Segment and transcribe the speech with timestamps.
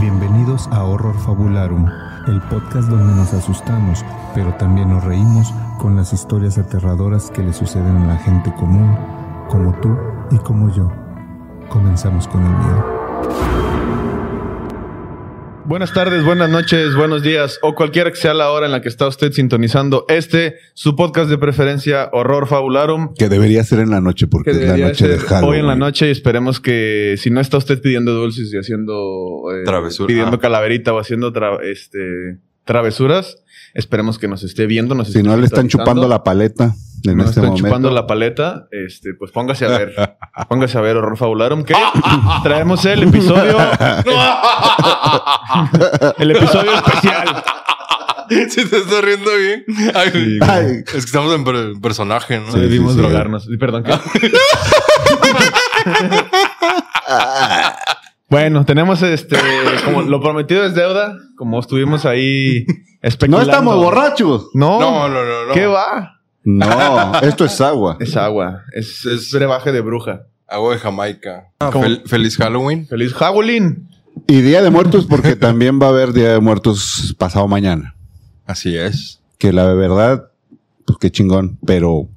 [0.00, 1.86] Bienvenidos a Horror Fabularum,
[2.26, 4.02] el podcast donde nos asustamos,
[4.34, 8.96] pero también nos reímos con las historias aterradoras que le suceden a la gente común,
[9.50, 9.94] como tú
[10.30, 10.90] y como yo.
[11.68, 13.61] Comenzamos con el miedo.
[15.64, 18.88] Buenas tardes, buenas noches, buenos días o cualquiera que sea la hora en la que
[18.88, 23.14] está usted sintonizando este, su podcast de preferencia, Horror Fabularum.
[23.14, 25.50] Que debería ser en la noche porque Que es la noche de Halloween.
[25.50, 29.44] hoy en la noche y esperemos que si no está usted pidiendo dulces y haciendo
[29.54, 30.08] eh, Travesura.
[30.08, 30.40] pidiendo Ah.
[30.40, 33.36] calaverita o haciendo tra- este travesuras,
[33.74, 36.74] esperemos que nos esté viendo, nos Si esté no le están chupando la paleta
[37.10, 37.68] en nos este están momento.
[37.68, 40.16] chupando la paleta, este, pues póngase a ver,
[40.48, 41.74] póngase a ver Horror Fabularum, que
[42.42, 43.56] traemos el episodio,
[46.18, 47.44] el episodio especial.
[48.28, 49.64] Si te estás riendo bien.
[49.94, 52.46] Ay, Sí, Ay, es que estamos en per- personaje, ¿no?
[52.46, 53.02] No debimos sí, sí.
[53.02, 53.46] drogarnos.
[53.50, 53.84] Y Perdón.
[53.84, 53.92] ¿qué?
[58.28, 59.36] bueno, tenemos este,
[59.84, 63.50] como lo prometido es deuda, como estuvimos ahí no especulando.
[63.50, 64.48] estamos borrachos.
[64.54, 65.54] No, No, no, no, no.
[65.54, 66.21] ¿Qué va?
[66.44, 67.96] No, esto es agua.
[68.00, 70.26] Es agua, es, es brebaje de bruja.
[70.48, 71.48] Agua de Jamaica.
[71.60, 71.70] Ah,
[72.04, 72.86] feliz Halloween.
[72.86, 73.88] Feliz Halloween.
[74.26, 77.94] Y Día de Muertos porque también va a haber Día de Muertos pasado mañana.
[78.44, 79.20] Así es.
[79.38, 80.30] Que la verdad,
[80.84, 82.08] pues qué chingón, pero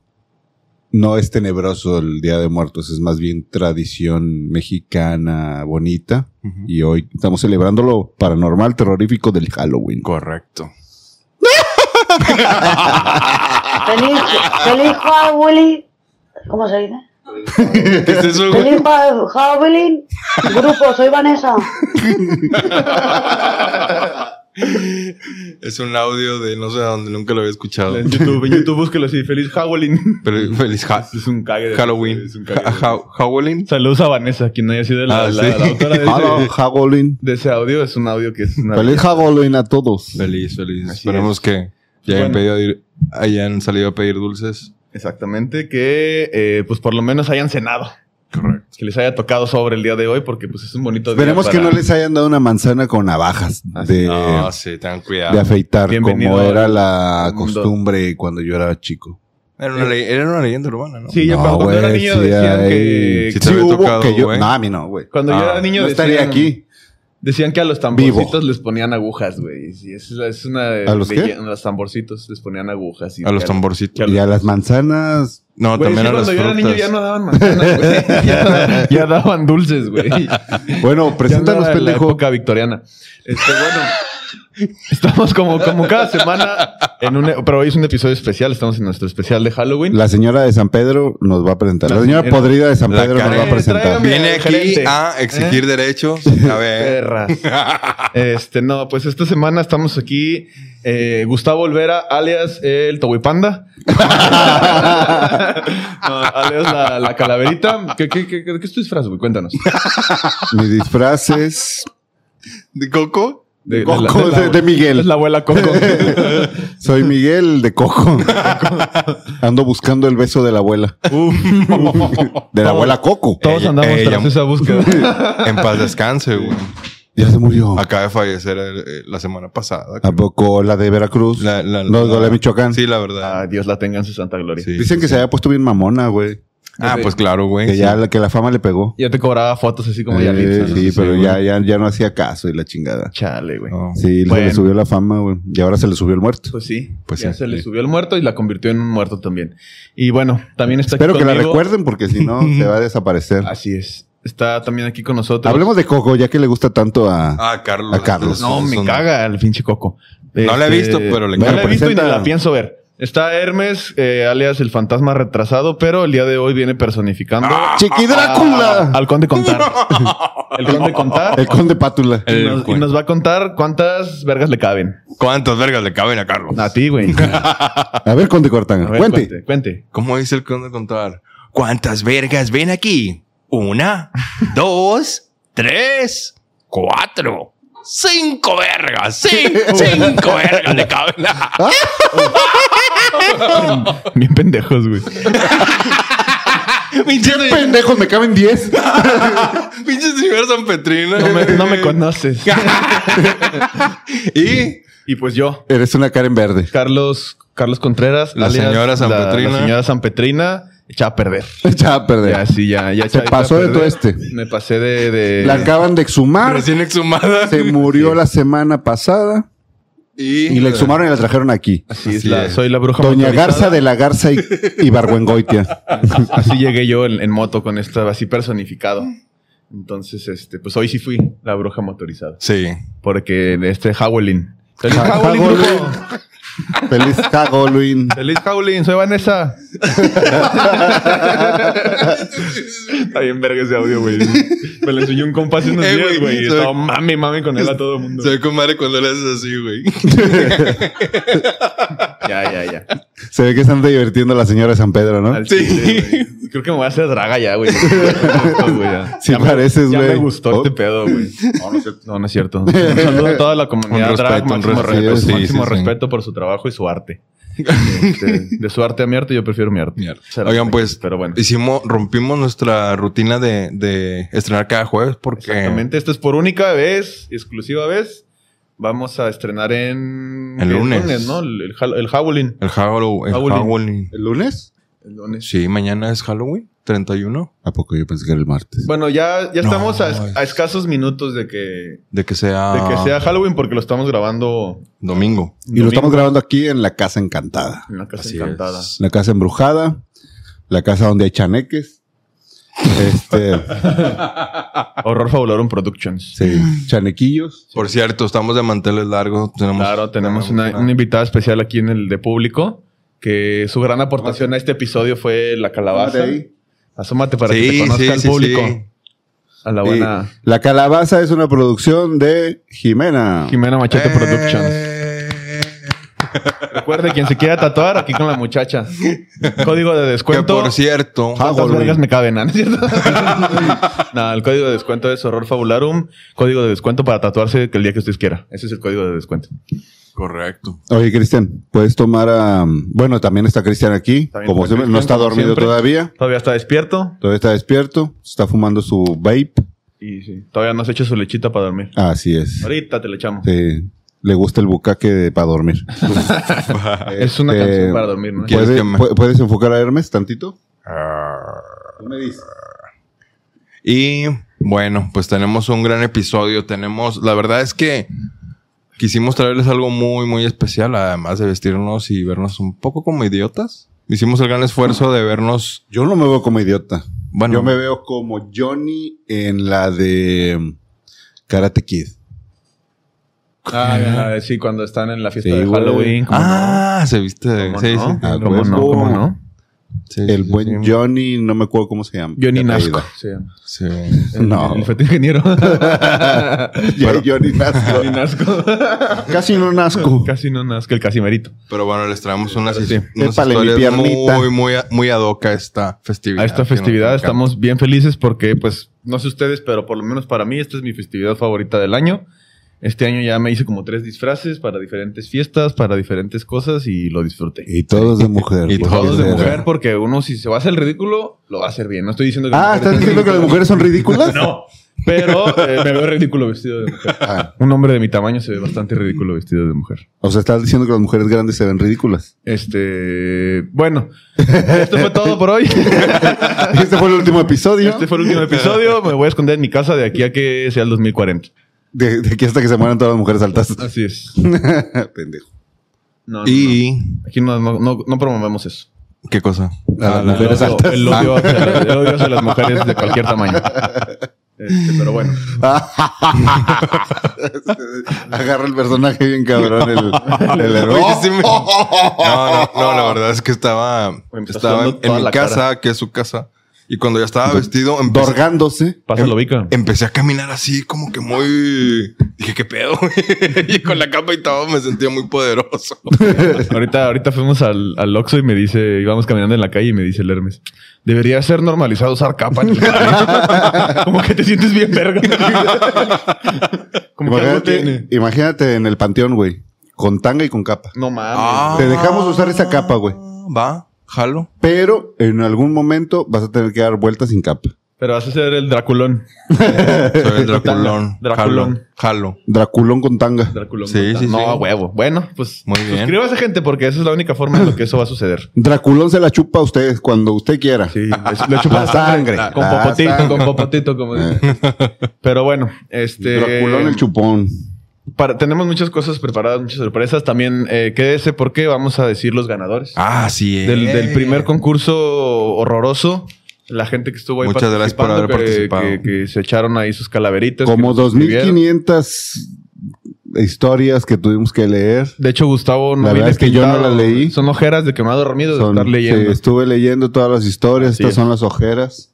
[0.92, 6.28] no es tenebroso el Día de Muertos, es más bien tradición mexicana bonita.
[6.67, 10.02] Y hoy estamos celebrando lo paranormal terrorífico del Halloween.
[10.02, 10.70] Correcto.
[13.86, 14.20] Feliz,
[14.64, 15.86] feliz Halloween.
[16.48, 16.95] ¿Cómo se dice?
[18.06, 18.64] ¿Qué es eso, güey?
[18.64, 20.04] Feliz Ha- Halloween.
[20.56, 21.56] Grupo, soy Vanessa.
[25.62, 27.98] Es un audio de no sé dónde, nunca lo había escuchado.
[27.98, 29.23] En YouTube, en YouTube búsquelo así.
[29.23, 30.00] Feliz Halloween.
[30.23, 32.22] Pero feliz ha- Es un cague de Halloween.
[32.26, 33.67] Es un cague de- Ha- ha- Halloween.
[33.67, 35.60] Saludos a Vanessa, quien haya sido la, Ah, la- sí.
[35.60, 37.17] la autora de Hello, ese, Halloween.
[37.22, 37.84] de ese audio.
[37.84, 40.14] Es un audio que es una Feliz Halloween a todos.
[40.17, 40.86] Feliz, feliz.
[40.89, 41.39] Así Esperemos es.
[41.42, 41.70] que
[42.06, 42.34] ya hayan, Bueno.
[42.34, 44.73] pedido ir- hayan salido a pedir dulces.
[44.93, 47.89] Exactamente, que eh, pues por lo menos hayan cenado.
[48.33, 48.66] Correcto.
[48.77, 51.17] Que les haya tocado sobre el día de hoy, porque pues es un bonito día.
[51.21, 54.77] Esperemos que para- no les hayan dado una manzana con navajas Así- de, No, sí,
[54.77, 55.39] tengan de cuidado.
[55.39, 59.20] afeitar Bienvenido como era la costumbre cuando yo era chico.
[59.58, 61.10] Era una, le- era una leyenda urbana, ¿no?
[61.10, 63.30] Sí, yo cuando güey, era niño sí decían que...
[63.32, 64.36] Sí te Sí había hubo tocado, que yo...
[64.37, 65.08] No, a mí no, güey.
[65.08, 66.66] Cuando yo Ah, era niño No estaría decían, aquí.
[67.25, 68.47] Decían que a los tamborcitos Vivo.
[68.47, 69.73] les ponían agujas, güey.
[69.73, 70.67] Sí, es, es una...
[70.87, 71.33] ¿A los qué?
[71.33, 73.17] A los tamborcitos les ponían agujas.
[73.17, 74.08] y A los tamborcitos.
[74.09, 75.41] Y a las manzanas...
[75.58, 77.91] No, Güey, también a las cuando yo era niño ya no daban manzanas, güey.
[78.27, 80.09] ya, ya daban dulces, güey.
[80.81, 82.05] Bueno, Ya preséntanos, en la pendejo.
[82.05, 82.83] época victoriana.
[83.23, 83.81] Este, bueno,
[84.90, 87.44] estamos como, como cada semana en un...
[87.46, 88.52] Pero hoy es un episodio especial.
[88.52, 89.98] Estamos en nuestro especial de Halloween.
[89.98, 91.92] La señora de San Pedro nos va a presentar.
[91.92, 94.02] La señora podrida de San La Pedro nos va a presentar.
[94.02, 94.86] Viene aquí gerente.
[94.88, 95.68] a exigir ¿Eh?
[95.68, 96.22] derechos.
[96.50, 97.04] A ver.
[97.04, 97.32] Perras.
[98.14, 100.48] Este, no, pues esta semana estamos aquí.
[100.86, 103.67] eh, Gustavo Olvera, alias el Tohuipanda.
[106.08, 107.96] no, alias la, la calaverita.
[107.98, 109.20] ¿Qué, qué, qué, qué es tu disfraz, güey?
[109.20, 109.54] Cuéntanos.
[110.54, 111.84] Mi disfraz es
[112.73, 113.45] ¿De coco?
[113.65, 114.99] De, Coco, de- de Miguel.
[114.99, 115.59] Es la abuela Coco.
[116.80, 118.17] Soy Miguel de Coco.
[119.42, 120.98] Ando buscando el beso de la abuela.
[122.54, 123.37] De la abuela Coco.
[123.42, 124.83] Todos Ella- andamos ella- tras esa búsqueda.
[125.48, 126.49] En paz descanse, güey.
[127.15, 127.80] Ya se murió.
[127.80, 130.00] Acaba de fallecer eh, la semana pasada.
[130.04, 131.42] ¿A poco la de Veracruz?
[131.42, 132.74] La- la- no, la- la de Michoacán.
[132.74, 133.42] Sí, la verdad.
[133.42, 134.63] Ah, Dios la tenga en su santa gloria.
[134.63, 134.74] Sí.
[134.74, 136.42] Dicen que se había puesto bien mamona, güey.
[136.80, 137.68] Ah, pues claro, güey.
[137.68, 137.80] Que Sí.
[137.80, 138.95] ya la, que la fama le pegó.
[138.97, 140.68] Ya te cobraba fotos así como Eh, ya ¿no?
[140.75, 141.21] sí, pero güey.
[141.21, 143.09] ya, ya, ya no hacía caso y la chingada.
[143.12, 143.71] Chale, güey.
[143.71, 143.94] No.
[143.95, 145.38] Sí, se le subió la fama, güey.
[145.53, 146.50] Y ahora se le subió el muerto.
[146.51, 147.63] Pues sí, Pues ya sí, se le sí.
[147.63, 149.56] subió el muerto y la convirtió en un muerto también.
[149.95, 152.80] Y bueno, también está Espero aquí que la recuerden porque si no se va a
[152.81, 153.45] desaparecer.
[153.47, 154.07] Así es.
[154.24, 155.51] Está también aquí con nosotros.
[155.53, 157.38] Hablemos de Coco, ya que le gusta tanto a...
[157.53, 157.94] Ah, Carlos.
[157.94, 158.42] A Carlos.
[158.42, 159.97] No, me caga el pinche coco.
[160.33, 161.62] Este, No la he visto, pero le No encanta.
[161.62, 162.85] la he visto y ni Presenta- la pienso ver.
[162.98, 168.06] Está Hermes, eh, alias el fantasma retrasado, pero el día de hoy viene personificando ¡Chiqui
[168.06, 168.92] a- Drácula!
[168.94, 169.60] al conde Contar.
[170.57, 171.38] el conde Contar.
[171.38, 172.24] El conde Pátula.
[172.25, 174.96] y, nos, y cuen- nos va a contar cuántas vergas le caben.
[175.18, 176.58] ¿Cuántas vergas le caben a Carlos?
[176.58, 177.14] A ti, güey.
[177.19, 179.28] A ver, conde A Cortanga, ver, cuente.
[179.28, 179.44] cuente.
[179.46, 179.86] cuente.
[179.92, 181.22] ¿Cómo dice el conde contar?
[181.52, 183.24] ¿Cuántas vergas ven aquí?
[183.50, 184.12] Una,
[184.56, 186.34] dos, tres,
[186.69, 187.52] cuatro,
[187.84, 189.19] cinco vergas.
[189.19, 191.16] Cinco, cinco vergas le caben.
[194.16, 195.02] Bien pendejos, güey.
[197.06, 198.72] Pinche Pendejos, me caben 10.
[199.86, 201.20] pinche señor San Petrino.
[201.20, 202.40] No me, no me conoces.
[204.34, 206.68] y y pues yo, Eres una Karen verde.
[206.72, 209.52] Carlos, Carlos Contreras, La alias señora San la- Petrina.
[209.52, 210.64] La señora San Petrina.
[210.88, 211.44] echaba a perder.
[211.64, 212.32] Echaba a perder.
[212.32, 213.78] Ya, sí, ya, ya Se pasó a de perder.
[213.78, 214.16] todo este.
[214.34, 215.12] Me pasé de.
[215.12, 216.54] de- La acaban de exhumar.
[216.54, 217.48] Recién exhumada.
[217.50, 219.50] Se murió la semana pasada
[220.18, 221.84] Y, y la exhumaron y la trajeron aquí.
[221.90, 222.54] Así es, Así la- es.
[222.54, 223.32] soy la bruja Doña.
[223.32, 224.38] Garza de la Garza y,
[224.80, 225.84] y Barbuengoitia.
[226.32, 229.06] Así llegué yo en, en moto con esto así personificado.
[229.74, 232.38] Entonces, este, pues hoy sí fui la bruja motorizada.
[232.40, 232.68] Sí.
[233.02, 234.54] Porque este Howlin.
[234.78, 235.68] Feliz Ja- Howlin, Howlin.
[236.90, 238.07] Feliz Halloween.
[238.16, 239.56] Feliz Howlin, soy Vanessa.
[243.02, 244.18] Está bien verga ese audio, güey.
[244.86, 246.36] Me lo enseñó un compa hace unos Eh, días, güey, güey.
[246.46, 248.24] y soy- Estaba mami, mami con él a todo el mundo.
[248.24, 249.84] Se ve con madre cuando le haces así, güey.
[252.28, 252.86] Ya, ya, ya.
[253.30, 255.31] Se ve que están divirtiendo a la señora de San Pedro, ¿no?
[255.34, 255.57] Al Sí.
[255.60, 256.25] chile, güey.
[256.50, 257.69] Creo que me voy a hacer draga ya, güey.
[258.75, 258.90] Güey.
[259.22, 260.18] Sí Ya me- pareces, Ya me güey.
[260.18, 260.57] gustó Oh.
[260.57, 261.30] este pedo, güey.
[261.62, 262.02] No, no es cierto.
[262.07, 262.62] No, no es cierto.
[262.63, 264.31] Un saludo a toda la comunidad Un drag.
[264.31, 265.18] respeto, máximo respeto.
[265.18, 265.75] Sí, máximo sí, sí.
[265.75, 267.21] respeto por su trabajo y su arte.
[267.57, 270.01] Este, de su arte a mi arte, yo prefiero mi arte.
[270.01, 270.24] Mi arte.
[270.30, 271.36] Será Oigan, pues, Pero bueno.
[271.38, 275.97] hicimos, rompimos nuestra rutina de, de estrenar cada jueves porque Exactamente.
[275.97, 278.25] Esto es por única vez, exclusiva vez.
[278.77, 280.57] Vamos a estrenar en...
[280.59, 281.25] El lunes.
[281.27, 281.39] ¿no?
[281.39, 282.57] El, el, el Halloween.
[282.59, 283.33] El Halloween.
[283.33, 284.09] Halloween.
[284.12, 284.74] ¿El lunes?
[285.06, 285.47] El lunes.
[285.47, 287.52] Sí, mañana es Halloween, 31.
[287.64, 288.86] ¿A poco yo pensé que era el martes?
[288.88, 292.74] Bueno, ya, ya No, estamos a, es- a escasos minutos de que, De que sea,
[292.76, 295.58] de que sea Halloween porque lo estamos grabando domingo.
[295.66, 297.84] y lo estamos grabando aquí en la Casa Encantada.
[297.90, 298.80] en la casa Así encantada.
[298.80, 298.96] es.
[299.00, 299.98] La casa embrujada.
[300.70, 302.02] La casa donde hay chaneques.
[303.00, 303.54] Este,
[305.04, 306.34] Horror Fabularum Productions.
[306.36, 307.70] sí, chanequillos.
[307.74, 309.54] Por cierto, estamos de manteles largos.
[309.54, 312.84] Tenemos, Claro, tenemos una, una invitada especial aquí en el de público
[313.22, 316.24] que su gran aportación a este episodio fue la calabaza.
[316.24, 316.52] Ahí.
[316.95, 318.62] Asómate para que te conozca sí, el sí, público.
[318.68, 318.81] sí.
[319.65, 323.47] A la buena La calabaza es una producción de Jimena.
[323.50, 324.12] Jimena Machete Eh.
[324.13, 324.95] Productions.
[326.74, 328.86] Recuerde, quien se quiera tatuar, aquí con la muchacha.
[329.63, 330.62] Código de Que descuento.
[330.62, 331.77] por cierto, ¿Cuántas Halloween.
[331.80, 332.36] vergas me caben?
[332.36, 332.44] ¿no?
[332.44, 332.77] ¿Es cierto?
[334.13, 336.07] no, el código de descuento es Horror Fabularum.
[336.36, 338.45] Código de descuento para tatuarse que el día que usted quiera.
[338.51, 339.50] Ese es el código de descuento.
[340.16, 340.80] Correcto.
[340.90, 342.66] Oye, Cristian, puedes tomar a.
[342.68, 344.28] Bueno, también está Cristian aquí.
[344.28, 345.66] También Como siempre, no está dormido siempre.
[345.66, 346.14] todavía.
[346.18, 347.12] Todavía está despierto.
[347.22, 348.16] Todavía está despierto.
[348.24, 349.54] Está fumando su vape.
[350.00, 351.92] Y sí, todavía no se echa su lechita para dormir.
[351.96, 352.64] Así es.
[352.64, 353.44] Ahorita te le echamos.
[353.46, 353.90] Sí,
[354.22, 355.76] le gusta el bucaque para dormir.
[357.20, 358.46] Es una Este, canción para dormir, ¿no?
[358.46, 360.58] ¿Quieres ¿puede- que me- pu- ¿Puedes enfocar a Hermes tantito?
[362.00, 362.42] Tú me dices.
[363.84, 364.26] Y
[364.60, 366.66] bueno, pues tenemos un gran episodio.
[366.66, 368.08] Tenemos, la verdad es que
[368.97, 373.89] quisimos traerles algo muy, muy especial, además de vestirnos y vernos un poco como idiotas.
[374.07, 377.03] Hicimos el gran esfuerzo de vernos, Yo no me veo como idiota.
[377.31, 380.77] bueno, Yo me veo como Johnny en la de um,
[381.47, 382.07] Karate Kid.
[383.65, 385.65] Ah, sí, cuando están en la fiesta Sí, de.
[385.68, 386.25] Halloween.
[386.25, 387.50] ¿cómo ah, se viste?
[387.50, 388.12] ¿Cómo sí, no?
[388.12, 388.19] sí.
[388.21, 388.77] Ah, ¿Cómo pues, no?
[388.80, 389.09] ¿Cómo ¿cómo?
[389.09, 389.39] no?
[390.09, 390.92] Sí, el sí, buen sí.
[390.92, 392.36] Johnny, no me acuerdo cómo se llama.
[392.42, 392.97] Johnny ¿Qué Nasco.
[393.00, 393.42] apellido?
[393.65, 393.86] Sí.
[393.86, 393.86] Sí.
[394.36, 394.75] El, No.
[394.75, 395.42] El feto ingeniero.
[397.25, 397.92] Johnny Nasco.
[397.92, 398.65] Johnny Nasco.
[399.31, 400.24] Casi no Nasco.
[400.24, 401.51] Casi no Nasco, el casimerito.
[401.69, 403.00] Pero bueno, les traemos unas, Sí.
[403.15, 406.44] unas historias muy, muy, muy ad hoc a esta festividad.
[406.44, 410.25] A esta festividad estamos bien felices porque, pues, no sé ustedes, pero por lo menos
[410.25, 412.25] para mí, esta es mi festividad favorita del año.
[412.81, 417.10] Este año ya me hice como tres disfraces para diferentes fiestas, para diferentes cosas y
[417.10, 417.63] lo disfruté.
[417.68, 418.69] Y todos de mujer.
[418.72, 421.66] Y Todos de mujer, porque uno si se va a hacer el ridículo, lo va
[421.68, 422.06] a hacer bien.
[422.06, 424.27] No estoy diciendo que Ah, ¿estás diciendo que las mujeres son ridículas?
[424.33, 424.36] ridículas.
[424.98, 427.16] No, pero eh, me veo ridículo vestido de mujer.
[427.19, 430.07] Ah, Un hombre de mi tamaño se ve bastante ridículo vestido de mujer.
[430.19, 432.38] o sea, estás diciendo que las mujeres grandes se ven ridículas.
[432.45, 435.66] Este, bueno, esto fue todo por hoy.
[436.76, 437.90] Este fue el último episodio.
[437.90, 439.02] Este fue el último episodio.
[439.02, 441.50] Me voy a esconder en mi casa de aquí a que sea el 2040.
[441.97, 443.71] De, de aquí hasta que se mueran todas las mujeres altas.
[443.80, 444.33] Así es.
[445.16, 445.47] Pendejo.
[446.25, 447.21] No, Y, no.
[447.28, 448.87] aquí no, no, no, promovemos eso.
[449.30, 449.66] ¿qué cosa?
[449.66, 450.94] A las Ah, la- mujeres El odio- altas.
[450.94, 453.57] El odio, hacia, el odio hacia las mujeres de cualquier tamaño.
[454.57, 455.33] Este, pero bueno.
[458.31, 459.97] Agarra el personaje bien cabrón, el,
[460.75, 460.90] el.
[460.90, 464.16] Oye, sí me- No, no, no, la verdad es que estaba,
[464.47, 465.81] estaba en, en mi casa, cara.
[465.81, 466.49] que es su casa.
[466.87, 468.99] Y cuando ya estaba vestido, empecé, Dorgándose.
[469.07, 469.68] Pásalo, Vika.
[469.71, 472.15] empecé a caminar así como que muy...
[472.37, 472.99] Dije, ¿qué pedo?
[473.68, 475.99] y con la capa y todo me sentía muy poderoso.
[476.71, 479.94] Ahorita, ahorita fuimos al, al Oxxo y me dice, íbamos caminando en la calle y
[479.94, 480.61] me dice el Hermes,
[481.04, 484.04] debería ser normalizado usar capa en el carro".
[484.06, 485.21] Como que te sientes bien verga.
[487.15, 488.07] Como que algo Imagínate, tiene.
[488.11, 489.63] imagínate en el panteón, güey.
[489.95, 490.92] Con tanga y con capa.
[490.95, 491.37] No mames.
[491.39, 491.75] Ah.
[491.77, 493.15] Te dejamos usar esa capa, güey.
[493.56, 494.50] Va, jalo.
[494.62, 497.69] Pero en algún momento vas a tener que dar vueltas sin capa.
[497.97, 499.24] Pero vas a ser el Draculón.
[499.57, 501.18] Soy el Draculón.
[501.21, 501.83] Draculón.
[501.95, 502.38] Jalo.
[502.45, 503.45] Draculón con tanga.
[503.45, 503.88] Draculón.
[503.88, 504.44] Sí, con- sí, no, sí.
[504.45, 504.92] a huevo.
[504.94, 506.00] Bueno, pues Muy bien.
[506.00, 508.52] suscríbase, gente, porque esa es la única forma en la que eso va a suceder.
[508.54, 510.90] Draculón se la chupa a usted cuando usted quiera.
[510.90, 512.35] Sí, le, chupa La sangre.
[512.53, 513.27] Con La popotito, sangre.
[513.29, 514.15] con popotito, como.
[515.21, 516.35] Pero bueno, este.
[516.41, 517.47] Draculón el chupón.
[518.15, 520.24] Para- tenemos muchas cosas preparadas, muchas sorpresas.
[520.24, 522.93] También eh, quédese porque vamos a decir los ganadores.
[522.95, 523.60] Ah, sí.
[523.60, 523.67] eh.
[523.67, 524.95] del, del primer concurso
[525.55, 526.27] horroroso.
[526.67, 528.81] La gente que estuvo ahí Muchas gracias por participando, haber que, participado.
[528.84, 530.65] que- que se echaron ahí sus calaveritas.
[530.65, 531.48] Como que nos escribieron.
[531.55, 532.50] 2500
[533.36, 535.07] historias que tuvimos que leer.
[535.17, 537.29] De hecho, Gustavo no La verdad es que yo no las leí.
[537.31, 539.31] Son ojeras de que no ha dormido de estar sí, leyendo.
[539.31, 540.91] estuve leyendo todas las historias.
[540.91, 541.15] Así Estas es.
[541.15, 542.12] son las ojeras.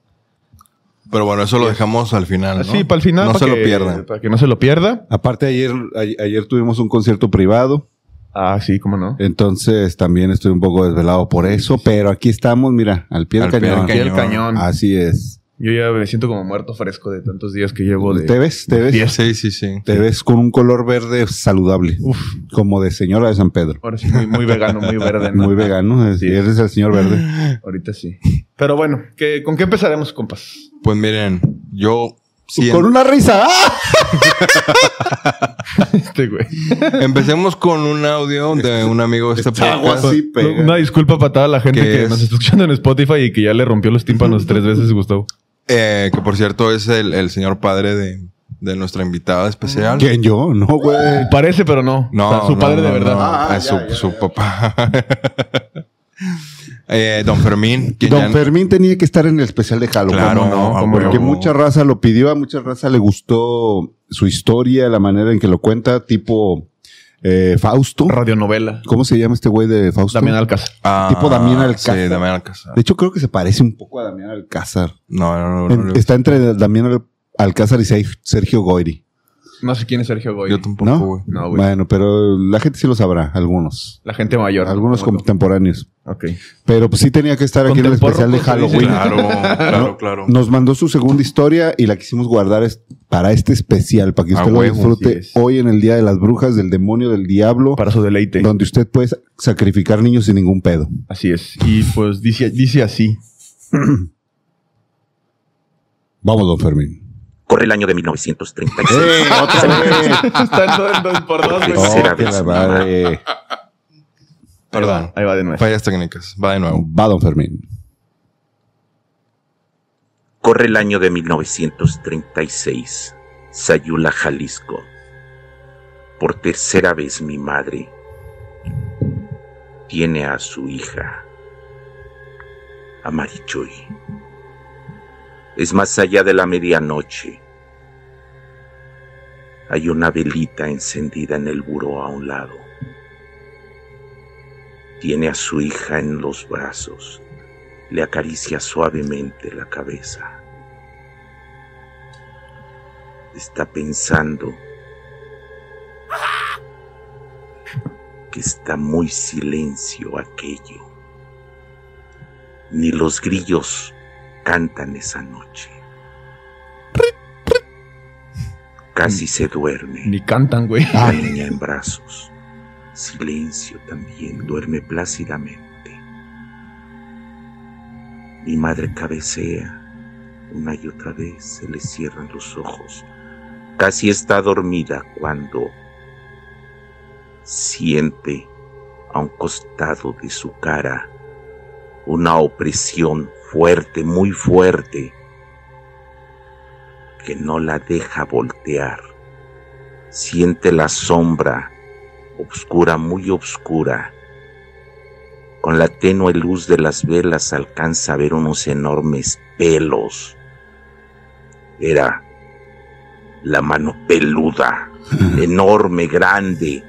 [1.11, 2.55] Pero bueno, eso lo dejamos al final.
[2.57, 2.61] ¿no?
[2.61, 3.27] Así, para el final.
[3.33, 4.05] No se lo pierdan.
[4.05, 5.05] Para que no se lo pierda.
[5.09, 7.89] Aparte, ayer, a- ayer tuvimos un concierto privado.
[8.33, 9.17] Ah, sí, cómo no.
[9.19, 11.77] Entonces también estoy un poco desvelado por eso.
[11.83, 13.87] Pero aquí estamos, mira, al pie del Al pie del cañón.
[13.87, 14.15] Cañón.
[14.15, 14.57] cañón.
[14.57, 15.37] Así es.
[15.63, 18.25] Yo ya me siento como muerto fresco de tantos días que llevo de...
[18.25, 18.65] ¿Te ves?
[18.67, 19.11] ¿Te ves?
[19.11, 19.67] Sí, sí, sí.
[19.85, 21.97] Te ves con un color verde saludable.
[21.99, 22.17] Uf,
[22.51, 23.79] Como de señora de San Pedro.
[23.83, 25.31] ahora sí, muy, muy vegano, muy verde.
[25.33, 25.43] ¿no?
[25.47, 26.09] Muy vegano.
[26.09, 26.27] es- Sí.
[26.29, 27.59] Eres el señor verde.
[27.63, 28.17] Ahorita sí.
[28.61, 30.69] Pero bueno, ¿qué- ¿con qué empezaremos, compas?
[30.83, 31.41] Pues miren,
[31.73, 32.15] yo
[32.47, 33.47] sí, Con una risa.
[33.47, 33.73] ¡Ah!
[35.93, 36.45] Este güey.
[37.01, 40.05] empecemos con un audio de un amigo de este podcast.
[40.31, 40.61] pega.
[40.61, 42.09] Una disculpa para toda la gente ¿Qué que es?
[42.11, 45.25] nos está escuchando en Spotify y que ya le rompió los tímpanos tres veces, Gustavo.
[45.67, 48.21] Eh, que por cierto es el, el señor padre de,
[48.59, 49.97] de nuestra invitada especial.
[49.97, 50.53] ¿Quién yo?
[50.53, 51.27] No, güey.
[51.31, 52.09] Parece, pero no.
[52.11, 53.13] No, O sea, su no, padre de no, verdad.
[53.15, 53.21] no.
[53.23, 54.19] Ah, es ya, su, ya, su ya.
[54.19, 54.75] papá.
[56.87, 57.95] Eh, don Fermín.
[57.99, 60.19] Don ya- Fermín tenía que estar en el especial de Halloween.
[60.19, 60.91] Claro, ¿Cómo no?
[60.91, 65.39] Porque mucha raza lo pidió, a mucha raza le gustó su historia, la manera en
[65.39, 66.67] que lo cuenta, tipo
[67.23, 68.07] eh, Fausto.
[68.09, 68.81] Radionovela.
[68.85, 70.17] ¿Cómo se llama este güey de Fausto?
[70.17, 70.69] Damián Alcázar.
[70.83, 71.95] Ah, tipo Damián Alcázar.
[71.97, 72.73] Sí, Damián Alcázar.
[72.75, 74.95] De hecho, creo que se parece un poco a Damián Alcázar.
[75.07, 75.73] No, no, no.
[75.73, 77.03] En- no, Está entre Damián Al-
[77.37, 79.05] Alcázar y Ser- Sergio Goyri.
[79.63, 80.49] No sé quién es Sergio Goy.
[80.49, 80.99] yo tampoco, ¿No?
[81.05, 81.21] güey.
[81.27, 81.61] No, güey.
[81.61, 84.01] Bueno, pero la gente sí lo sabrá, algunos.
[84.03, 84.67] La gente mayor.
[84.67, 85.87] Algunos contemporáneos.
[86.05, 86.25] Ok.
[86.65, 88.87] Pero pues sí tenía que estar aquí en el especial de pues, Halloween.
[88.87, 89.15] Claro,
[89.57, 90.25] claro, claro.
[90.27, 94.33] Nos mandó su segunda historia y la quisimos guardar es- para este especial, para que
[94.35, 97.75] usted lo huevo, disfrute hoy en el Día de las Brujas, del demonio, del diablo,
[97.75, 98.39] Para su deleite.
[98.41, 100.87] donde usted puede sa- sacrificar niños sin ningún pedo.
[101.09, 101.55] Así es.
[101.65, 103.17] Y pues dice, dice así.
[106.23, 107.00] Vamos, don Fermín.
[107.51, 108.97] Corre el año de 1936.
[108.97, 110.07] ¡Eh, otra vez!
[111.03, 111.65] Dos, por dos.
[111.65, 113.21] Tercera vez, madre.
[114.69, 115.11] Perdón.
[115.17, 115.57] Ahí va de nuevo.
[115.57, 116.33] Fallas técnicas.
[116.41, 116.87] Va de nuevo.
[116.97, 117.67] Va, don Fermín.
[120.39, 123.17] Corre el año de 1936.
[123.51, 124.79] Sayula, Jalisco.
[126.21, 127.89] Por tercera vez mi madre
[129.89, 131.25] tiene a su hija,
[133.03, 133.73] a Marichuy.
[135.57, 137.40] Es más allá de la medianoche.
[139.71, 142.55] Hay una velita encendida en el buró a un lado.
[144.99, 147.21] Tiene a su hija en los brazos
[147.91, 150.41] le acaricia suavemente la cabeza.
[153.35, 154.55] Está pensando
[158.31, 160.89] que está muy silencio aquello.
[162.71, 163.93] Ni los grillos
[164.45, 165.80] cantan esa noche.
[168.93, 170.05] Casi se duerme.
[170.05, 170.85] Ni cantan, güey.
[170.93, 172.31] La niña en brazos.
[172.93, 175.61] Silencio también, duerme plácidamente.
[178.45, 179.77] Mi madre cabecea.
[180.53, 183.05] Una y otra vez se le cierran los ojos.
[183.77, 185.69] Casi está dormida cuando
[187.43, 188.45] siente
[189.13, 191.11] a un costado de su cara
[192.05, 195.13] una opresión fuerte, muy fuerte,
[197.21, 198.99] que no la deja voltear.
[200.09, 201.71] Siente la sombra
[202.41, 204.13] obscura, muy obscura.
[205.61, 210.35] Con la tenue luz de las velas alcanza a ver unos enormes pelos.
[211.79, 212.23] Era
[213.43, 214.91] la mano peluda,
[215.37, 216.83] enorme, grande,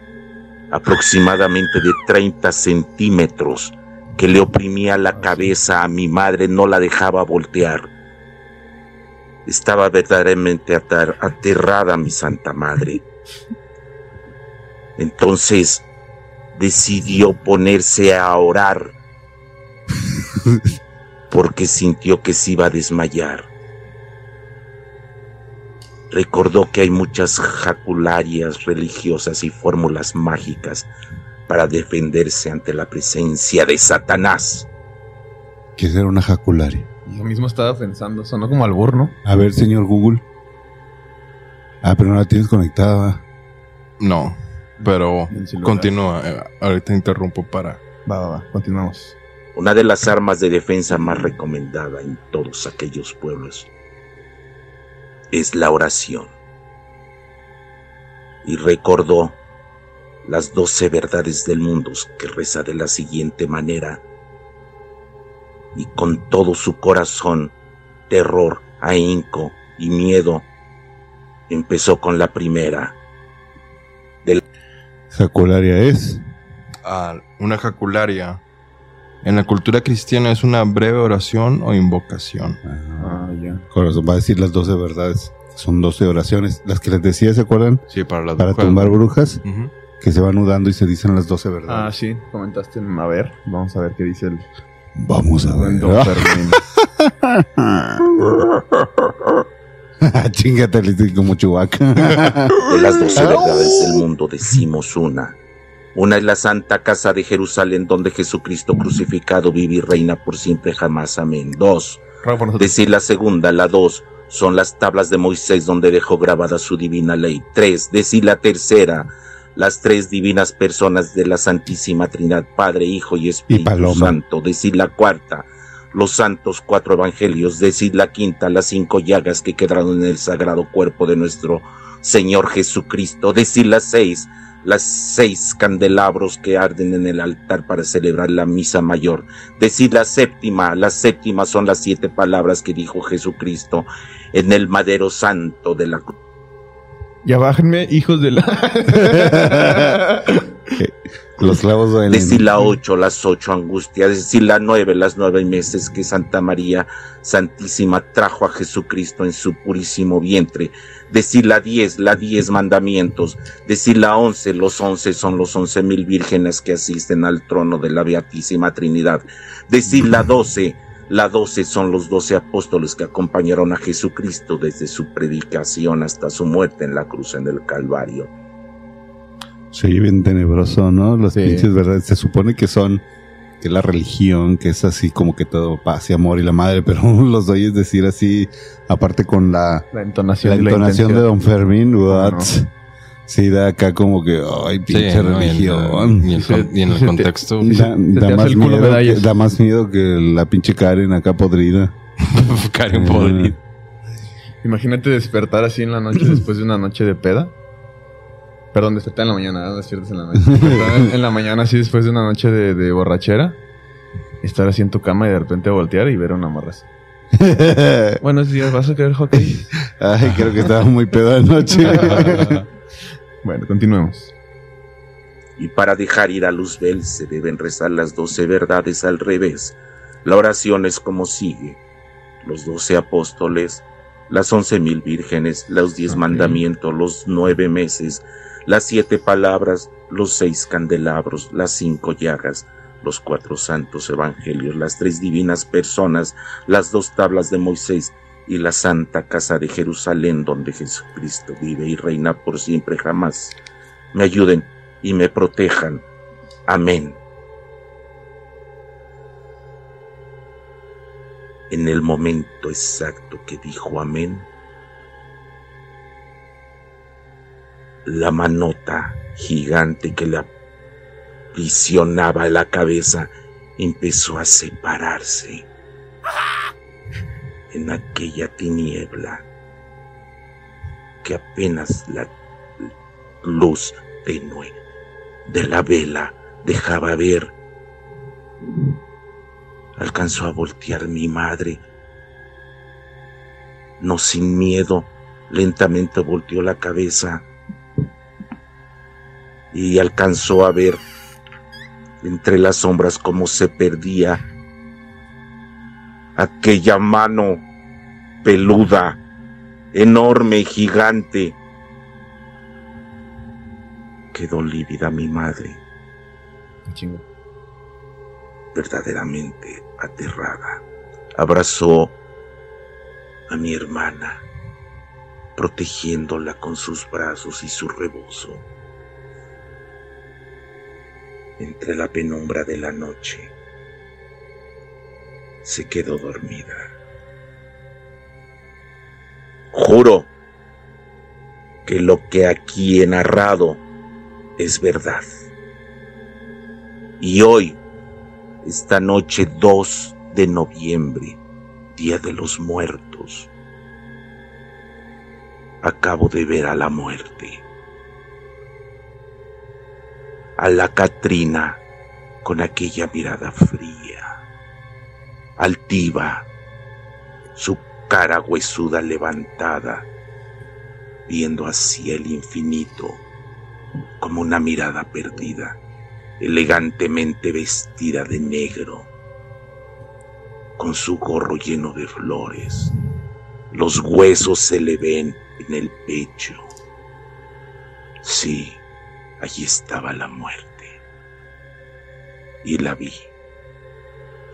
[0.70, 3.72] aproximadamente de 30 centímetros,
[4.16, 7.91] que le oprimía la cabeza a mi madre, no la dejaba voltear.
[9.46, 13.02] Estaba verdaderamente atar- aterrada mi santa madre.
[14.98, 15.82] Entonces
[16.58, 18.92] decidió ponerse a orar
[21.30, 23.44] porque sintió que se iba a desmayar.
[26.10, 30.86] Recordó que hay muchas jacularias religiosas y fórmulas mágicas
[31.48, 34.68] para defenderse ante la presencia de Satanás.
[35.78, 36.86] Era una jacularia.
[37.16, 39.10] Yo mismo estaba pensando, sonó como albur, ¿no?
[39.24, 40.22] A ver, señor Google.
[41.82, 43.20] Ah, pero no la tienes conectada.
[44.00, 44.36] No,
[44.84, 45.28] pero
[45.62, 46.22] continúa.
[46.24, 47.78] eh, ahorita interrumpo para.
[48.10, 49.16] Va, va, va, continuamos.
[49.56, 53.66] una de las armas de defensa más recomendada en todos aquellos pueblos
[55.30, 56.26] es la oración.
[58.44, 59.32] Y recordó
[60.28, 64.00] las doce verdades del mundo que reza de la siguiente manera.
[65.76, 67.50] Y con todo su corazón,
[68.08, 70.42] terror, ahínco y miedo,
[71.50, 72.94] empezó con la primera.
[75.10, 76.20] Jacularia es.
[76.84, 78.40] Ah, una jacularia.
[79.24, 82.58] En la cultura cristiana es una breve oración o invocación.
[83.04, 83.56] Ah, ya.
[83.68, 85.32] Corazón va a decir las 12 verdades.
[85.54, 86.62] Son 12 oraciones.
[86.64, 87.80] Las que les decía, ¿se acuerdan?
[87.88, 88.66] Sí, para las Para brujas.
[88.66, 89.40] tumbar brujas.
[90.00, 91.96] Que se van nudando y se dicen las 12 Ah, verdades.
[91.96, 92.80] sí, comentaste.
[92.80, 94.40] en- A ver, vamos a ver qué dice el
[94.94, 95.78] Vamos a ver.
[95.80, 96.50] Don Fermín.
[100.32, 101.94] Chingate, le estoy como chubaca.
[101.94, 105.36] De las doce verdades del mundo decimos una.
[105.94, 110.72] Una es la santa casa de Jerusalén donde Jesucristo crucificado vive y reina por siempre
[110.72, 111.18] jamás.
[111.18, 111.52] Amén.
[111.56, 112.00] Dos.
[112.58, 117.14] Decir la segunda, la dos, son las tablas de Moisés donde dejó grabada su divina
[117.14, 117.42] ley.
[117.52, 117.90] Tres.
[117.92, 119.06] Decir la tercera,
[119.54, 123.94] las tres divinas personas de la Santísima Trinidad, Padre, Hijo y Espíritu.
[123.94, 124.40] Santo.
[124.40, 125.44] Decir la cuarta,
[125.92, 127.58] los santos cuatro evangelios.
[127.58, 131.60] Decir la quinta, las cinco llagas que quedaron en el sagrado cuerpo de nuestro
[132.00, 133.32] Señor Jesucristo.
[133.32, 134.28] Decir las seis,
[134.64, 139.26] las seis candelabros que arden en el altar para celebrar la misa mayor.
[139.60, 143.84] Decir la séptima, la séptima son las siete palabras que dijo Jesucristo
[144.32, 146.31] en el madero santo de la cruz.
[147.24, 148.42] Ya bájenme, hijos de la.
[151.38, 152.12] Los clavos bailan.
[152.12, 154.10] Decir la ocho, las ocho angustias.
[154.10, 156.86] Decir la nueve, las nueve meses que Santa María
[157.22, 160.70] Santísima trajo a Jesucristo en su purísimo vientre.
[161.10, 163.38] Decir la diez, la diez mandamientos.
[163.66, 167.90] Decir la once, los once son los once mil vírgenes que asisten al trono de
[167.90, 169.22] la Beatísima Trinidad.
[169.68, 170.76] Decir la doce,
[171.08, 176.46] la doce son los doce apóstoles que acompañaron a Jesucristo desde su predicación hasta su
[176.46, 178.28] muerte en la cruz en el Calvario.
[179.70, 181.16] Se oye bien tenebroso, ¿no?
[181.16, 181.40] Los Sí.
[181.44, 182.04] pinches verdades.
[182.04, 183.00] Se supone que son,
[183.60, 186.82] que la religión, que es así como que todo paz y amor y la madre,
[186.86, 188.48] pero los oyes decir así,
[188.88, 191.12] aparte con la, La entonación, la la de.
[191.12, 192.32] Don Fermín, what?
[192.32, 192.38] no?
[193.32, 195.42] Sí, da acá como que, ay, pinche Sí, ¿no?
[195.42, 196.70] Y en- religión.
[196.74, 200.74] Y, en el contexto, Da, da más miedo que, da más miedo que la pinche
[200.74, 201.94] Karen acá podrida.
[202.72, 203.56] Karen podrida.
[204.66, 207.48] Imagínate despertar así en la noche después de una noche de peda.
[208.74, 210.40] Perdón, despertar en la mañana, no despiertas en la noche.
[210.46, 213.54] Despertar en, la mañana así después de una noche de, de borrachera.
[214.42, 216.84] Estar así en tu cama y de repente voltear y ver a una morra así.
[218.20, 219.64] Buenos días, ¿vas a querer hockey?
[220.00, 221.86] Ay, creo que estaba muy pedo anoche.
[223.44, 224.34] Bueno, continuemos.
[225.58, 229.76] Y para dejar ir a Luzbel se deben rezar las doce verdades al revés.
[230.24, 231.76] La oración es como sigue.
[232.46, 233.84] Los doce apóstoles,
[234.30, 238.22] las once mil vírgenes, los diez mandamientos, los nueve meses,
[238.66, 242.66] las siete palabras, los seis candelabros, las cinco llagas,
[243.04, 246.34] los cuatro santos evangelios, las tres divinas personas,
[246.66, 248.12] las dos tablas de Moisés
[248.46, 253.50] y la santa casa de Jerusalén donde Jesucristo vive y reina por siempre jamás.
[254.14, 254.64] Me ayuden
[255.02, 256.02] y me protejan.
[256.66, 257.14] Amén.
[261.70, 264.42] En el momento exacto que dijo amén,
[268.04, 270.44] la manota gigante que le
[271.50, 273.30] aprisionaba la cabeza
[273.78, 275.64] empezó a separarse
[277.72, 279.44] en aquella tiniebla
[281.24, 282.28] que apenas la
[283.44, 284.72] luz tenue
[285.48, 287.52] de la vela dejaba ver.
[289.96, 291.78] Alcanzó a voltear mi madre.
[294.00, 295.04] No sin miedo,
[295.50, 297.42] lentamente volteó la cabeza
[299.72, 300.96] y alcanzó a ver
[302.22, 304.51] entre las sombras cómo se perdía
[306.36, 307.58] aquella mano
[308.44, 309.18] peluda,
[309.92, 311.54] enorme y gigante.
[314.32, 315.76] Quedó lívida mi madre,
[316.94, 317.20] Chingo.
[318.74, 320.82] verdaderamente aterrada.
[321.36, 322.10] Abrazó
[323.50, 324.40] a mi hermana,
[325.56, 328.58] protegiéndola con sus brazos y su rebozo.
[331.58, 333.51] Entre la penumbra de la noche,
[335.62, 336.74] se quedó dormida.
[339.72, 340.26] Juro
[341.86, 343.76] que lo que aquí he narrado
[344.58, 345.22] es verdad.
[347.20, 347.76] Y hoy,
[348.66, 351.38] esta noche 2 de noviembre,
[351.96, 353.48] Día de los Muertos,
[355.82, 357.62] acabo de ver a la muerte.
[360.56, 361.78] A la Catrina
[362.42, 364.01] con aquella mirada fría,
[365.56, 366.44] altiva,
[367.54, 367.76] su
[368.08, 370.04] cara huesuda levantada,
[371.28, 373.08] viendo hacia el infinito
[374.20, 375.78] como una mirada perdida,
[376.40, 379.06] elegantemente vestida de negro,
[380.76, 382.92] con su gorro lleno de flores.
[383.72, 385.34] Los huesos se le ven
[385.66, 386.54] en el pecho.
[388.22, 388.72] Sí,
[389.40, 391.00] allí estaba la muerte.
[392.64, 393.12] Y la vi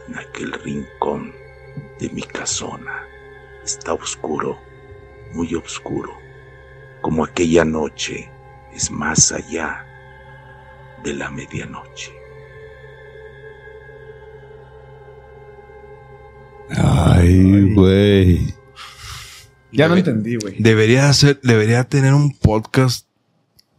[0.09, 1.33] en aquel rincón
[2.01, 3.07] de mi casona.
[3.65, 4.59] Está oscuro,
[5.35, 6.13] muy oscuro,
[7.01, 8.31] como aquella noche
[8.73, 9.85] es más allá
[11.05, 12.13] de la medianoche.
[16.71, 18.55] Ay, güey.
[19.73, 20.57] Ya no entendí, güey.
[20.59, 23.08] Debería hacer, debería tener un podcast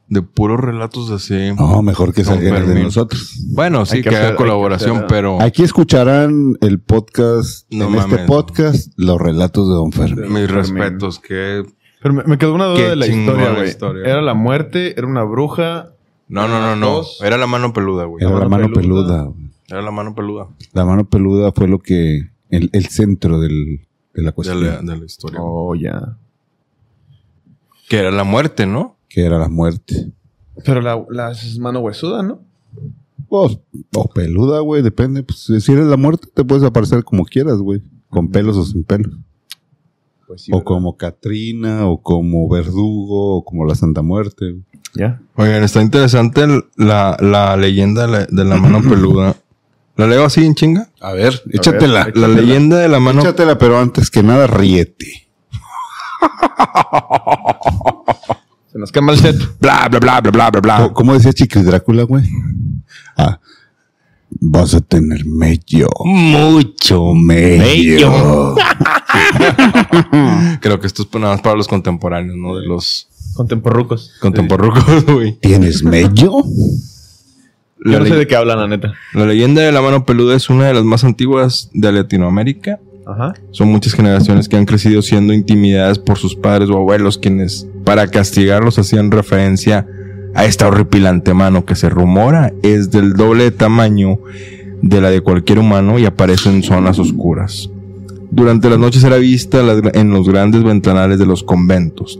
[0.09, 1.51] de puros relatos así.
[1.57, 3.39] No, mejor que salgan de nosotros.
[3.53, 6.79] Bueno, sí, Hay que, que hacer- haga hay que colaboración, hacer- pero Aquí escucharán el
[6.79, 10.33] podcast, No en este podcast, los relatos de Don Fermín.
[10.33, 10.55] mis Fermín.
[10.81, 11.63] respetos, que
[12.01, 13.75] Pero me, me quedó una duda de la historia, güey.
[14.03, 15.89] Era la muerte, era una bruja.
[16.27, 16.89] no, no, no, no.
[16.97, 17.19] Dos.
[17.23, 18.23] Era la mano peluda, güey.
[18.25, 19.03] Era la mano mano peluda.
[19.07, 19.23] peluda.
[19.25, 19.49] güey.
[19.71, 23.81] Era la mano peluda La mano peluda fue lo que, el, el centro del,
[24.15, 25.39] de la de cuestión, la, de la historia.
[25.41, 26.17] Oh, ya.
[27.87, 28.95] Que era la muerte, ¿no?
[29.09, 30.11] Que era la muerte.
[30.63, 32.41] Pero la, la es mano huesuda, ¿no?
[33.29, 33.49] O,
[33.95, 35.23] o peluda, güey, depende.
[35.23, 37.81] Pues, si eres la muerte, te puedes aparecer como quieras, güey.
[38.09, 39.13] Con pelos o sin pelos.
[40.27, 40.51] Pues sí.
[40.51, 40.65] o ¿verdad?
[40.65, 44.51] como Catrina, o como Verdugo, o como la Santa Muerte.
[44.51, 44.63] güey.
[44.95, 45.21] Ya.
[45.35, 49.35] Oigan, está interesante el- la, la leyenda de la, mano peluda.
[49.95, 50.89] ¿La leo así en chinga?
[51.01, 52.05] A ver, échatela.
[52.05, 53.21] ver, La leyenda de la mano...
[53.21, 55.27] Échatela, pero antes que nada, ríete.
[58.71, 59.35] Se nos quema el set.
[59.59, 60.77] Bla, bla, bla, bla, bla, bla, bla.
[60.77, 62.23] ¿Cómo- ¿Cómo decía Chiqui Drácula, güey?
[63.17, 63.39] Ah,
[64.39, 65.87] vas a tener mello.
[66.05, 68.55] Mucho Mello.
[70.61, 72.55] Creo que esto es nada más para los contemporáneos, ¿no?
[72.57, 74.11] De los Contemporrucos.
[74.21, 75.39] contemporrucos, güey.
[75.39, 76.43] ¿Tienes mello?
[77.85, 78.93] Yo no sé de qué hablan, la neta.
[79.13, 82.79] la leyenda de la mano peluda es una de las más antiguas de Latinoamérica.
[83.51, 88.07] Son muchas generaciones que han crecido siendo intimidadas por sus padres o abuelos, quienes para
[88.07, 89.87] castigarlos hacían referencia
[90.35, 94.19] a esta horripilante mano que se rumora es del doble tamaño
[94.81, 97.69] de la de cualquier humano y aparece en zonas oscuras.
[98.31, 99.59] Durante las noches era vista
[99.93, 102.19] en los grandes ventanales de los conventos.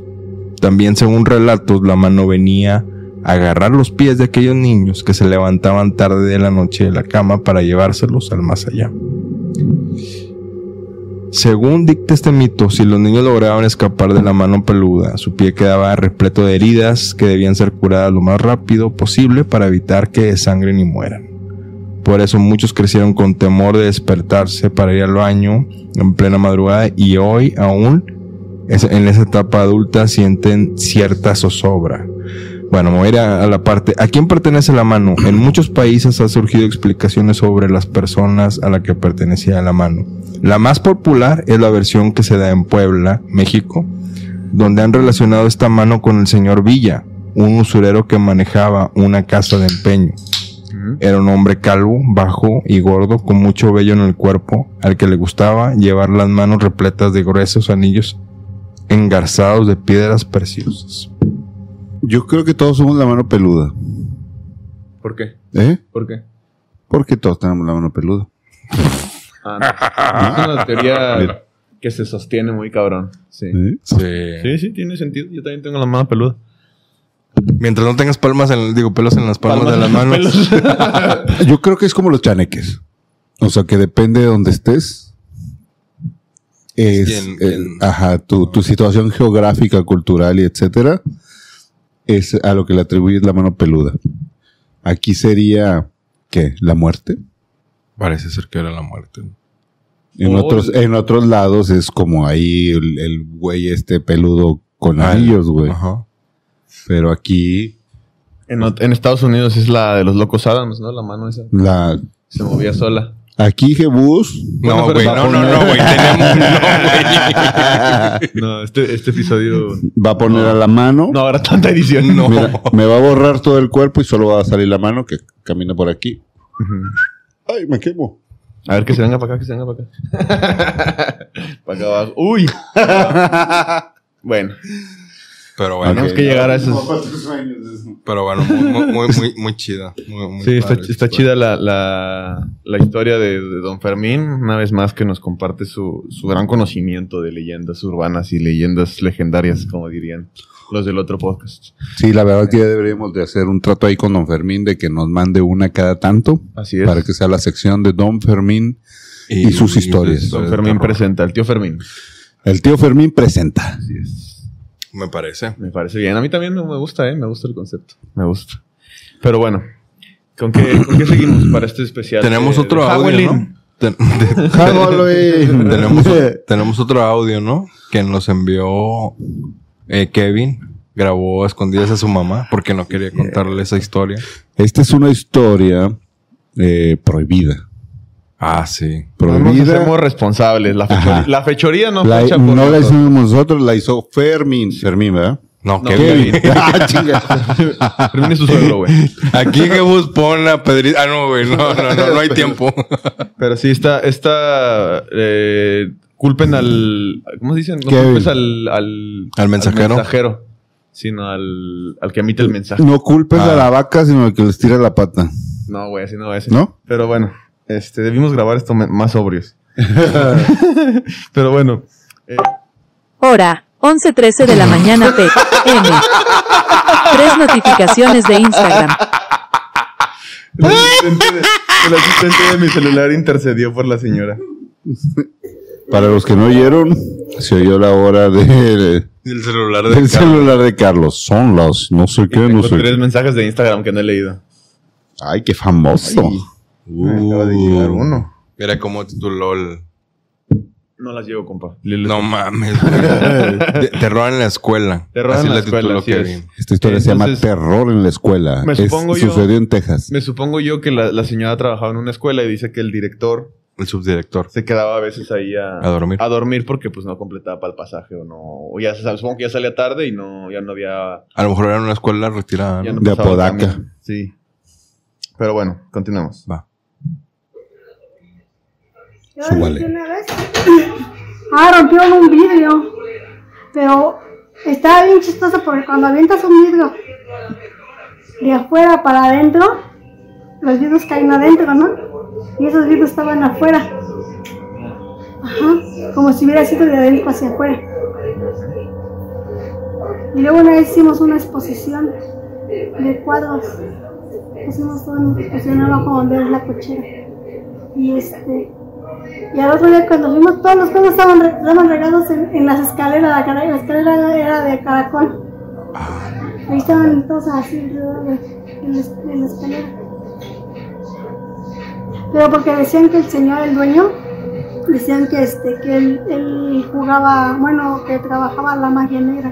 [0.59, 2.83] También según relatos la mano venía
[3.23, 6.91] a agarrar los pies de aquellos niños que se levantaban tarde de la noche de
[6.91, 8.91] la cama para llevárselos al más allá.
[11.31, 15.53] Según dicta este mito, si los niños lograban escapar de la mano peluda, su pie
[15.53, 20.21] quedaba repleto de heridas que debían ser curadas lo más rápido posible para evitar que
[20.21, 21.29] desangren y mueran.
[22.03, 26.89] Por eso muchos crecieron con temor de despertarse para ir al baño en plena madrugada
[26.95, 28.03] y hoy aún
[28.67, 32.07] en esa etapa adulta sienten cierta zozobra.
[32.71, 33.93] Bueno, voy a ir a, a la parte.
[33.97, 35.15] ¿A quién pertenece la mano?
[35.25, 40.05] En muchos países han surgido explicaciones sobre las personas a la que pertenecía la mano.
[40.41, 43.85] La más popular es la versión que se da en Puebla, México,
[44.51, 47.03] donde han relacionado esta mano con el señor Villa,
[47.35, 50.13] un usurero que manejaba una casa de empeño.
[50.99, 55.07] Era un hombre calvo, bajo y gordo, con mucho vello en el cuerpo, al que
[55.07, 58.19] le gustaba llevar las manos repletas de gruesos anillos
[58.87, 61.11] engarzados de piedras preciosas.
[62.01, 63.73] Yo creo que todos somos la mano peluda.
[65.01, 65.35] ¿Por qué?
[65.53, 65.77] ¿Eh?
[65.91, 66.21] ¿Por qué?
[66.87, 68.27] Porque todos tenemos la mano peluda.
[69.43, 70.43] Ah, no.
[70.43, 71.43] Es una teoría
[71.81, 73.11] que se sostiene muy cabrón.
[73.29, 73.47] Sí.
[73.47, 73.77] ¿Eh?
[73.83, 75.27] Sí, sí, tiene sentido.
[75.31, 76.35] Yo también tengo la mano peluda.
[77.59, 80.49] Mientras no tengas palmas en, digo, pelos en las palmas, de las manos.
[81.47, 82.81] Yo creo que es como los chaneques.
[83.39, 85.13] O sea, que depende de donde estés.
[86.75, 91.01] Es, eh, ajá, tu, tu situación geográfica, cultural y etcétera,
[92.17, 93.93] es a lo que le atribuyes la mano peluda.
[94.83, 95.89] Aquí sería,
[96.29, 96.55] ¿qué?
[96.61, 97.17] ¿La muerte?
[97.97, 99.21] Parece ser que era la muerte.
[100.17, 105.01] En, Oh, otros, en otros lados es como ahí el, el güey este peludo con
[105.01, 105.69] Ah, anillos, güey.
[105.71, 106.05] Ajá.
[106.87, 107.77] Pero aquí
[108.47, 110.91] En, en Estados Unidos es la de los locos Adams, ¿no?
[110.91, 111.43] La mano esa.
[111.51, 111.99] la...
[112.29, 113.13] Se movía sola.
[113.39, 114.43] Aquí Jebus.
[114.61, 115.77] No, güey, no, no, no, güey.
[115.77, 116.59] Tenemos, no,
[118.19, 118.29] güey.
[118.33, 119.69] No, este, este episodio
[120.05, 121.09] Va a poner a la mano.
[121.13, 122.15] no habrá tanta edición.
[122.17, 122.27] No.
[122.27, 125.05] Mira, me va a borrar todo el cuerpo y solo va a salir la mano
[125.05, 126.21] que camina por aquí.
[127.47, 128.19] Ay, me quemo.
[128.67, 131.29] A ver, que se venga para acá, que se venga para acá.
[131.65, 132.13] para acá abajo.
[132.17, 132.45] ¡Uy!
[134.21, 134.53] bueno,
[135.59, 136.73] Pero bueno, tenemos que llegar a esos...
[138.05, 139.93] pero bueno, muy, muy, muy, muy, chida.
[140.07, 144.55] Muy, muy Sí, está, está chida la, la, la historia de, de Don Fermín, una
[144.55, 149.65] vez más que nos comparte su, su gran conocimiento de leyendas urbanas y leyendas legendarias,
[149.65, 150.29] como dirían
[150.71, 151.73] los del otro podcast.
[151.97, 154.77] Sí, la verdad que ya deberíamos de hacer un trato ahí con Don Fermín de
[154.77, 156.85] que nos mande una cada tanto Así es.
[156.87, 158.79] para que sea la sección de Don Fermín.
[159.27, 160.29] Y sus historias.
[160.29, 161.79] Don Fermín presenta, el tío Fermín.
[162.45, 163.73] El tío Fermín presenta.
[163.73, 164.28] Así es.
[164.93, 165.53] Me parece.
[165.57, 166.15] Me parece bien.
[166.17, 167.15] A mí también me gusta, ¿eh?
[167.15, 167.95] Me gusta el concepto.
[168.15, 168.61] Me gusta.
[169.21, 169.61] Pero bueno,
[170.37, 172.21] ¿con qué, ¿con qué seguimos para este especial?
[172.23, 173.33] Tenemos de- otro de audio?
[173.33, 173.53] ¿no?
[173.77, 175.69] Ten- de- Halloween.
[175.69, 176.05] tenemos,
[176.47, 177.67] tenemos otro audio, ¿no?
[177.91, 179.13] Que nos envió
[179.87, 180.59] eh, Kevin.
[180.95, 184.17] Grabó a escondidas a su mamá porque no quería contarle esa historia.
[184.57, 185.95] Esta es una historia
[186.57, 187.68] eh, prohibida.
[188.39, 188.99] Ah, sí.
[189.05, 189.75] No Prohibida.
[189.77, 190.75] hacemos responsables.
[190.75, 192.85] La fechoría, la no La- fue hecha por no la nosotros.
[192.85, 194.71] hicimos nosotros, la hizo Fermín.
[194.71, 195.39] Fermín, ¿verdad?
[195.61, 196.31] No, No, Kevin.
[196.31, 196.51] Kevin.
[196.55, 197.19] ah, chinga.
[198.11, 198.91] Fermín es su suegro, güey.
[199.33, 200.97] Aquí Jebus pone a Pedrito.
[201.01, 201.45] Ah, no, güey.
[201.45, 202.73] No, no, no, no hay tiempo.
[203.37, 207.79] Pero sí, está, está, eh, culpen al, ¿cómo se dicen?
[207.83, 208.05] No Kevin.
[208.05, 209.95] culpes al, al, Al mensajero.
[209.95, 210.45] mensajero,
[210.93, 212.81] sino al, al que emite el mensaje.
[212.81, 213.51] No culpes Ah.
[213.51, 215.29] a la vaca, sino al que les tira la pata.
[215.67, 216.49] No, güey, así no es.
[216.49, 216.79] ¿No?
[216.87, 217.33] Pero bueno,
[217.69, 219.55] este, debimos grabar esto más sobrios.
[221.33, 221.83] Pero bueno,
[222.27, 222.35] eh,
[223.19, 225.89] Hora, 11.13 de la mañana PM.
[227.13, 228.89] Tres notificaciones de Instagram.
[230.57, 231.41] el asistente, de,
[231.87, 234.37] el asistente de mi celular intercedió por la señora.
[235.91, 236.95] Para los que no oyeron,
[237.39, 240.11] se oyó la hora de, El celular de del Carlos.
[240.11, 241.23] celular de Carlos.
[241.23, 244.41] Son las no sé qué, no sé tres mensajes de Instagram que no he leído.
[245.21, 246.29] Ay, qué famoso.
[246.89, 248.33] Me acaba de llegar uno.
[248.57, 249.81] Mira cómo tituló el.
[250.97, 251.77] No las llevo, compa.
[251.83, 252.77] No mames.
[253.79, 255.07] Te- Terror en la escuela.
[255.13, 256.17] Terror Así en la escuela, así es.
[256.17, 256.45] Kevin.
[256.57, 258.63] Esta historia se llama Terror en la escuela.
[258.65, 260.11] me Es- supongo yo- sucedió en Texas.
[260.11, 262.91] Me supongo yo que la, la señora trabajaba en una escuela y dice que el
[262.91, 264.49] director El subdirector.
[264.49, 266.17] se quedaba a veces ahí a, A dormir.
[266.21, 268.35] a dormir porque pues no completaba para el pasaje o no.
[268.37, 271.13] O ya se- supongo que ya salía tarde y no, ya no había.
[271.13, 272.99] A lo mejor era una escuela retirada, ya ¿no?
[272.99, 273.79] no De Apodaca.
[274.01, 274.33] Sí.
[275.37, 276.45] Pero bueno, continuamos.
[276.51, 276.65] Va.
[279.41, 279.85] Súbale.
[279.85, 280.25] Una vez.
[281.51, 282.93] Ah, rompieron un vidrio.
[283.73, 284.19] Pero
[284.65, 286.91] estaba bien chistoso porque cuando avientas un vidrio
[288.41, 289.77] de afuera para adentro,
[290.61, 291.89] los vidrios caen adentro, ¿no?
[292.59, 293.77] Y esos vidrios estaban afuera.
[295.41, 297.81] Ajá, como si hubiera sido de adentro hacia afuera.
[300.35, 302.11] Y luego una vez hicimos una exposición
[302.67, 303.65] de cuadros.
[304.67, 307.03] Hicimos toda una exposición abajo donde es la cochera.
[307.95, 308.78] Y este.
[309.53, 312.79] Y al otro día cuando fuimos, todos los cuadros estaban, estaban regados en, en las
[312.79, 315.43] escaleras, la, la escalera era de caracol.
[316.69, 319.87] Ahí estaban todos así de la, escalera.
[322.31, 324.11] Pero porque decían que el señor, el dueño,
[324.87, 329.51] decían que este, que él, él jugaba, bueno, que trabajaba la magia negra.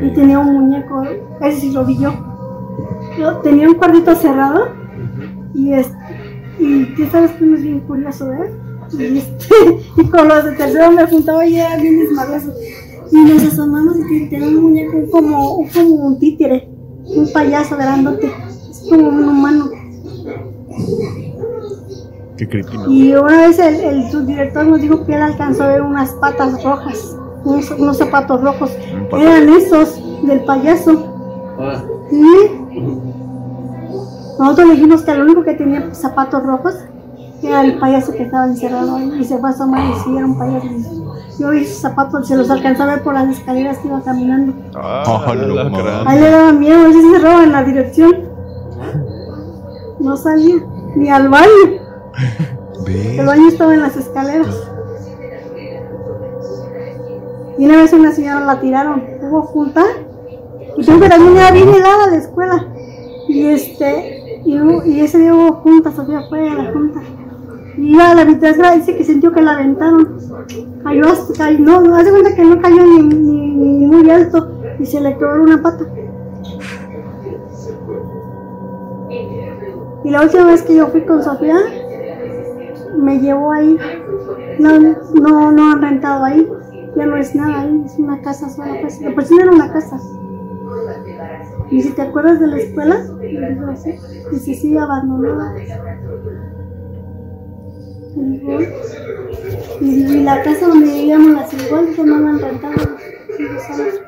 [0.00, 1.04] Y tenía un muñeco,
[1.40, 2.12] ese sí lo vi yo.
[3.18, 4.68] Yo tenía un cuartito cerrado
[5.54, 5.96] y este,
[6.58, 8.50] y tú sabes que es bien curioso, ¿eh?
[8.98, 9.54] Y, este,
[9.96, 12.52] y con los de tercero me juntaba y era bien desmadroso.
[13.10, 16.68] Y nos asomamos y tenía un muñeco como, un- como un títere,
[17.04, 18.30] un payaso grandote,
[18.70, 19.70] es como un humano.
[22.36, 22.60] Qué.
[22.88, 26.62] Y una vez el, el subdirector nos dijo que él alcanzó a ver unas patas
[26.64, 28.70] rojas, unos, unos zapatos rojos.
[29.12, 29.20] Un.
[29.20, 31.14] Eran esos del payaso.
[32.10, 32.50] Sí.
[34.38, 36.74] Nosotros le dijimos que el único que tenía zapatos rojos
[37.48, 39.12] era el payaso que estaba encerrado ahí.
[39.20, 40.66] Y se fue a asomar y sí, era un payaso.
[41.38, 44.52] Yo vi sus zapatos, se los alcanzó a ver por las escaleras que iba caminando.
[44.76, 45.82] Ah, Oh, no la mames.
[45.84, 48.12] gran- Ahí le daba miedo, él se cerraba en la dirección.
[50.00, 50.56] No salía,
[50.96, 51.46] ni al baño.
[52.88, 54.48] El baño estaba en las escaleras.
[57.58, 59.82] Y una vez una señora la tiraron, hubo junta.
[60.76, 62.66] Y que también era bien helada la escuela.
[63.28, 64.56] Y este, y,
[64.90, 67.00] y ese día hubo junta, Sofía fue a la junta.
[67.76, 70.18] Y iba a la mitad dice que sintió que la aventaron.
[70.82, 71.04] Cayó
[71.58, 75.62] no, hace cuenta que no cayó ni, ni, muy alto y se le quebró una
[75.62, 75.86] pata.
[80.04, 81.56] Y la última vez que yo fui con Sofía,
[82.96, 83.78] me llevó ahí.
[84.58, 86.48] No, no, no han rentado ahí.
[86.96, 88.76] Ya no es nada ahí, es una casa sola.
[88.80, 89.00] Pues.
[89.00, 89.98] De por sí no era una casa.
[91.70, 92.96] Y si te acuerdas de la escuela,
[93.70, 93.94] así,
[94.30, 95.54] dice sí, abandonada.
[99.80, 104.00] Y la casa donde vivíamos las igual, que no la sabes.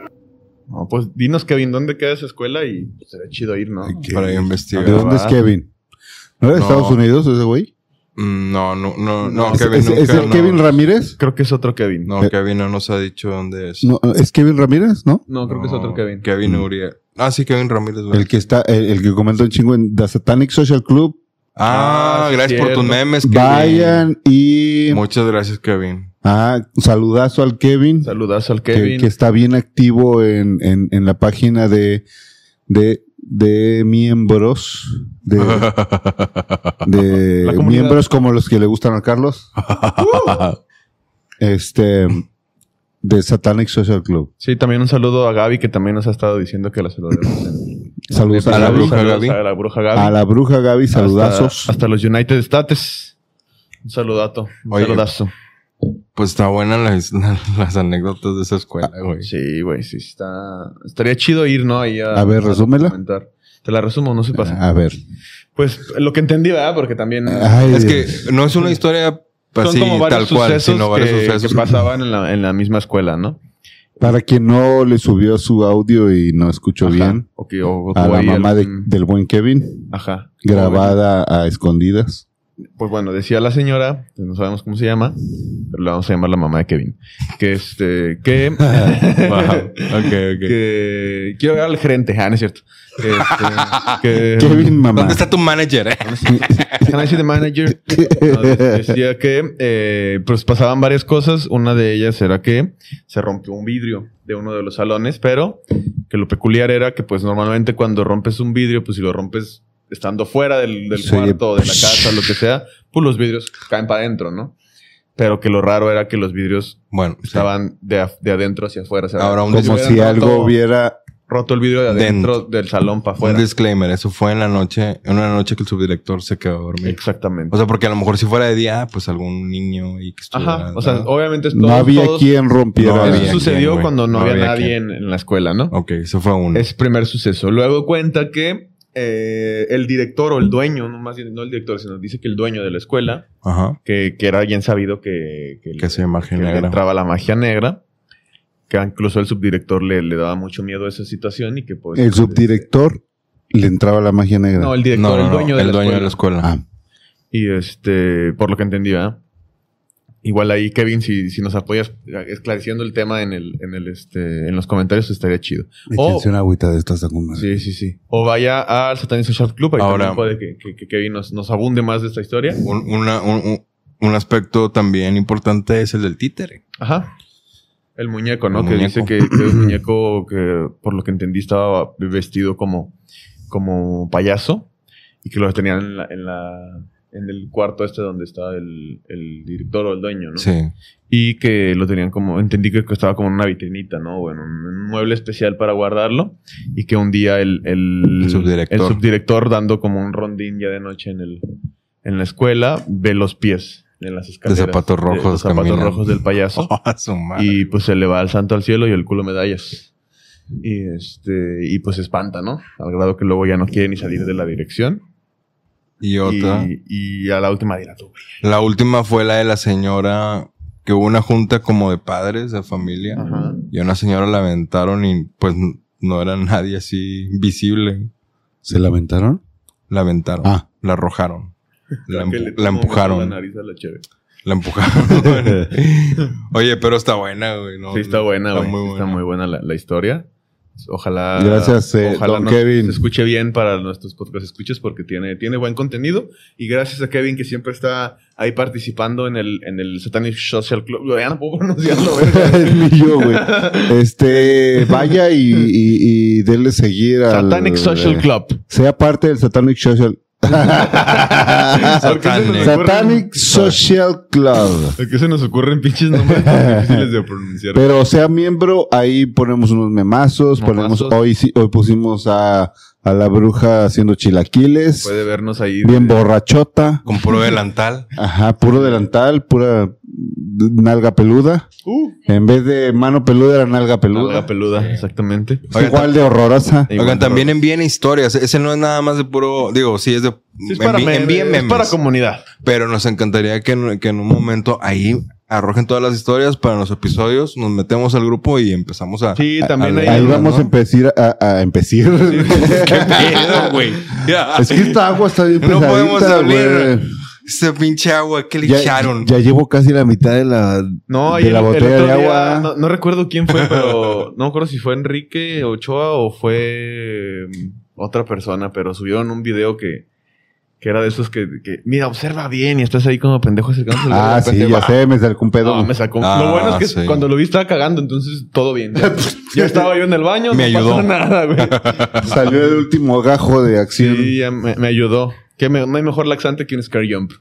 [0.69, 2.65] No, pues dinos, Kevin, ¿dónde queda esa escuela?
[2.65, 3.87] Y pues, será chido ir, ¿no?
[4.13, 4.85] Para investigar.
[4.85, 5.29] ¿De dónde es va.
[5.29, 5.73] Kevin?
[6.41, 6.67] ¿No era de No.
[6.69, 7.75] Estados Unidos ese güey?
[8.17, 11.17] Mm, No, no, no, no, ¿Es, Kevin es- nunca es el no- Kevin Ramírez?
[11.17, 12.07] Creo que es otro Kevin.
[12.07, 13.83] No, Kevin no nos ha dicho dónde es.
[13.85, 15.23] No, ¿Es Kevin Ramírez, no?
[15.27, 16.21] No, creo que es otro Kevin.
[16.23, 16.95] Kevin Uriel.
[17.17, 18.03] Ah, sí, Kevin Ramírez.
[18.03, 18.21] güey.
[18.21, 21.17] El que está, el, el que comentó un chingo en The Satanic Social Club.
[21.57, 23.37] Ah, Ah, gracias por tus memes, Kevin.
[23.39, 24.91] Vayan y...
[24.95, 26.13] Muchas gracias, Kevin.
[26.25, 28.03] Ah, saludazo al Kevin.
[28.03, 29.01] Saludazo al que, Kevin.
[29.01, 32.05] que está bien activo en, en, en la página de,
[32.67, 35.07] de, de miembros.
[35.23, 35.37] De,
[37.65, 39.53] miembros como los que le gustan a Carlos.
[41.41, 42.07] Este.
[43.03, 44.33] De Satanic Social Club.
[44.39, 47.27] Sí, también un saludo a Gaby, que también nos ha estado diciendo que la saludemos.
[48.11, 49.29] Saludos a, A la bruja Gaby.
[49.29, 49.99] A la bruja Gaby.
[50.01, 51.69] A la bruja Gaby, Hasta- saludazos.
[51.71, 53.17] Hasta, los United States.
[53.83, 54.49] Un saludato.
[54.65, 54.85] Un Oye.
[54.87, 55.29] saludazo.
[56.15, 57.13] Pues está buena las,
[57.59, 59.23] las anécdotas de esa escuela, güey.
[59.23, 60.27] Sí, güey, sí está.
[60.85, 61.81] Estaría chido ir, ¿no?
[61.81, 62.91] Ahí a, A ver, resúmela.
[62.91, 63.29] comentar.
[63.63, 64.57] Te la resumo, no se pasa.
[64.69, 64.93] A ver.
[65.55, 66.75] Pues lo que entendí, ¿verdad?
[66.75, 69.21] Porque también Ay, Es que no es una historia
[69.55, 71.51] son así como varios tal cual, sucesos sino varios que, sucesos.
[71.53, 73.41] que pasaban en la, en la misma escuela, ¿no?
[74.05, 76.95] Para quien no le subió su audio y no escuchó Ajá.
[76.95, 77.47] bien, o-
[77.93, 80.31] o a la mamá de- del buen Kevin, Ajá.
[80.43, 82.29] grabada a escondidas.
[82.77, 85.13] Pues bueno, decía la señora, que no sabemos cómo se llama,
[85.73, 86.97] pero le vamos a llamar la mamá de Kevin.
[87.39, 88.47] Que este, que.
[88.59, 89.57] Ajá.
[89.57, 90.41] Ok, ok.
[90.41, 92.61] que quiero ver al gerente, ah, no es cierto.
[92.99, 93.19] Este,
[94.03, 95.01] que, Kevin, mamá.
[95.01, 95.89] ¿Dónde está tu manager?
[95.89, 95.97] eh?
[96.89, 97.83] Can I see the manager?
[98.21, 101.47] No, decía que eh, pues pasaban varias cosas.
[101.47, 102.75] Una de ellas era que
[103.07, 105.61] se rompió un vidrio de uno de los salones, pero
[106.09, 109.65] que lo peculiar era que pues normalmente cuando rompes un vidrio, pues si lo rompes
[109.95, 111.09] estando fuera del, del Sí.
[111.11, 114.57] cuarto de la casa, lo que sea, pues los vidrios caen para adentro, ¿no?
[115.17, 117.29] Pero que lo raro era que los vidrios Bueno, sí.
[117.29, 119.07] estaban de, de adentro hacia afuera.
[119.07, 122.49] o sea, Ahora, un como si roto- algo hubiera roto el vidrio de adentro Dentro.
[122.51, 123.39] del salón para un afuera.
[123.39, 123.91] disclaimer.
[123.91, 126.89] Eso fue en la noche, en una noche que el subdirector se quedó a dormir.
[126.89, 127.55] Exactamente.
[127.55, 130.13] O sea, porque a lo mejor si fuera de día, ah, pues algún niño y
[130.15, 130.55] que estuviera...
[130.55, 130.73] Ajá.
[130.77, 132.95] O sea, obviamente no había todos- quien rompiera.
[132.95, 135.65] No Eso sucedió quien, cuando no, No había, había nadie en, en la escuela, ¿no?
[135.73, 136.59] Ok, eso fue uno.
[136.59, 137.51] Es primer suceso.
[137.51, 141.79] Luego cuenta que eh, el director o el dueño, no más bien, no el director,
[141.81, 143.81] sino dice que el dueño de la escuela, Ajá.
[143.85, 146.67] que, que era bien sabido que, que, Que magia que le negra.
[146.69, 147.83] entraba la magia negra,
[148.69, 151.99] que incluso el subdirector le, le daba mucho miedo a esa situación y que pues...
[152.01, 153.03] El subdirector
[153.51, 154.61] le entraba la magia negra.
[154.61, 156.37] No, el director, No, no, el no, dueño, de, el la dueño escuela.
[156.39, 156.65] de la escuela.
[156.65, 156.67] Ah,
[157.31, 159.19] Y este, por lo que entendí, ¿verdad?
[160.27, 161.93] Igual ahí, Kevin, si, si nos apoyas
[162.29, 165.67] esclareciendo el tema en el, en el, este, en los comentarios, estaría chido.
[165.99, 167.37] O, una agüita de estas comer.
[167.37, 167.99] sí, sí, sí.
[168.09, 171.33] O vaya al Satanic Social Club, ahí Ahora- también puede que, que- que Kevin nos,
[171.35, 172.55] nos abunde más de esta historia.
[172.57, 173.65] Un, una- un, un-
[174.01, 176.65] un aspecto también importante es el del títere.
[176.81, 177.17] Ajá.
[177.97, 178.61] El muñeco, ¿no?
[178.61, 178.87] El que muñeco.
[178.87, 182.93] dice que, que es un muñeco que, por lo que entendí, estaba vestido como,
[183.49, 184.71] como payaso
[185.23, 186.85] y que lo tenían en la, en la,
[187.15, 190.37] en el cuarto este donde estaba el, el director o el dueño, ¿no?
[190.37, 190.51] Sí.
[191.09, 194.19] Y que lo tenían como, entendí que estaba como en una vitrinita, ¿no?
[194.19, 196.39] Bueno, un mueble especial para guardarlo.
[196.75, 198.81] Y que un día el, el, El subdirector.
[198.81, 201.41] el subdirector, dando como un rondín ya de noche en, el,
[202.03, 204.67] en la escuela, ve los pies en las escaleras.
[204.67, 206.67] zapatos rojos los zapatos rojos del payaso.
[206.69, 207.45] Oh, su madre.
[207.47, 209.95] y pues se le va al santo al cielo y el culo medallas.
[210.63, 212.61] Y este, y pues se espanta, ¿no?
[212.79, 215.01] Al grado que luego ya no quiere ni salir de la dirección.
[216.01, 216.67] Y otra.
[216.67, 218.23] Y, y a la última dirá tú, güey.
[218.43, 220.51] La última fue la de la señora
[220.85, 223.17] que hubo una junta como de padres de familia.
[223.19, 223.55] Ajá.
[223.71, 225.55] Y a una señora la aventaron y pues
[226.01, 228.11] no era nadie así visible.
[228.61, 229.43] ¿Se lamentaron?
[229.89, 230.47] La aventaron.
[230.47, 230.69] Ah.
[230.83, 231.55] La arrojaron.
[232.09, 233.19] La, empu- la empujaron.
[233.21, 234.01] La nariz a la chévere.
[234.45, 235.69] La empujaron.
[236.53, 237.79] Oye, pero está buena, güey.
[237.79, 237.95] ¿no?
[237.95, 238.71] Sí, está buena, Está güey.
[238.71, 239.05] muy Sí, buena.
[239.05, 240.27] Está muy buena la, la historia.
[240.89, 241.41] Ojalá.
[241.45, 242.87] Gracias, eh, ojalá don nos- Kevin.
[242.87, 246.29] Se escuche bien para nuestros podcast escuches porque tiene, tiene buen contenido.
[246.57, 250.85] Y gracias a Kevin que siempre está ahí participando en el, en el Satanic Social
[250.85, 251.19] Club.
[251.19, 252.59] Ya no puedo pronunciarlo, verga.
[252.75, 253.37] Ni yo, güey.
[254.01, 257.45] Este, vaya y, y, y denle seguir al...
[257.45, 258.61] Satanic Social Club.
[258.69, 260.19] Sea parte del Satanic Social...
[260.49, 264.95] ¿Por qué se nos ocurren- Satanic Social Club.
[264.97, 267.75] ¿Por qué se nos ocurren pinches nombres tan difíciles de pronunciar?
[267.75, 270.99] Pero sea miembro, ahí ponemos unos memazos, Memazos.
[271.01, 272.73] ponemos, hoy sí, hoy pusimos a,
[273.05, 275.85] a la bruja haciendo chilaquiles, Puede vernos ahí.
[275.85, 278.07] bien borrachota, Con puro delantal.
[278.17, 279.91] ajá, puro delantal, pura
[280.73, 281.69] nalga peluda.
[281.85, 284.33] Uh, En vez de mano peluda era nalga peluda.
[284.33, 285.61] nalga peluda, exactamente.
[285.75, 286.87] Oigan, Igual de horrorosa.
[286.91, 288.35] Oigan, también envíen historias.
[288.35, 289.71] Ese no es nada más de puro.
[289.73, 290.31] Digo, sí es de.
[290.59, 291.69] Sí, es para, me- envíen es memes.
[291.71, 292.41] para comunidad.
[292.65, 295.19] Pero nos encantaría que, en- que en un momento ahí
[295.59, 297.57] arrojen todas las historias para los episodios.
[297.57, 299.35] Nos metemos al grupo y empezamos a.
[299.37, 300.59] Sí, también a- Ahí vamos ¿no?
[300.59, 302.11] a empezar a, a empezar.
[302.87, 303.93] ¿Qué pedo, güey?
[304.59, 307.01] Es que esta agua está bien No podemos abrir.
[307.47, 309.27] Ese pinche agua que le Ya, echaron.
[309.27, 312.07] ya llevo casi la mitad de la, No, ahí de la el- el botella otro
[312.07, 312.61] de día, agua.
[312.63, 317.47] No, no recuerdo quién fue, pero no me acuerdo si fue Enrique Ochoa o fue
[317.49, 320.07] mm, otra persona, pero subieron un video que,
[320.85, 324.11] que era de esos que, que, mira, observa bien y estás ahí como pendejo acercándose.
[324.13, 325.75] Ah, sí, ya sé, me sacó un pedo.
[325.77, 326.21] No, me sacó.
[326.23, 327.07] Ah, lo bueno es que sí.
[327.07, 328.93] cuando lo vi estaba cagando, entonces todo bien.
[328.93, 329.11] Ya,
[329.57, 330.97] ya estaba yo en el baño, Me no ayudó.
[330.97, 331.57] pasó nada, güey.
[332.27, 334.15] Salió el último gajo de acción.
[334.15, 335.33] Sí, ya me, me ayudó.
[335.57, 337.33] Que me- no hay mejor laxante que un Scare Jump.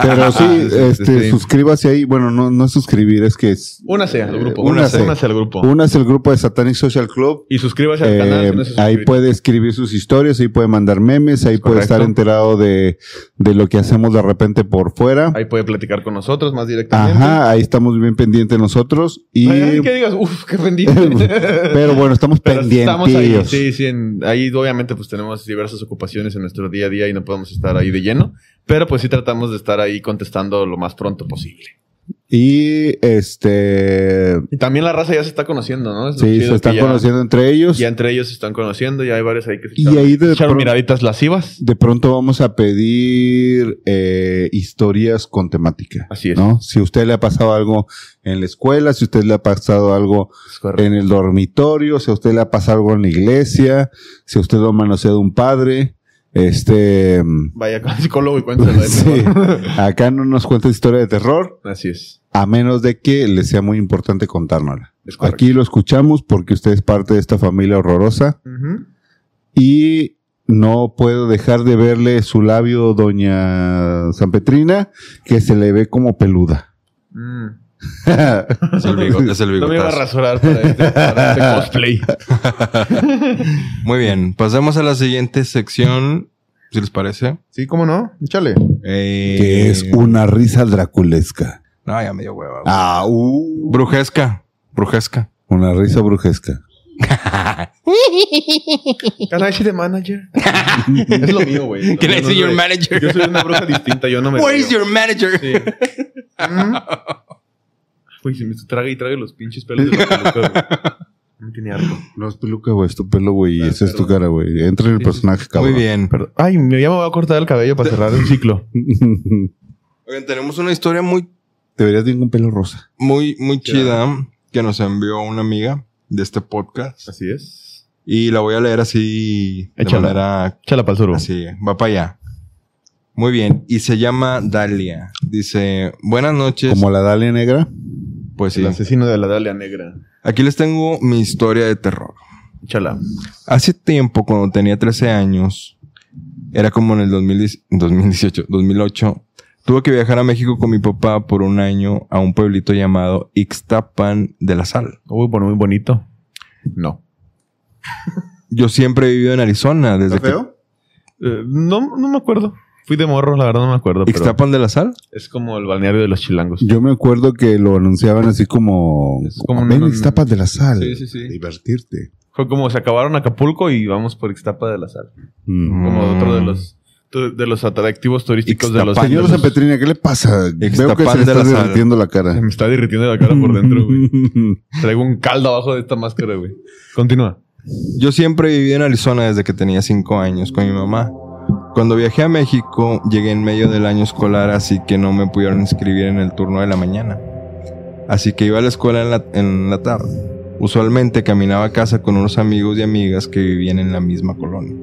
[0.00, 1.30] Pero sí, este, sí.
[1.30, 2.04] suscríbase ahí.
[2.04, 3.82] Bueno, no, no es suscribir, es que es.
[3.86, 4.62] Únase al grupo.
[4.62, 5.02] Únase.
[5.02, 5.60] Únase al grupo.
[5.60, 7.44] Una es el grupo de Satanic Social Club.
[7.50, 8.50] y suscríbase al Eh, canal.
[8.50, 11.94] si no se ahí puede escribir sus historias, ahí puede mandar memes, ahí puede Correcto.
[11.94, 12.98] estar enterado de,
[13.36, 15.32] de lo que hacemos de repente por fuera.
[15.34, 17.22] Ahí puede platicar con nosotros más directamente.
[17.22, 19.22] Ajá, ahí estamos bien pendientes nosotros.
[19.32, 20.92] Y, Ay, ay, que digas, uff, qué pendiente.
[21.72, 23.50] pero bueno, estamos Pero estamos ahí, pendientes.
[23.50, 23.86] sí, sí.
[23.86, 27.52] en- ahí obviamente pues tenemos diversas ocupaciones en nuestro día a día y no podemos
[27.52, 28.32] estar ahí de lleno.
[28.64, 31.64] Pero pues sí tratamos de estar ahí contestando lo más pronto posible.
[32.28, 34.40] Y este.
[34.50, 36.08] Y también la raza ya se está conociendo, ¿no?
[36.08, 37.76] Es Sí, se están ya- conociendo entre ellos.
[37.76, 40.16] Ya entre ellos se están conociendo, ya hay varios ahí que se Y echaron, ahí
[40.16, 41.56] de echaron miraditas lascivas.
[41.62, 46.06] De pronto vamos a pedir eh, historias con temática.
[46.10, 46.38] Así es.
[46.38, 46.58] ¿no?
[46.62, 47.86] Si a usted le ha pasado algo
[48.22, 50.30] en la escuela, si a usted le ha pasado algo
[50.78, 53.90] en el dormitorio, si a usted le ha pasado algo en la iglesia,
[54.24, 55.96] si a usted lo ha manoseado un padre,
[56.32, 57.22] este,
[57.54, 58.72] Vaya con el psicólogo y cuéntalo.
[58.72, 59.24] a él sí,
[59.78, 62.22] acá no nos cuenta historia de terror, Así es.
[62.32, 64.94] a menos de que le sea muy importante contárnosla.
[65.20, 68.86] Aquí lo escuchamos porque usted es parte de esta familia horrorosa Ujú.
[69.54, 70.16] y
[70.46, 74.90] no puedo dejar de verle su labio, doña San Petrina,
[75.24, 76.74] que se le ve como peluda.
[77.10, 77.61] Mm.
[78.06, 79.32] Es el bigote.
[79.32, 79.98] Es el No me iba a bigotazo.
[79.98, 82.00] rasurar para este, para este cosplay.
[83.84, 84.34] Muy bien.
[84.34, 86.28] Pasemos a la siguiente sección.
[86.70, 87.36] Si les parece.
[87.50, 88.12] Sí, ¿cómo no?
[88.22, 88.54] Échale.
[88.84, 91.62] Eh, que es una risa draculesca.
[91.84, 92.60] No, ya me dio hueva.
[92.62, 92.64] güey.
[92.66, 94.42] Ah, uh, Brujesca.
[94.72, 95.28] Brujesca.
[95.48, 96.60] una risa brujesca.
[99.30, 100.28] Can I see the manager?
[101.08, 101.96] es lo mío, güey.
[101.98, 102.56] Can I No, see no, your güey.
[102.56, 103.00] manager?
[103.00, 105.38] Yo soy una bruja distinta, yo no me Where is your manager?
[105.40, 105.52] Sí.
[106.42, 106.74] Mm.
[108.22, 110.50] Güey, se me traga y traga los pinches pelos de la peluca, güey.
[111.42, 111.98] Me tiene harto.
[112.16, 114.62] No es peluca, güey, es tu pelo, güey, y Ah, esa es tu cara, güey.
[114.62, 115.72] Entra en el personaje, cabrón.
[115.72, 116.06] Muy bien.
[116.08, 116.32] Perdón.
[116.36, 118.64] Ay, me, ya me voy a cortar el cabello para cerrar un ciclo.
[120.06, 121.28] Oigan, tenemos una historia muy,
[121.76, 122.90] Deberías tener un pelo rosa.
[122.98, 127.08] muy, muy chida que nos envió una amiga de este podcast.
[127.08, 127.88] Así es.
[128.04, 130.00] Y la voy a leer así de Échala.
[130.02, 131.14] manera Échala para el sur.
[131.14, 132.18] Así, va para allá.
[133.14, 133.64] Muy bien.
[133.68, 135.10] Y se llama Dalia.
[135.22, 136.74] Dice, buenas noches.
[136.74, 137.68] Como la Dalia Negra.
[138.42, 138.60] Pues sí.
[138.60, 139.94] El asesino de la Dalia Negra.
[140.24, 142.14] Aquí les tengo mi historia de terror.
[142.64, 142.98] Échala.
[143.46, 145.78] Hace tiempo, cuando tenía 13 años,
[146.52, 149.24] era como en el 2010 2018, 2008,
[149.64, 153.30] tuve que viajar a México con mi papá por un año a un pueblito llamado
[153.34, 154.98] Ixtapan de la Sal.
[155.06, 156.04] Uy, bueno, muy bonito.
[156.64, 157.00] No.
[158.50, 160.56] Yo siempre he vivido en Arizona desde ¿Está feo?
[161.20, 162.54] Eh, no, no me acuerdo.
[162.86, 164.04] Fui de morro, la verdad no me acuerdo.
[164.04, 164.92] Pero Ixtapan de la Sal.
[165.12, 166.60] es como el balneario de los chilangos.
[166.66, 169.20] Yo me acuerdo que lo anunciaban así como...
[169.26, 170.80] Es como Ven, un- Ixtapas de la sal.
[170.80, 171.28] Sí, sí, sí.
[171.28, 172.10] Divertirte.
[172.32, 175.10] Fue como se acabaron Acapulco y vamos por Ixtapa de la Sal.
[175.46, 175.84] Mm.
[175.84, 176.16] Como Mm.
[176.16, 176.78] otro de los
[177.14, 179.08] de los atractivos turísticos de los Ixtapan.
[179.10, 180.44] Señor de los- San Petrina, ¿qué le pasa?
[180.56, 181.62] Veo que Ixtapan se le de está la Sal.
[181.64, 182.40] derritiendo la cara.
[182.40, 184.10] Me está derritiendo la cara por dentro, güey.
[184.80, 186.52] Traigo un caldo abajo de esta máscara, güey.
[186.94, 187.38] Continúa.
[187.98, 191.10] Yo siempre vivido en Arizona desde que tenía 5 años con mi mamá.
[191.74, 195.60] Cuando viajé a México, llegué en medio del año escolar, así que no me pudieron
[195.60, 197.18] inscribir en el turno de la mañana.
[198.08, 200.10] Así que iba a la escuela en la, en la tarde.
[200.60, 204.76] Usualmente caminaba a casa con unos amigos y amigas que vivían en la misma colonia.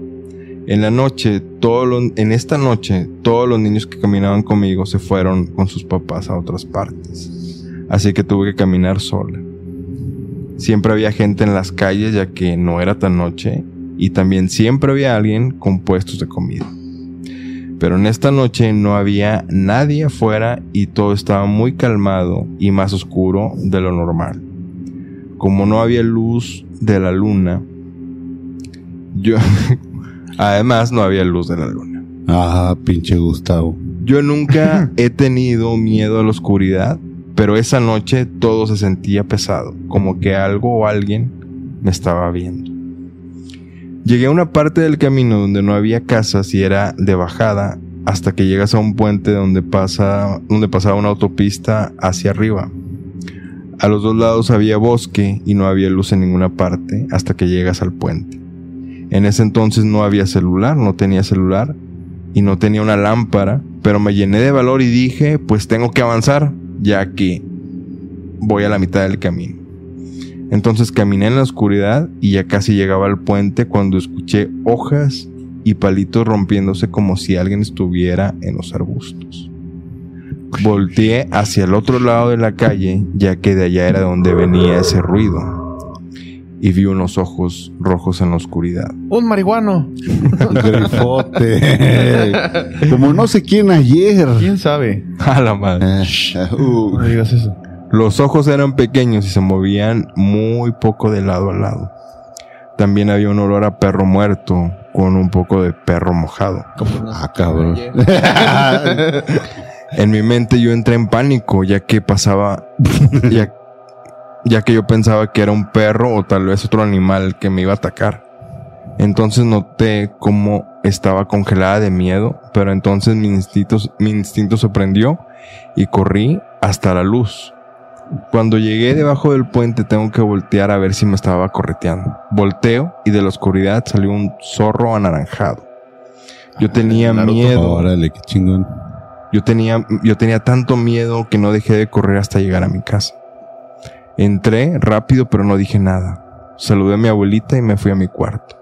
[0.66, 5.46] En la noche, todos en esta noche, todos los niños que caminaban conmigo se fueron
[5.46, 7.66] con sus papás a otras partes.
[7.88, 9.40] Así que tuve que caminar sola.
[10.58, 13.64] Siempre había gente en las calles ya que no era tan noche
[13.98, 16.66] y también siempre había alguien con puestos de comida.
[17.80, 22.94] Pero en esta noche no había nadie afuera y todo estaba muy calmado y más
[22.94, 24.42] oscuro de lo normal.
[25.38, 27.62] Como no había luz de la luna,
[29.16, 29.38] yo,
[30.40, 32.02] Además, no había luz de la luna.
[32.30, 33.76] Ah, pinche Gustavo.
[34.06, 36.98] Yo nunca he tenido miedo a la oscuridad,
[37.36, 41.30] pero esa noche todo se sentía pesado, como que algo o alguien
[41.82, 42.79] me estaba viendo.
[44.10, 48.32] Llegué a una parte del camino donde no había casas y era de bajada hasta
[48.32, 52.72] que llegas a un puente donde pasa donde pasaba una autopista hacia arriba.
[53.78, 57.47] A los dos lados había bosque y no había luz en ninguna parte hasta que
[57.47, 58.39] llegas al puente.
[59.12, 61.76] En ese entonces no había celular, no tenía celular
[62.34, 66.01] y no tenía una lámpara, pero me llené de valor y dije, pues tengo que
[66.01, 66.51] avanzar,
[66.82, 67.43] ya que
[68.39, 69.69] voy a la mitad del camino.
[70.52, 75.28] Entonces caminé en la oscuridad y ya casi llegaba al puente cuando escuché hojas
[75.64, 79.52] y palitos rompiéndose como si alguien estuviera en los arbustos.
[80.64, 84.80] Volteé hacia el otro lado de la calle, ya que de allá era donde venía
[84.80, 85.88] ese ruido.
[86.62, 88.91] Y vi unos ojos rojos en la oscuridad.
[89.10, 89.88] Un marihuano.
[90.52, 92.32] Grifote.
[92.89, 94.28] Como no sé quién ayer.
[94.39, 95.06] ¿Quién sabe?
[95.20, 95.86] A la madre.
[96.36, 97.56] Ah, uh, No digas eso.
[97.90, 101.92] Los ojos eran pequeños y se movían muy poco de lado a lado.
[102.78, 106.66] También había un olor a perro muerto con un poco de perro mojado.
[107.08, 107.78] ah, cabrón.
[109.92, 112.64] En mi mente yo entré en pánico ya que pasaba,
[113.32, 113.54] ya,
[114.46, 117.64] ya que yo pensaba que era un perro o tal vez otro animal que me
[117.64, 118.24] iba a atacar.
[119.00, 125.20] Entonces noté cómo estaba congelada de miedo, pero entonces mi instinto, mi instinto se prendió
[125.76, 127.54] y corrí hasta la luz.
[128.32, 132.18] Cuando llegué debajo del puente tengo que voltear a ver si me estaba correteando.
[132.32, 135.64] Volteo y de la oscuridad salió un zorro anaranjado.
[136.60, 137.34] Yo tenía Naruto.
[137.34, 137.72] miedo.
[137.72, 138.68] Órale, qué chingón.
[139.32, 142.82] Yo tenía, yo tenía tanto miedo que no dejé de correr hasta llegar a mi
[142.82, 143.14] casa.
[144.18, 146.53] Entré rápido pero no dije nada.
[146.57, 148.57] Saludé a mi abuelita y me fui a mi cuarto.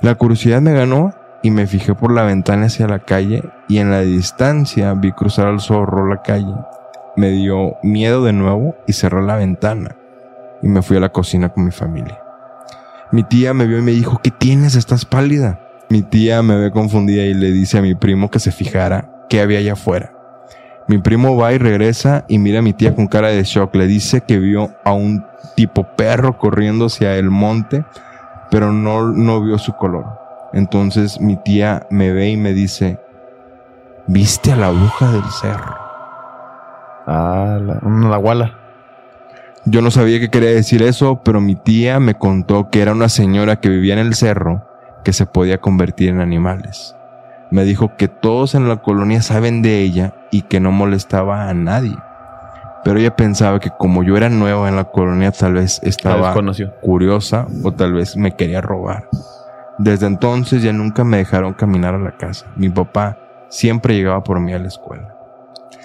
[0.00, 1.12] La curiosidad me ganó
[1.42, 5.46] y me fijé por la ventana hacia la calle y en la distancia vi cruzar
[5.46, 6.54] al zorro la calle.
[7.16, 9.96] Me dio miedo de nuevo y cerré la ventana
[10.62, 12.20] y me fui a la cocina con mi familia.
[13.12, 14.74] Mi tía me vio y me dijo, ¿qué tienes?
[14.74, 15.60] Estás pálida.
[15.88, 19.40] Mi tía me ve confundida y le dice a mi primo que se fijara qué
[19.40, 20.12] había allá afuera.
[20.88, 23.74] Mi primo va y regresa y mira a mi tía con cara de shock.
[23.74, 27.84] Le dice que vio a un tipo perro corriendo hacia el monte,
[28.50, 30.18] pero no, no vio su color.
[30.52, 32.98] Entonces mi tía me ve y me dice,
[34.06, 35.83] ¿viste a la bruja del cerro?
[37.06, 38.58] Ah, la, una nahuala.
[39.66, 43.08] Yo no sabía qué quería decir eso, pero mi tía me contó que era una
[43.08, 44.62] señora que vivía en el cerro
[45.04, 46.96] que se podía convertir en animales.
[47.50, 51.54] Me dijo que todos en la colonia saben de ella y que no molestaba a
[51.54, 51.96] nadie.
[52.84, 56.34] Pero ella pensaba que como yo era nueva en la colonia, tal vez estaba
[56.82, 59.08] curiosa o tal vez me quería robar.
[59.78, 62.46] Desde entonces ya nunca me dejaron caminar a la casa.
[62.56, 63.16] Mi papá
[63.48, 65.13] siempre llegaba por mí a la escuela.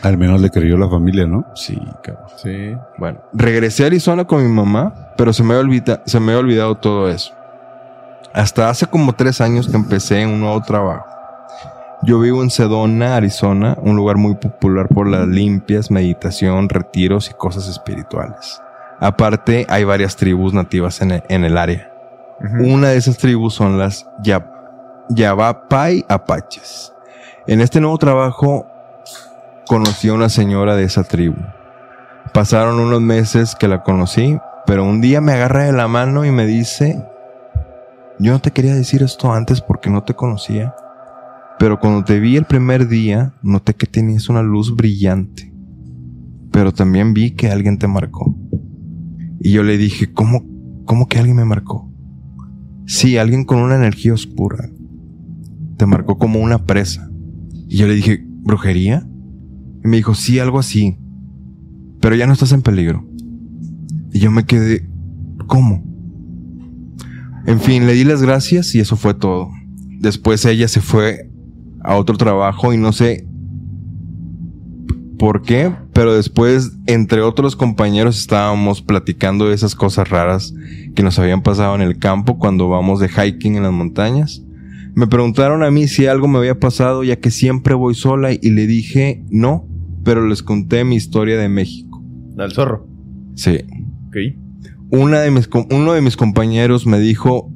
[0.01, 1.45] Al menos le creyó la familia, ¿no?
[1.55, 2.25] Sí, cabrón.
[2.37, 2.75] Sí.
[2.97, 6.39] Bueno, regresé a Arizona con mi mamá, pero se me, había olvida- se me había
[6.39, 7.33] olvidado todo eso.
[8.33, 11.05] Hasta hace como tres años que empecé en un nuevo trabajo.
[12.03, 17.33] Yo vivo en Sedona, Arizona, un lugar muy popular por las limpias, meditación, retiros y
[17.33, 18.61] cosas espirituales.
[19.01, 21.91] Aparte, hay varias tribus nativas en el, en el área.
[22.61, 24.49] Una de esas tribus son las Ya-
[25.09, 26.93] Yavapai Apaches.
[27.47, 28.65] En este nuevo trabajo
[29.69, 31.35] conocí a una señora de esa tribu.
[32.33, 36.31] Pasaron unos meses que la conocí, pero un día me agarra de la mano y
[36.31, 37.05] me dice,
[38.17, 40.73] yo no te quería decir esto antes porque no te conocía,
[41.59, 45.53] pero cuando te vi el primer día, noté que tenías una luz brillante,
[46.51, 48.35] pero también vi que alguien te marcó.
[49.39, 50.47] Y yo le dije, ¿cómo,
[50.85, 51.93] cómo que alguien me marcó?
[52.87, 54.67] Sí, alguien con una energía oscura.
[55.77, 57.07] Te marcó como una presa.
[57.67, 59.05] Y yo le dije, ¿brujería?
[59.83, 60.97] Y me dijo, sí, algo así.
[62.01, 63.05] Pero ya no estás en peligro.
[64.11, 64.89] Y yo me quedé,
[65.47, 65.83] ¿cómo?
[67.45, 69.49] En fin, le di las gracias y eso fue todo.
[69.99, 71.29] Después ella se fue
[71.83, 73.27] a otro trabajo y no sé
[75.17, 80.53] por qué, pero después, entre otros compañeros, estábamos platicando de esas cosas raras
[80.95, 84.41] que nos habían pasado en el campo cuando vamos de hiking en las montañas.
[84.95, 88.49] Me preguntaron a mí si algo me había pasado, ya que siempre voy sola, y
[88.49, 89.67] le dije no,
[90.03, 92.01] pero les conté mi historia de México.
[92.35, 92.87] Del zorro.
[93.35, 93.59] Sí.
[94.07, 94.17] Ok.
[94.91, 97.51] Una de mis, com- uno de mis compañeros me dijo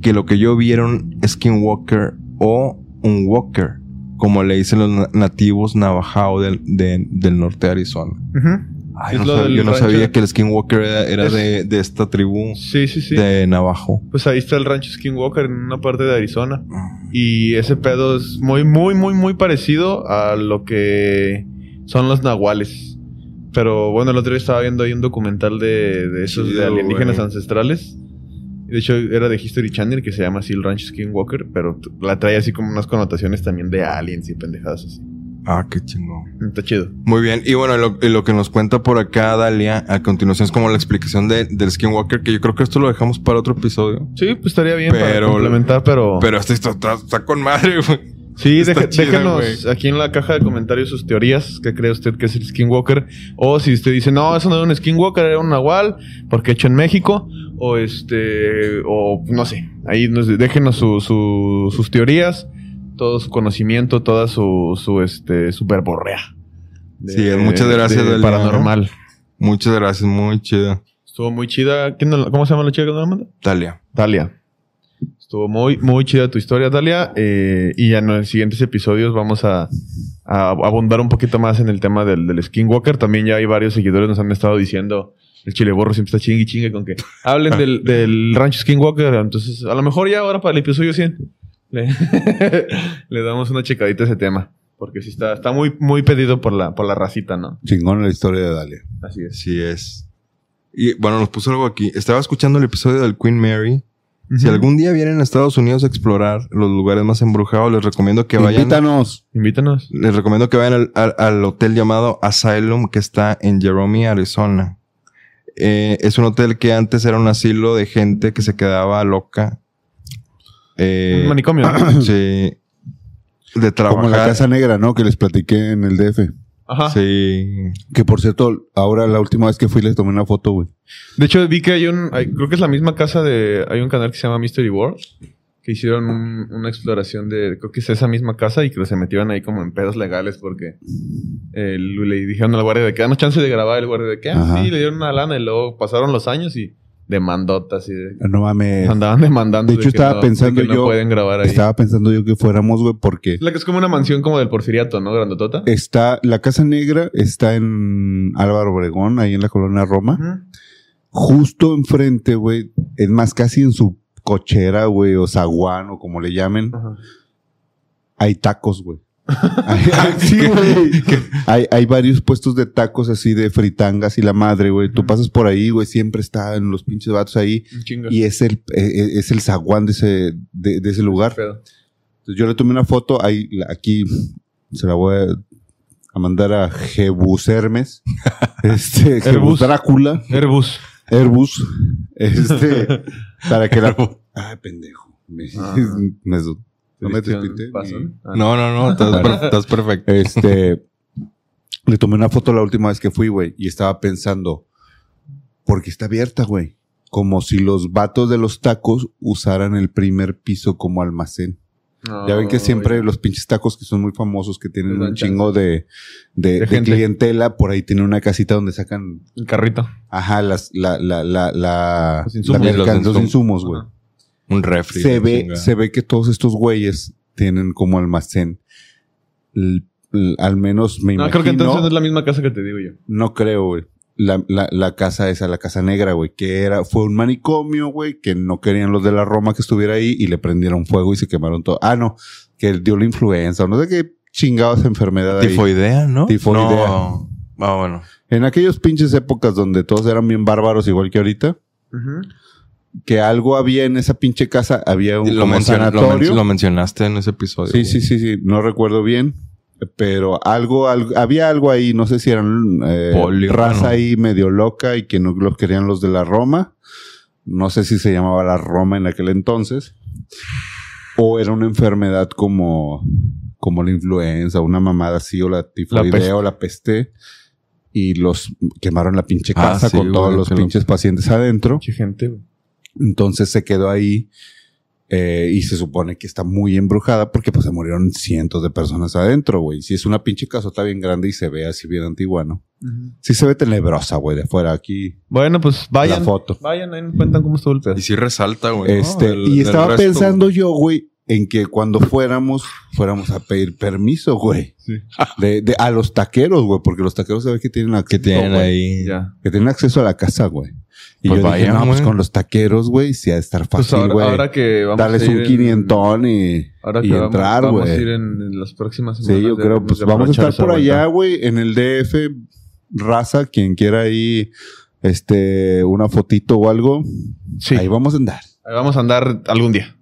[0.00, 3.74] que lo que yo vieron es Skinwalker o un Walker,
[4.16, 8.12] como le dicen los na- nativos Navajo del, de- del norte de Arizona.
[8.94, 11.78] Ay, no sab- del yo no sabía que el Skinwalker era, era Es- de, de
[11.80, 13.16] esta tribu Sí, sí, sí.
[13.16, 14.02] de Navajo.
[14.10, 16.62] Pues ahí está el rancho Skinwalker en una parte de Arizona.
[17.12, 21.46] Y ese pedo es muy, muy, muy, muy parecido a lo que
[21.86, 22.98] son los nahuales.
[23.52, 27.18] Pero bueno, el otro día estaba viendo ahí un documental de, de esos de alienígenas
[27.18, 27.96] ancestrales.
[28.66, 32.18] De hecho, era de History Channel que se llama así el rancho Skinwalker, pero la
[32.18, 35.00] trae así como unas connotaciones también de aliens y pendejadas así.
[35.44, 36.22] Ah, qué chingón.
[36.48, 36.88] Está chido.
[37.04, 40.52] Muy bien, y bueno, lo, lo que nos cuenta por acá Dalia a continuación es
[40.52, 43.52] como la explicación de, del Skinwalker, que yo creo que esto lo dejamos para otro
[43.58, 44.08] episodio.
[44.16, 46.18] Sí, pues estaría bien para Pero- complementar, pero...
[46.20, 48.00] Pero esto está, está- está con madre, güey.
[48.36, 51.60] Sí, Está deje- chida, déjenos aquí en la caja de comentarios sus teorías.
[51.62, 53.06] ¿Qué cree usted que es el Skinwalker?
[53.36, 55.96] O si usted dice, no, eso no era un Skinwalker, era un Nahual,
[56.30, 57.28] porque hecho en México.
[57.58, 59.68] O este, o no sé.
[59.86, 62.48] Ahí nos, déjenos su- su- sus teorías,
[62.96, 66.34] todo su conocimiento, toda su, su este, su verborrea.
[66.98, 68.22] De- Sí, muchas gracias, de Delia.
[68.30, 68.90] Paranormal.
[69.38, 70.82] Muchas gracias, muy chida.
[71.06, 71.96] Estuvo muy chida.
[71.96, 73.26] ¿Quién nos la- ¿Cómo se llama la chica que nos la manda?
[73.42, 73.80] Dalia.
[73.92, 74.41] Dalia.
[75.32, 77.10] Estuvo muy, muy chida tu historia, Dalia.
[77.16, 79.70] eh, y ya en los siguientes episodios vamos a,
[80.26, 82.98] a abundar un poquito más en el tema del, del Skinwalker.
[82.98, 85.14] También ya hay varios seguidores nos han estado diciendo.
[85.46, 89.14] El chile borro siempre está chingue y chingue con que hablen del, del rancho Skinwalker.
[89.14, 91.16] Entonces, a lo mejor ya ahora para el episodio 100
[91.70, 91.88] le,
[93.08, 94.52] le damos una checadita a ese tema.
[94.76, 97.58] Porque sí está, está muy, muy pedido por la, por la racita, ¿no?
[97.64, 98.78] Chingón la historia de Dalia.
[99.00, 99.32] Así es.
[99.32, 100.08] Así es.
[100.74, 101.90] Y bueno, nos puso algo aquí.
[101.94, 103.82] Estaba escuchando el episodio del Queen Mary.
[104.38, 108.26] Si algún día vienen a Estados Unidos a explorar los lugares más embrujados, les recomiendo
[108.26, 108.62] que vayan.
[108.62, 109.26] Invítanos.
[109.34, 109.88] Invítanos.
[109.92, 114.78] Les recomiendo que vayan al, al- al hotel llamado Asylum que está en Jerome, Arizona.
[115.56, 119.60] Eh, es un hotel que antes era un asilo de gente que se quedaba loca.
[120.78, 121.70] Eh, Un manicomio.
[121.70, 122.00] ¿no?
[122.02, 122.56] sí.
[123.54, 124.02] De trabajar.
[124.04, 124.94] Como la Casa Negra, ¿no?
[124.94, 126.30] Que les platiqué en el DF.
[126.72, 126.90] Ajá.
[126.90, 127.70] Sí.
[127.94, 130.68] Que por cierto, ahora la última vez que fui les tomé una foto, güey.
[131.16, 132.10] De hecho, vi que hay un.
[132.12, 133.64] hay- creo que es la misma casa de.
[133.68, 134.98] Hay un canal que se llama Mystery World.
[135.64, 137.56] Que hicieron un- una exploración de.
[137.60, 140.36] Creo que es esa misma casa y que se metieron ahí como en pedos legales
[140.38, 140.74] porque.
[141.52, 143.78] eh, le dijeron al guardia de que danos chance de grabar.
[143.78, 144.30] El guardia de que.
[144.30, 146.74] Ah, sí, le dieron una lana y luego pasaron los años y.
[147.12, 147.92] Demandotas y.
[147.92, 148.88] de- No mames.
[148.88, 149.72] andaban demandando.
[149.72, 151.46] De hecho, estaba no- pensando de que no yo- pueden grabar ahí.
[151.46, 154.48] Estaba pensando yo que fuéramos, güey, porque la que es como una mansión como del
[154.48, 155.12] Porfiriato, ¿no?
[155.12, 155.62] Grandotota.
[155.66, 160.44] está la Casa Negra está en Álvaro Obregón, ahí en la colonia Roma.
[161.10, 166.32] Justo enfrente, güey, es más casi en su cochera, güey, o zaguán, o como le
[166.32, 166.72] llamen,
[168.16, 168.98] hay tacos, güey.
[169.26, 171.02] Hay, hay- sí, güey.
[171.46, 174.92] Hay, hay varios puestos de tacos así de fritangas y la madre, güey.
[174.92, 177.64] Tú pasas por ahí, güey, siempre están los pinches vatos ahí.
[178.10, 181.34] Y es el, eh, es el zaguán de ese, de, de ese lugar.
[181.38, 184.04] Entonces yo le tomé una foto, ahí, aquí
[184.72, 185.26] se la voy a,
[186.14, 188.02] a mandar a Jebus Hermes,
[188.62, 189.60] este, Jebus.
[189.60, 190.78] Drácula, Airbus.
[191.06, 191.66] Airbus,
[192.16, 192.86] este,
[193.48, 193.94] para que la...
[194.34, 195.18] Ay, pendejo.
[195.28, 195.74] Me, Ah.
[196.24, 196.38] me-
[197.02, 197.72] no me ¿Tuviste un despinte.
[197.72, 198.20] pasón?
[198.24, 198.32] Ah.
[198.36, 198.90] No, no, no.
[198.92, 200.12] Estás, per- estás perfecto.
[200.12, 200.86] Este,
[201.86, 204.66] le tomé una foto la última vez que fui, güey, y estaba pensando,
[205.64, 206.76] porque está abierta, güey.
[207.10, 211.58] Como si los vatos de los tacos usaran el primer piso como almacén.
[212.26, 215.52] Ya ven que siempre los pinches tacos que son muy famosos, que tienen un chingo
[215.52, 215.86] de,
[216.34, 216.90] de, De de gente.
[216.90, 219.88] clientela, por ahí tienen una casita donde sacan, El carrito.
[220.08, 222.60] ajá, las, la, la, la, la, Los insumos.
[222.60, 223.82] la mercan- Los los insum- insumos, güey.
[224.48, 225.00] Un refri.
[225.02, 225.60] Se ve, chingada.
[225.60, 228.60] se ve que todos estos güeyes tienen como almacén.
[229.54, 229.82] L-
[230.12, 231.30] l- al menos me No, imagino.
[231.32, 232.92] creo que entonces no es la misma casa que te digo yo.
[233.06, 233.84] No creo, güey.
[234.14, 238.20] La, la, la casa esa, la casa negra, güey, que era, fue un manicomio, güey,
[238.20, 241.16] que no querían los de la Roma que estuviera ahí y le prendieron fuego y
[241.16, 241.78] se quemaron todo.
[241.80, 242.16] Ah, no,
[242.58, 245.48] que dio la influenza, o no sé qué chingados enfermedad ahí.
[245.48, 246.26] Tifoidea, ¿no?
[246.26, 246.66] Tifoidea.
[246.86, 247.30] No.
[247.58, 248.02] Ah, bueno.
[248.28, 251.58] En aquellos pinches épocas donde todos eran bien bárbaros, igual que ahorita,
[253.06, 256.44] que algo había en esa pinche casa, había un Lo, como mencion- lo men- lo
[256.44, 257.72] mencionaste en ese episodio.
[257.72, 259.34] Sí, sí, sí, sí, no recuerdo bien,
[259.96, 264.50] pero algo, algo había algo ahí, no sé si eran eh, Polio, raza ahí medio
[264.50, 266.74] loca y que no los querían los de la Roma.
[267.44, 269.94] No sé si se llamaba la Roma en aquel entonces.
[271.16, 273.04] O era una enfermedad como,
[273.58, 276.32] como la influenza, una mamada así, o la tifoidea peste.
[276.32, 277.12] o la peste.
[277.92, 281.74] Y los quemaron la pinche Ah, casa sí, con todos los pinches pacientes adentro.
[281.74, 282.40] Mucha gente, güey.
[282.98, 284.28] Entonces se quedó ahí
[285.08, 289.14] eh, y se supone que está muy embrujada porque pues se murieron cientos de personas
[289.14, 289.82] adentro, güey.
[289.82, 292.62] Si es una pinche casota bien grande y se ve así bien antigua, ¿no?
[293.20, 295.20] Sí se ve tenebrosa, güey, de fuera aquí.
[295.28, 296.18] Bueno, pues vayan.
[296.20, 296.58] La foto.
[296.60, 297.94] Vayan, ahí nos cuentan cómo estuvo el pedo.
[297.96, 298.90] Y sí resalta, güey.
[298.92, 298.98] ¿no?
[299.00, 302.64] Este, y estaba resto, pensando yo, güey, en que cuando fuéramos,
[302.94, 304.74] fuéramos a pedir permiso, güey.
[305.38, 308.50] De, de- a los taqueros, güey, porque los taqueros saben que tienen acceso, Que tienen
[308.52, 308.62] güey.
[308.64, 309.04] ahí.
[309.06, 309.32] Ya.
[309.44, 310.72] Que tienen acceso a la casa, güey.
[311.24, 312.02] Y Pues yo dije, vayan, no, pues güey.
[312.08, 314.26] con los taqueros, güey, sí ha de estar Pues fácil, ahora, güey.
[314.28, 317.62] ahora que vamos Darles a ir un en- quinientón y, Ahora que y vamos, entrar,
[317.62, 318.02] vamos a güey.
[318.02, 319.40] ir en, en las próximas semanas.
[319.40, 322.14] Sí, yo creo, pues de vamos a estar por allá, güey, en el DF,
[322.90, 324.50] raza, quien quiera ahí,
[325.00, 327.04] este, una fotito o algo.
[327.60, 327.76] Sí.
[327.76, 328.40] Ahí vamos a andar.
[328.64, 329.96] Ahí vamos a andar algún día.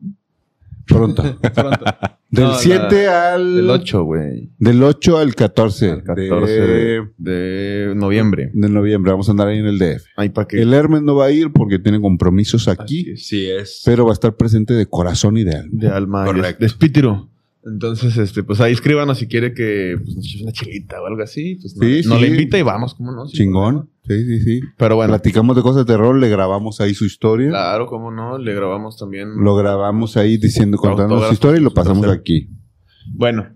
[0.86, 1.22] Pronto.
[1.54, 1.84] Pronto.
[2.30, 3.56] Del No, 7 al.
[3.56, 4.50] Del 8, güey.
[4.58, 5.90] Del 8 al 14.
[5.90, 7.32] El 14 de, de,
[7.88, 8.50] de noviembre.
[8.54, 9.10] de noviembre.
[9.10, 10.04] Vamos a andar ahí en el DF.
[10.16, 10.62] Ahí para que.
[10.62, 13.26] El Hermes no va a ir porque tiene compromisos Así aquí, es.
[13.26, 13.82] Sí es.
[13.84, 15.68] pero va a estar presente de corazón y de alma.
[15.72, 16.24] de alma.
[16.24, 16.60] Correcto.
[16.60, 17.28] De espíritu.
[17.64, 21.22] Entonces, este, pues ahí escríbanos si quiere que pues, nos eches una chelita o algo
[21.22, 21.56] así.
[21.61, 22.20] Pues no, Sí, no sí.
[22.22, 23.26] le invita y vamos, ¿cómo no?
[23.26, 23.90] Sin Chingón.
[24.06, 24.61] Sí, sí, sí.
[24.78, 27.50] Pero bueno, Platicamos de cosas de terror, le grabamos ahí su historia.
[27.50, 28.38] claro, cómo no.
[28.38, 29.28] Le grabamos también.
[29.36, 32.48] Lo grabamos ahí diciendo, contando su historia y lo pasamos aquí.
[33.12, 33.46] Bueno,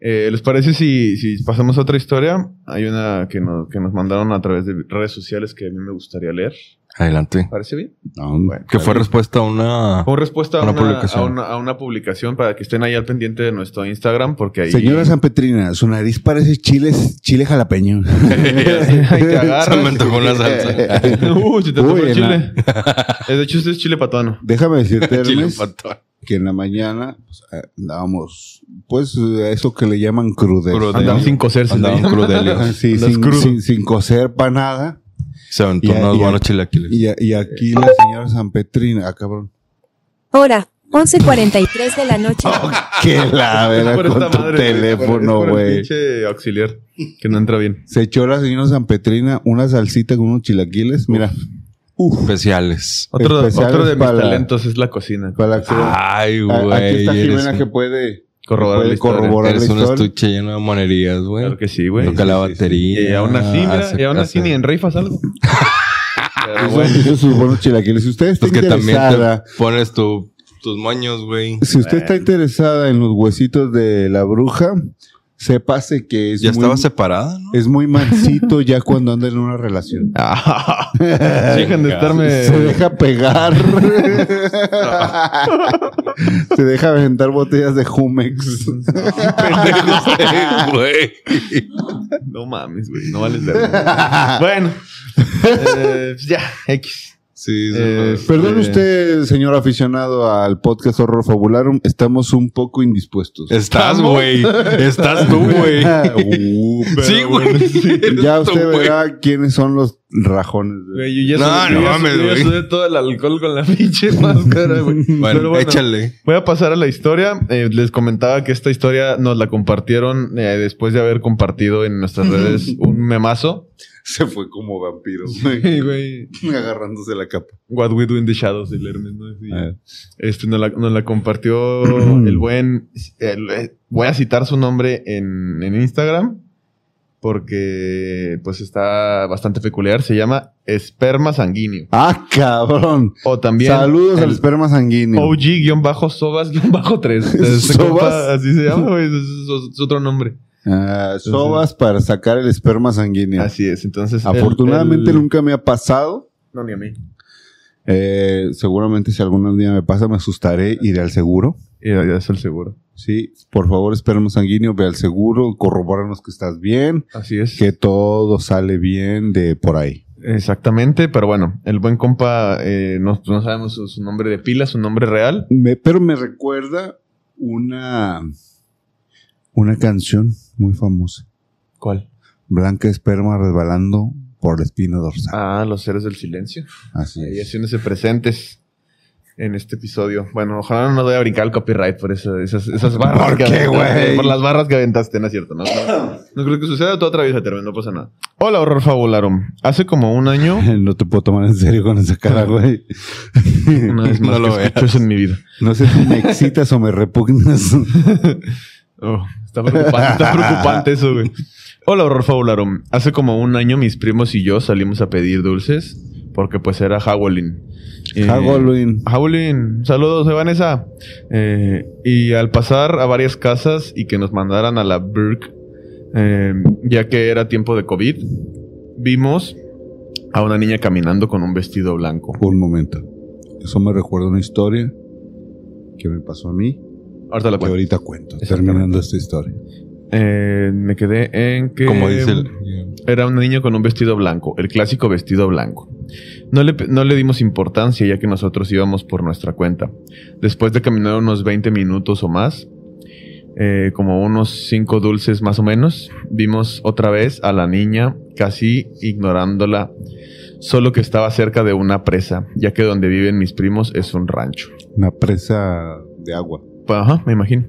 [0.00, 2.48] eh, ¿les parece si, si pasamos a otra historia?
[2.66, 5.78] Hay una que nos, que nos mandaron a través de redes sociales que a mí
[5.78, 6.52] me gustaría leer.
[6.96, 7.48] Adelante.
[7.50, 7.92] ¿Parece bien?
[8.16, 8.66] No, Bueno.
[8.70, 10.02] Que fue respuesta a una.
[10.04, 11.22] Como respuesta a Una una, publicación.
[11.22, 14.60] a, una, a una publicación para que estén ahí al pendiente de nuestro Instagram porque
[14.62, 14.70] ahí...
[14.70, 18.02] Señora San Petrina, su nariz parece chile, chile jalapeño.
[18.30, 19.86] ahí te Se me agarras.
[19.86, 20.74] antojó una salsa.
[21.34, 22.52] Uh, si te Uy, el chile.
[23.28, 24.38] De hecho, este es chile patuano.
[24.42, 25.58] Déjame decirte, Hermes,
[26.24, 30.30] que en la mañana pues, eh, andábamos, pues, eh, eso que le llaman.
[30.32, 30.74] Crudes.
[30.94, 31.38] Andaban sin
[31.72, 35.00] Andas sin, sin- sin coser para nada.
[35.54, 36.90] Se aventó unos buenos chilaquiles.
[36.90, 39.50] Y, a- y aquí la señora San Petrina, ah, cabrón.
[40.32, 42.48] Hora, 11.43 de la noche.
[43.02, 45.74] Que la Es vera con tu madre, teléfono, güey.
[45.76, 46.78] pinche auxiliar
[47.20, 47.82] que no entra bien.
[47.86, 51.08] Se echó la señora San Petrina una salsita con unos chilaquiles.
[51.08, 51.30] Mira,
[52.20, 53.08] Especiales.
[53.12, 55.32] Otro, Especiales otro de mis para- talentos es la cocina.
[55.36, 56.72] para que Ay, güey.
[56.72, 59.16] Aquí está Jimena que puede Corroborar puede la historia.
[59.20, 61.44] corroborar Eres la un estuche lleno de monerías, güey.
[61.44, 62.06] Claro que sí, güey.
[62.06, 62.52] Toca Sí, la sí, sí.
[62.52, 63.10] batería.
[63.10, 65.18] Y aún así, mira, hace- y aún así hace- ni en rifas algo.
[66.46, 66.94] Pero bueno.
[66.94, 68.02] esos sus buenos chilaquiles.
[68.02, 70.30] Si usted está Pues que también interesada, te pones tu,
[70.62, 71.58] tus moños, güey.
[71.62, 74.74] si usted está interesada en los huesitos de la bruja,
[75.36, 77.50] sépase que es Ya muy, estaba separada, ¿no?
[77.58, 77.86] es muy
[78.48, 80.12] mansito ya cuando anda en una relación.
[81.56, 82.44] Dejen de estarme.
[82.44, 83.54] Se deja pegar.
[86.56, 88.66] Se deja aventar botellas de Jumex.
[90.72, 91.12] güey.
[92.26, 93.10] No mames, güey.
[93.10, 94.38] No vales verga.
[94.40, 94.70] bueno.
[95.44, 97.13] eh, pues ya, X.
[97.36, 98.16] Sí, sí, Eh.
[98.28, 98.60] Perdón Eh.
[98.60, 103.50] usted, señor aficionado al podcast Horror Fabularum, estamos un poco indispuestos.
[103.50, 104.44] Estás, güey.
[104.78, 105.84] Estás tú, güey.
[105.84, 107.58] Uh, Sí, güey.
[108.22, 108.78] ya usted güey.
[108.78, 110.84] verá quiénes son los rajones.
[110.94, 112.42] Güey, yo ya No, no yo mames, sudé- yo güey.
[112.44, 115.04] sudé todo el alcohol con la pinche máscara, güey.
[115.18, 116.14] Bueno, échale.
[116.24, 117.40] Voy a pasar a la historia.
[117.50, 121.98] Eh, les comentaba que esta historia nos la compartieron eh, después de haber compartido en
[121.98, 123.68] nuestras redes un memazo.
[124.06, 126.28] Se fue como vampiro, güey.
[126.54, 127.46] agarrándose la capa.
[127.68, 129.32] What We Do in the Shadows del Hermes, ¿no?
[129.40, 129.48] Sí.
[129.50, 129.72] Ah.
[130.18, 131.84] Este, nos la, nos la compartió
[132.26, 132.90] el buen...
[133.18, 136.38] el- eh, voy a citar su nombre en, en Instagram
[137.20, 140.02] porque pues está bastante peculiar.
[140.02, 141.86] Se llama Esperma Sanguíneo.
[141.90, 143.14] Ah, cabrón.
[143.24, 143.72] O también...
[143.72, 145.22] Saludos al esperma sanguíneo.
[145.22, 147.24] OG-Sobas-3.
[147.40, 147.88] Este ¿Sobas?
[147.88, 149.06] compa, así se llama, güey.
[149.06, 150.36] Es, es- es otro nombre.
[150.66, 153.42] Ah, sobas para sacar el esperma sanguíneo.
[153.42, 153.84] Así es.
[153.84, 154.24] Entonces...
[154.24, 156.30] Afortunadamente el- el- nunca me ha pasado.
[156.52, 156.92] No, ni a mí.
[157.86, 161.56] Eh, seguramente si algún día me pasa me asustaré, iré al seguro.
[161.80, 162.76] Es el seguro.
[162.94, 167.58] Sí, por favor, esperma sanguíneo, ve al seguro, corrobóranos que estás bien, Así es.
[167.58, 170.06] que todo sale bien de por ahí.
[170.22, 174.64] Exactamente, pero bueno, el buen compa, eh, no, no sabemos su, su nombre de pila,
[174.64, 175.46] su nombre real.
[175.50, 176.96] Me- pero me recuerda
[177.36, 178.22] una,
[179.52, 181.26] una canción muy famosa.
[181.78, 182.08] ¿Cuál?
[182.48, 185.32] Blanca esperma resbalando por la espina dorsal.
[185.34, 186.64] Ah, los seres del silencio.
[186.92, 187.46] Así es.
[187.46, 188.60] haciéndose presentes
[189.36, 190.26] en este episodio.
[190.32, 193.30] Bueno, ojalá no nos vaya a brincar el copyright por eso- esas, esas barras.
[193.30, 194.16] ¿Por que qué, aventaste, güey?
[194.16, 195.54] Por las barras que aventaste, no es cierto.
[195.54, 196.98] No, no, no creo que suceda.
[196.98, 198.10] Tú atraviesa, no pasa nada.
[198.38, 199.42] Hola, horror fabularum.
[199.62, 202.84] Hace como un año, No te puedo tomar en serio con esa cara, güey.
[203.90, 205.36] una vez más No lo que escucho eso en mi vida.
[205.60, 207.74] No sé si me excitas o me repugnas.
[209.00, 209.24] Oh,
[209.54, 211.30] está preocupante, está preocupante eso, güey.
[211.86, 212.82] Hola, horror fabularum.
[212.90, 215.96] Hace como un año mis primos y yo salimos a pedir dulces
[216.34, 217.62] porque pues era Halloween.
[218.16, 219.02] Eh, Halloween.
[219.04, 220.86] Halloween, saludos, Vanessa.
[221.30, 225.52] Eh, y al pasar a varias casas y que nos mandaran a la Burke,
[226.16, 228.24] eh, ya que era tiempo de COVID,
[228.98, 229.56] vimos
[230.32, 232.32] a una niña caminando con un vestido blanco.
[232.40, 233.00] Un momento.
[233.62, 234.92] Eso me recuerda una historia
[235.96, 236.76] que me pasó a mí
[237.30, 237.72] Ahorita la Que cuento.
[237.72, 239.54] ahorita cuento, terminando esta historia.
[240.12, 241.86] Eh, me quedé en que...
[241.86, 242.50] Como dice el...
[243.06, 245.90] Era un niño con un vestido blanco, el clásico vestido blanco.
[246.50, 249.90] No le, no le dimos importancia ya que nosotros íbamos por nuestra cuenta.
[250.40, 252.68] Después de caminar unos 20 minutos o más,
[253.56, 258.88] eh, como unos 5 dulces más o menos, vimos otra vez a la niña casi
[259.00, 259.92] ignorándola,
[260.60, 264.28] solo que estaba cerca de una presa, ya que donde viven mis primos es un
[264.28, 264.70] rancho.
[264.96, 266.62] Una presa de agua.
[266.88, 267.64] Ajá, me imagino.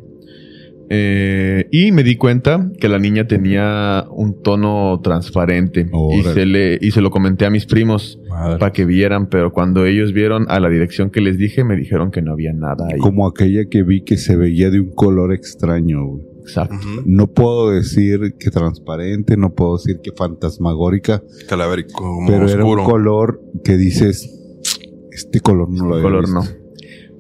[0.90, 6.78] Eh, y me di cuenta que la niña tenía un tono transparente y se, le,
[6.80, 10.60] y se lo comenté a mis primos para que vieran, pero cuando ellos vieron a
[10.60, 13.00] la dirección que les dije, me dijeron que no había nada ahí.
[13.00, 16.36] Como aquella que vi que se veía de un color extraño, güey.
[16.42, 16.76] Exacto.
[17.06, 23.42] No puedo decir que transparente, no puedo decir que fantasmagórica, Calavérico, pero era un color
[23.64, 24.30] que dices,
[25.12, 26.42] este color no lo había color visto".
[26.42, 26.65] no.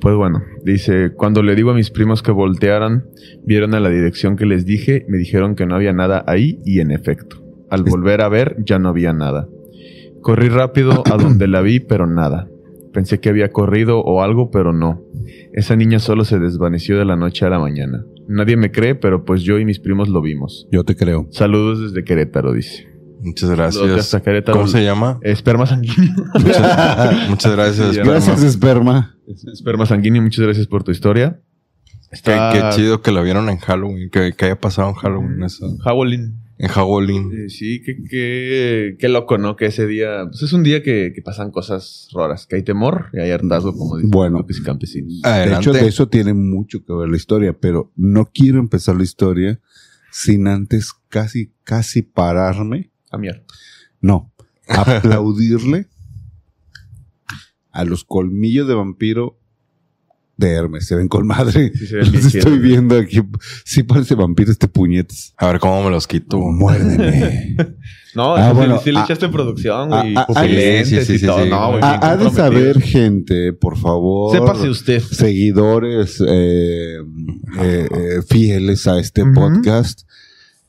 [0.01, 3.05] Pues bueno, dice, cuando le digo a mis primos que voltearan,
[3.43, 6.79] vieron a la dirección que les dije, me dijeron que no había nada ahí y
[6.79, 9.47] en efecto, al volver a ver ya no había nada.
[10.21, 12.47] Corrí rápido a donde la vi, pero nada.
[12.93, 15.01] Pensé que había corrido o algo, pero no.
[15.53, 18.05] Esa niña solo se desvaneció de la noche a la mañana.
[18.27, 20.67] Nadie me cree, pero pues yo y mis primos lo vimos.
[20.71, 21.27] Yo te creo.
[21.31, 22.87] Saludos desde Querétaro, dice.
[23.21, 23.99] Muchas gracias.
[23.99, 24.57] hasta Querétaro.
[24.57, 25.19] ¿Cómo se llama?
[25.21, 26.13] Esperma sanguíneo.
[26.35, 27.87] Muchas, muchas gracias.
[27.89, 28.11] Esperma.
[28.11, 29.14] Gracias, esperma.
[29.28, 31.39] Esperma sanguíneo, muchas gracias por tu historia.
[32.09, 35.43] Qué, Está- qué chido que la vieron en Halloween, que, que haya pasado en Halloween
[35.43, 35.76] eso.
[35.84, 36.41] Howling.
[36.57, 37.32] En Halloween.
[37.34, 39.57] Eh, sí, qué, qué, qué loco, ¿no?
[39.57, 43.07] Que ese día, pues es un día que, que pasan cosas raras, que hay temor
[43.11, 44.45] y hay hartazgo, como dicen Bueno.
[44.47, 45.21] los campesinos.
[45.21, 49.03] De hecho, de eso tiene mucho que ver la historia, pero no quiero empezar la
[49.03, 49.59] historia
[50.11, 52.89] sin antes casi, casi pararme.
[53.11, 53.43] A mierda.
[53.99, 54.32] No,
[54.69, 55.88] aplaudirle
[57.76, 59.38] a los colmillos de vampiro
[60.38, 60.88] de Hermes.
[60.88, 61.71] Se ven con madre.
[61.76, 62.69] Sí, se ven bien Los estoy güey.
[62.69, 63.21] viendo aquí.
[63.63, 65.34] Sí parece vampiro este puñetes.
[65.38, 66.38] A ver cómo me los quito.
[66.39, 67.55] Muérdeme.
[68.15, 70.15] No, Ah, sí, bueno, sí le ah, echaste producción, ah, güey.
[70.15, 71.43] ah, y ah, lentes sí, sí, y sí, todo.
[71.43, 71.49] sí.
[71.49, 74.32] No, güey, Ha, de saber, gente, por favor.
[74.34, 75.01] Sépase usted.
[75.01, 80.03] seguidores eh, eh, eh, fieles a este podcast,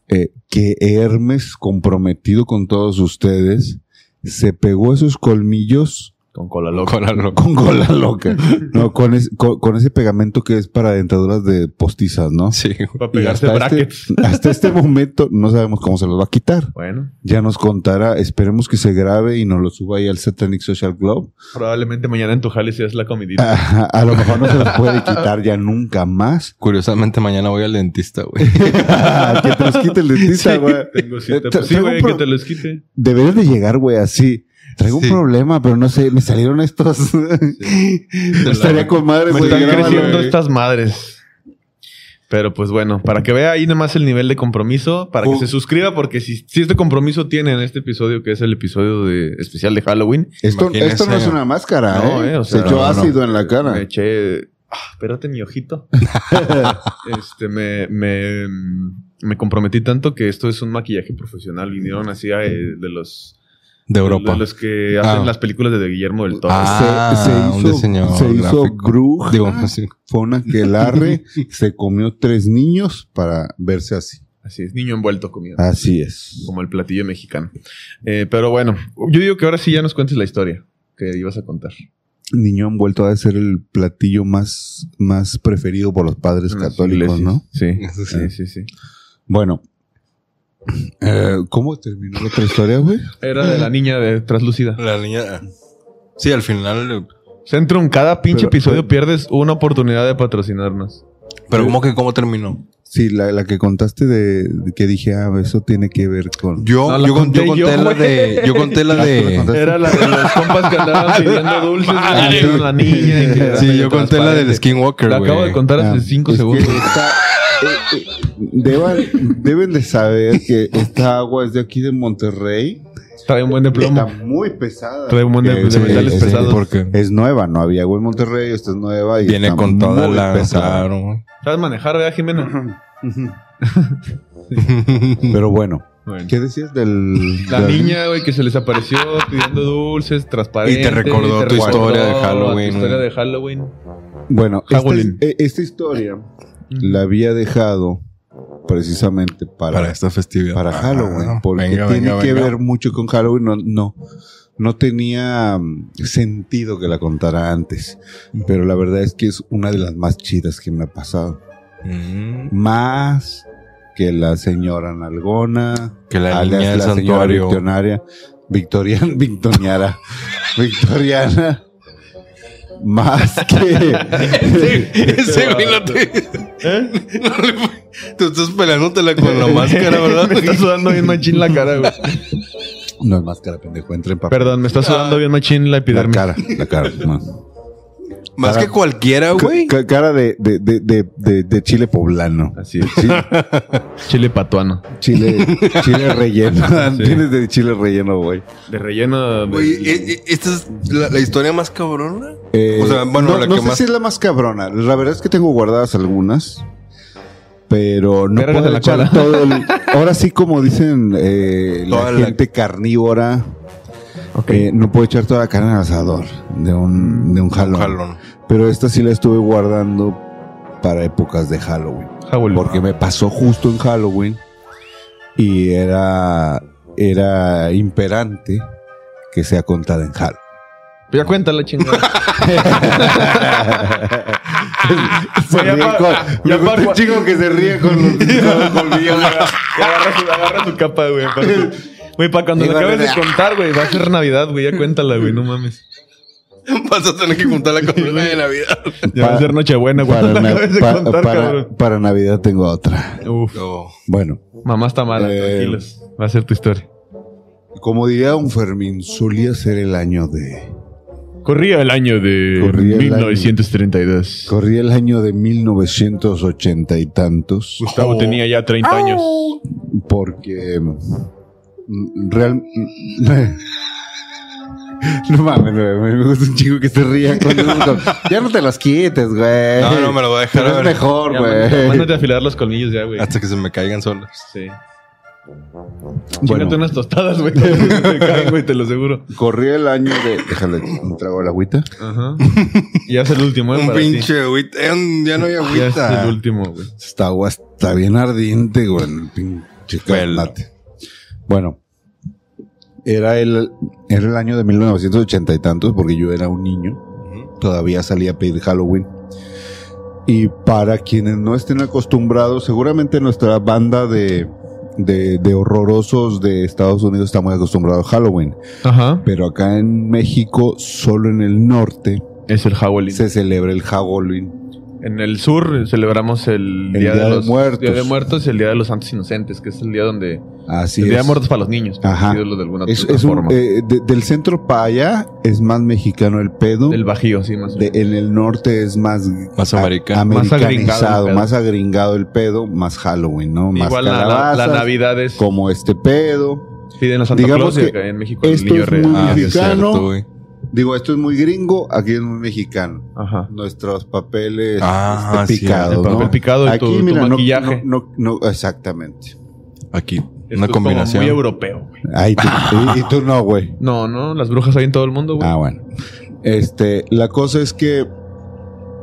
[0.09, 3.79] eh, que Hermes, comprometido con todos ustedes,
[4.25, 6.93] se pegó esos colmillos Con cola loca.
[6.93, 7.43] Con la loca.
[7.43, 8.37] con cola loca.
[8.75, 12.53] No, con, es- con, con ese pegamento que es para dentaduras de postizas, ¿no?
[12.53, 12.75] Sí.
[12.99, 14.13] Para pegarse hasta este, brackets.
[14.23, 16.73] hasta este momento no sabemos cómo se los va a quitar.
[16.75, 20.61] Bueno, Ya nos contará, esperemos que se grabe y nos lo suba ahí al Satanic
[20.61, 21.33] Social Club.
[21.55, 23.55] probablemente mañana en tu jale seas la comidita.
[23.55, 26.55] A, a lo mejor no se los puede quitar ya nunca más.
[26.59, 28.45] Curiosamente, mañana voy al dentista, güey.
[29.43, 30.75] que te los quite el dentista, güey.
[30.93, 31.39] Tengo cita.
[31.49, 32.83] Tra- Pues sí, güey, que te los quite.
[32.95, 34.46] Deberías de llegar, güey, así.
[34.77, 35.07] Traigo Sí.
[35.07, 37.11] un problema, pero no sé, me salieron estos.
[38.51, 41.13] Estaría con madre, Me están creciendo estas madres.
[42.29, 45.39] Pero pues bueno, para que vea ahí nomás el nivel de compromiso, para que Uh.
[45.39, 49.05] se suscriba, porque si, si este compromiso tiene en este episodio, que es el episodio
[49.05, 52.33] de, especial de Halloween, Esto, esto no es una máscara, No, ¿eh?
[52.33, 52.85] eh, o Se sea, echó no, no.
[52.87, 53.81] ácido en la me cara.
[53.81, 54.49] eché.
[54.69, 55.89] Ah, espérate mi ojito.
[57.17, 58.49] este, me, me,
[59.23, 61.71] me comprometí tanto que esto es un maquillaje profesional.
[61.71, 63.36] Vinieron así eh, de los,
[63.89, 64.33] De Europa.
[64.33, 65.25] de los que hacen Ah.
[65.25, 66.53] las películas de Guillermo del Toro.
[66.57, 67.15] Ah.
[67.25, 69.31] se, se un hizo, diseño se hizo bruja.
[69.31, 69.87] Digo, sí.
[70.07, 71.23] Fue una quelarre.
[71.51, 74.19] se comió tres niños para verse así.
[74.43, 75.61] Así es, niño envuelto comiendo.
[75.63, 76.43] Así es.
[76.47, 77.51] como el platillo mexicano.
[78.05, 78.77] Eh, pero bueno,
[79.11, 80.65] yo digo que ahora sí ya nos cuentes la historia
[80.97, 81.73] que ibas a contar.
[82.33, 87.21] Niño envuelto a ser el platillo más, más preferido por los padres católicos, iglesias.
[87.21, 87.45] ¿no?
[87.53, 87.79] Sí.
[88.07, 88.61] sí, sí, sí.
[89.27, 89.63] Bueno.
[91.01, 92.99] Eh, ¿Cómo terminó la otra historia, güey?
[93.23, 94.75] Era de la niña de traslúcida.
[94.79, 95.23] La niña.
[96.17, 97.07] Sí, al final.
[97.47, 101.05] Centrum, cada pinche Pero- episodio pero- pierdes una oportunidad de patrocinarnos.
[101.49, 102.67] Pero, ¿cómo que cómo terminó?
[102.83, 106.65] Sí, la, la que contaste de, de que dije, ah, eso tiene que ver con.
[106.65, 108.43] Yo, No, la yo, con- conté yo conté yo, la de.
[108.47, 109.35] Yo conté la Ah, la de.
[109.61, 111.95] Era la de los compas que andaban pidiendo dulces,
[112.61, 113.23] la niña.
[113.23, 114.55] y que era Sí, yo conté la del.
[114.55, 116.67] Skinwalker, La acabo de contar Ah, hace cinco es que segundos.
[117.63, 118.05] Eh, eh,
[118.53, 118.97] deban,
[119.43, 122.83] deben de saber que esta agua es de aquí de Monterrey.
[123.27, 125.09] Trae un buen de Está muy pesada.
[125.09, 126.53] Trae un buen de- de es- metales es- pesados.
[126.55, 129.79] Porque Es nueva, no había agua en Monterrey, esta es nueva y viene está con
[129.81, 130.33] toda la.
[130.35, 130.81] pesada.
[130.87, 131.25] Claro.
[131.43, 132.83] ¿Sabes manejar, verdad, Jimena?
[135.33, 136.25] Pero bueno, Bueno.
[136.29, 138.99] ¿qué decías del La del- niña, güey, que se les apareció
[139.31, 140.81] pidiendo dulces, transparente.
[140.81, 143.65] Y te recordó tu historia de tu Halloween, historia de Halloween.
[144.29, 145.19] Bueno, esta, Halloween.
[145.21, 146.17] es- eh, esta historia
[146.71, 148.01] la había dejado
[148.69, 150.55] precisamente para, Para esta festividad.
[150.55, 152.47] para Ah, Halloween, porque venga, tiene venga, que venga.
[152.49, 153.45] ver mucho con Halloween.
[153.45, 153.95] No, no,
[154.59, 157.99] no tenía mm, sentido que la contara antes,
[158.47, 161.41] pero la verdad es que es una de las más chidas que me ha pasado.
[161.85, 162.49] Mm.
[162.57, 163.45] Más
[163.95, 165.95] que la señora Nalgona.
[166.11, 167.49] Que la niña la señora santuario.
[168.49, 169.15] Victoriana.
[169.17, 169.99] Victoriana.
[170.59, 171.66] Victoriana.
[172.85, 173.97] Más que.
[175.19, 176.11] Ese güey no te.
[177.21, 177.87] No le fue-
[178.19, 180.29] Tú estás peleándotela con la máscara, ¿verdad?
[180.29, 181.93] me está sudando bien machín la cara, güey.
[183.03, 183.95] No es máscara, pendejo.
[183.95, 184.39] Entra en papel.
[184.39, 186.15] Perdón, me está sudando bien machín la La epidermis.
[186.17, 186.37] cara.
[186.59, 186.91] La cara.
[187.05, 187.55] no.
[188.37, 189.67] Más Cara- que cualquiera, güey.
[189.67, 192.53] Ca- cara de, de, de, de, de, de chile poblano.
[192.57, 192.87] Así es.
[193.01, 193.09] Sí,
[194.09, 194.83] Chile patuano.
[195.01, 195.47] chile,
[195.83, 196.67] chile relleno.
[196.97, 198.43] Tienes de chile relleno, güey.
[198.71, 199.47] De relleno.
[199.49, 202.35] Güey, e- e- esta es la, la historia más cabrona.
[202.53, 204.69] Eh, O sea, bueno, no, la no que sé más- si es la más cabrona.
[204.69, 206.65] La verdad es que tengo guardadas algunas.
[207.69, 209.11] Pero no puedo la echar cola.
[209.11, 209.65] todo el-
[209.95, 213.45] Ahora sí, como dicen eh, la gente carnívora,
[214.49, 216.27] eh, no puedo echar toda la carne al asador
[216.57, 217.81] de un, de un jalón.
[217.81, 218.17] Jalón.
[218.49, 220.17] Pero esta sí la estuve guardando
[220.83, 222.09] para épocas de Halloween.
[222.31, 222.55] Halloween.
[222.55, 224.37] Porque me pasó justo en Halloween
[225.37, 226.63] y era,
[226.97, 228.59] era imperante
[229.33, 230.41] que sea contada en Halloween.
[231.13, 231.99] Ya cuéntala, chingada.
[235.49, 239.17] Se ríe con- ya me gusta un chico que se ríe con los colmillos.
[239.17, 241.27] Agarra su, agarra su capa, güey.
[242.17, 244.65] Güey, para cuando a acabes de contar, güey, va a ser Navidad, güey.
[244.71, 245.85] Ya cuéntala, güey, no mames.
[246.91, 248.79] Vas a tener que juntar la comida de Navidad.
[249.15, 253.21] Ya va a ser Nochebuena cuando Para, na- pa- contar, para- Navidad tengo otra.
[253.29, 253.55] Uf.
[253.55, 253.87] No.
[254.07, 256.01] Bueno, Mamá está mala, Eh, tranquilos.
[256.21, 256.89] Va a ser tu historia.
[257.81, 260.75] como diría un Fermín, solía ser el año de...
[261.45, 263.27] Corría el año de Corría el año.
[263.29, 264.47] 1932.
[264.49, 267.77] Corría el año de 1980 y tantos.
[267.81, 269.23] Gustavo tenía ya 30 años.
[270.09, 270.81] Porque...
[270.81, 272.63] mm, Real...
[275.31, 277.97] No mames, güey, me gusta un chico que se ría con eso.
[278.31, 279.81] Ya no te los quites, güey.
[279.81, 280.95] No, no, me lo voy a dejar, Pero a Es ver.
[280.95, 281.89] mejor, güey.
[281.89, 283.19] mándate a afilar los colmillos ya, güey.
[283.21, 284.29] Hasta que se me caigan solos.
[284.53, 284.67] Sí.
[286.43, 286.69] Bueno.
[286.75, 287.53] Unas tostadas, güey.
[287.55, 289.25] te caen, güey, te lo aseguro.
[289.37, 290.39] Corría el año de...
[290.49, 291.85] Déjale, un trago de agüita.
[292.01, 292.37] Ajá.
[293.09, 293.79] Ya es el último, ¿eh?
[293.81, 294.11] Un para ti.
[294.13, 294.79] pinche agüita.
[294.85, 296.23] Eh, un- Ya no hay Ya es agüita.
[296.25, 296.87] el último, güey.
[296.99, 299.05] Esta agua está bien ardiente, güey.
[299.05, 300.45] El pinche Bueno.
[301.49, 301.79] Bueno,
[303.07, 303.73] era el,
[304.09, 307.01] era el año de 1980 y tantos, porque yo era un niño.
[307.61, 309.07] Todavía salía a pedir Halloween.
[310.27, 314.49] Y para quienes no estén acostumbrados, seguramente nuestra banda de,
[314.99, 318.55] de, de horrorosos de Estados Unidos está muy acostumbrado a Halloween.
[318.83, 319.23] Ajá.
[319.25, 323.13] Pero acá en México, solo en el norte, Es el Halloween.
[323.13, 324.53] se celebra el Halloween.
[325.07, 327.81] En el sur celebramos el, El día, Día de de los Muertos.
[327.81, 330.41] Día de Muertos y el Día de los Santos Inocentes, que es el día donde.
[330.69, 331.23] Así el Día es.
[331.25, 332.01] de Muertos para los niños.
[332.03, 332.35] Ajá.
[332.35, 333.53] de alguna Es, es un, forma.
[333.53, 336.89] eh, de- del centro para allá es más mexicano el pedo.
[336.89, 338.09] Del Bajío, sí, más o De- menos.
[338.09, 340.35] en el norte es más, Más americano.
[340.35, 341.39] Más agringado americanizado, el pedo.
[341.41, 343.71] más agringado el pedo, más Halloween, ¿no?
[343.73, 345.35] Más Igual la, la, Navidad es.
[345.37, 346.89] como este pedo.
[346.99, 349.13] Piden a Santa digamos Claus y que acá en México el esto niño es muy
[349.15, 349.93] Ah, es mexicano.
[350.15, 350.36] cierto.
[350.73, 353.03] Digo, esto es muy gringo, aquí es muy mexicano.
[353.15, 353.49] Ajá.
[353.51, 356.31] Nuestros papeles Ah, este, sí, picados, el papel ¿no?
[356.31, 357.83] picado y Aquí, tu- mira, no- maquillaje.
[357.85, 359.37] No, no, no, exactamente.
[359.93, 360.17] Aquí.
[360.17, 361.23] Esto Una es combinación.
[361.23, 361.87] Como muy europeo.
[361.89, 362.03] güey.
[362.15, 362.49] Ay, tú-
[362.97, 363.75] y, y tú no, güey.
[363.81, 365.49] No, no, las brujas hay en todo el mundo, güey.
[365.49, 365.83] Ah, bueno.
[366.43, 368.07] Este, la cosa es que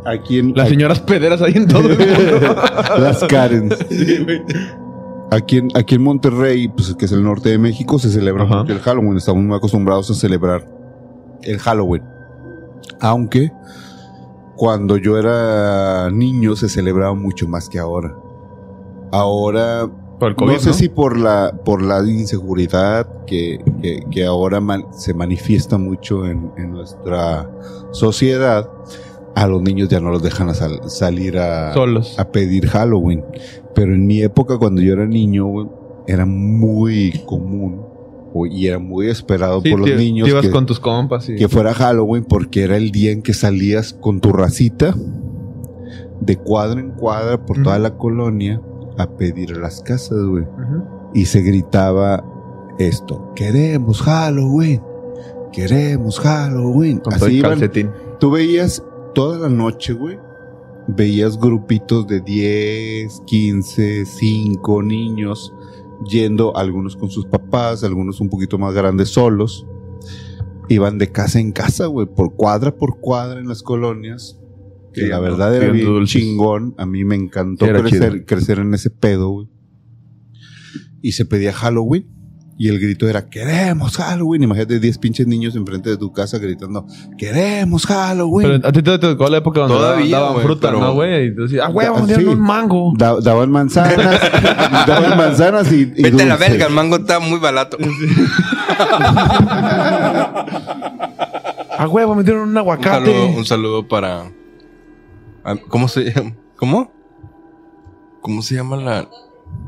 [0.06, 2.56] aquí en Las aquí- señoras pederas hay en todo el mundo.
[3.00, 3.70] las Karen.
[3.90, 4.42] Sí, güey.
[5.32, 8.80] Aquí en, aquí en Monterrey, pues que es el norte de México, se celebra el
[8.80, 9.18] Halloween.
[9.18, 10.64] Estamos muy acostumbrados a celebrar
[11.46, 12.04] el Halloween.
[13.00, 13.52] Aunque
[14.56, 18.16] cuando yo era niño se celebraba mucho más que ahora.
[19.12, 19.90] Ahora,
[20.20, 20.74] COVID, no sé ¿no?
[20.74, 26.52] si por la, por la inseguridad que, que, que ahora man- se manifiesta mucho en,
[26.58, 27.50] en nuestra
[27.92, 28.70] sociedad,
[29.36, 32.18] a los niños ya no los dejan a sal- salir a, Solos.
[32.20, 33.24] a pedir Halloween.
[33.76, 35.48] Pero en mi época, cuando yo era niño,
[36.08, 37.86] era muy común
[38.50, 41.30] y era muy esperado Sí, por los te- niños te ibas que, con tus compas
[41.30, 41.36] y...
[41.36, 44.96] que fuera Halloween porque era el día en que salías con tu racita
[46.22, 48.62] de cuadra en cuadra por toda la colonia
[48.98, 50.46] a pedir a las casas, güey.
[51.14, 52.24] Y se gritaba
[52.80, 54.82] esto, queremos Halloween,
[55.52, 57.00] queremos Halloween.
[57.00, 57.90] Con Así iban, calcetín.
[58.20, 60.18] Tú veías toda la noche, güey.
[60.88, 65.54] Veías grupitos de 10, 15, 5 niños
[66.10, 69.66] yendo, algunos con sus papás, algunos un poquito más grandes solos.
[70.70, 74.40] Iban de casa en casa, güey, por cuadra por cuadra en las colonias.
[74.94, 76.22] Que Sí, la no, verdad era bien dulces.
[76.22, 76.76] chingón.
[76.78, 79.48] A mí me encantó crecer, crecer en ese pedo, güey.
[81.02, 82.08] Y se pedía Halloween.
[82.56, 84.44] Y el grito era, queremos Halloween.
[84.44, 86.86] Imagínate 10 pinches niños enfrente de tu casa gritando,
[87.18, 88.48] queremos Halloween.
[88.62, 91.28] Pero a ti te tocó la época donde Todavía, daban güey, fruta, pero- ¿no, güey?
[91.28, 92.26] Y tú decías, ah, güey, vamos a sí.
[92.26, 92.94] un mango.
[92.96, 94.22] Da- daban manzanas,
[94.88, 97.78] daban manzanas y, y Vete a la verga, el mango está muy barato.
[101.76, 103.06] Ah, güey, me dieron un Un aguacate.
[103.12, 104.32] saludo, un saludo para.
[105.44, 106.34] ah, ¿Cómo se llama?
[106.56, 106.92] ¿Cómo?
[108.22, 109.10] ¿Cómo se llama la.?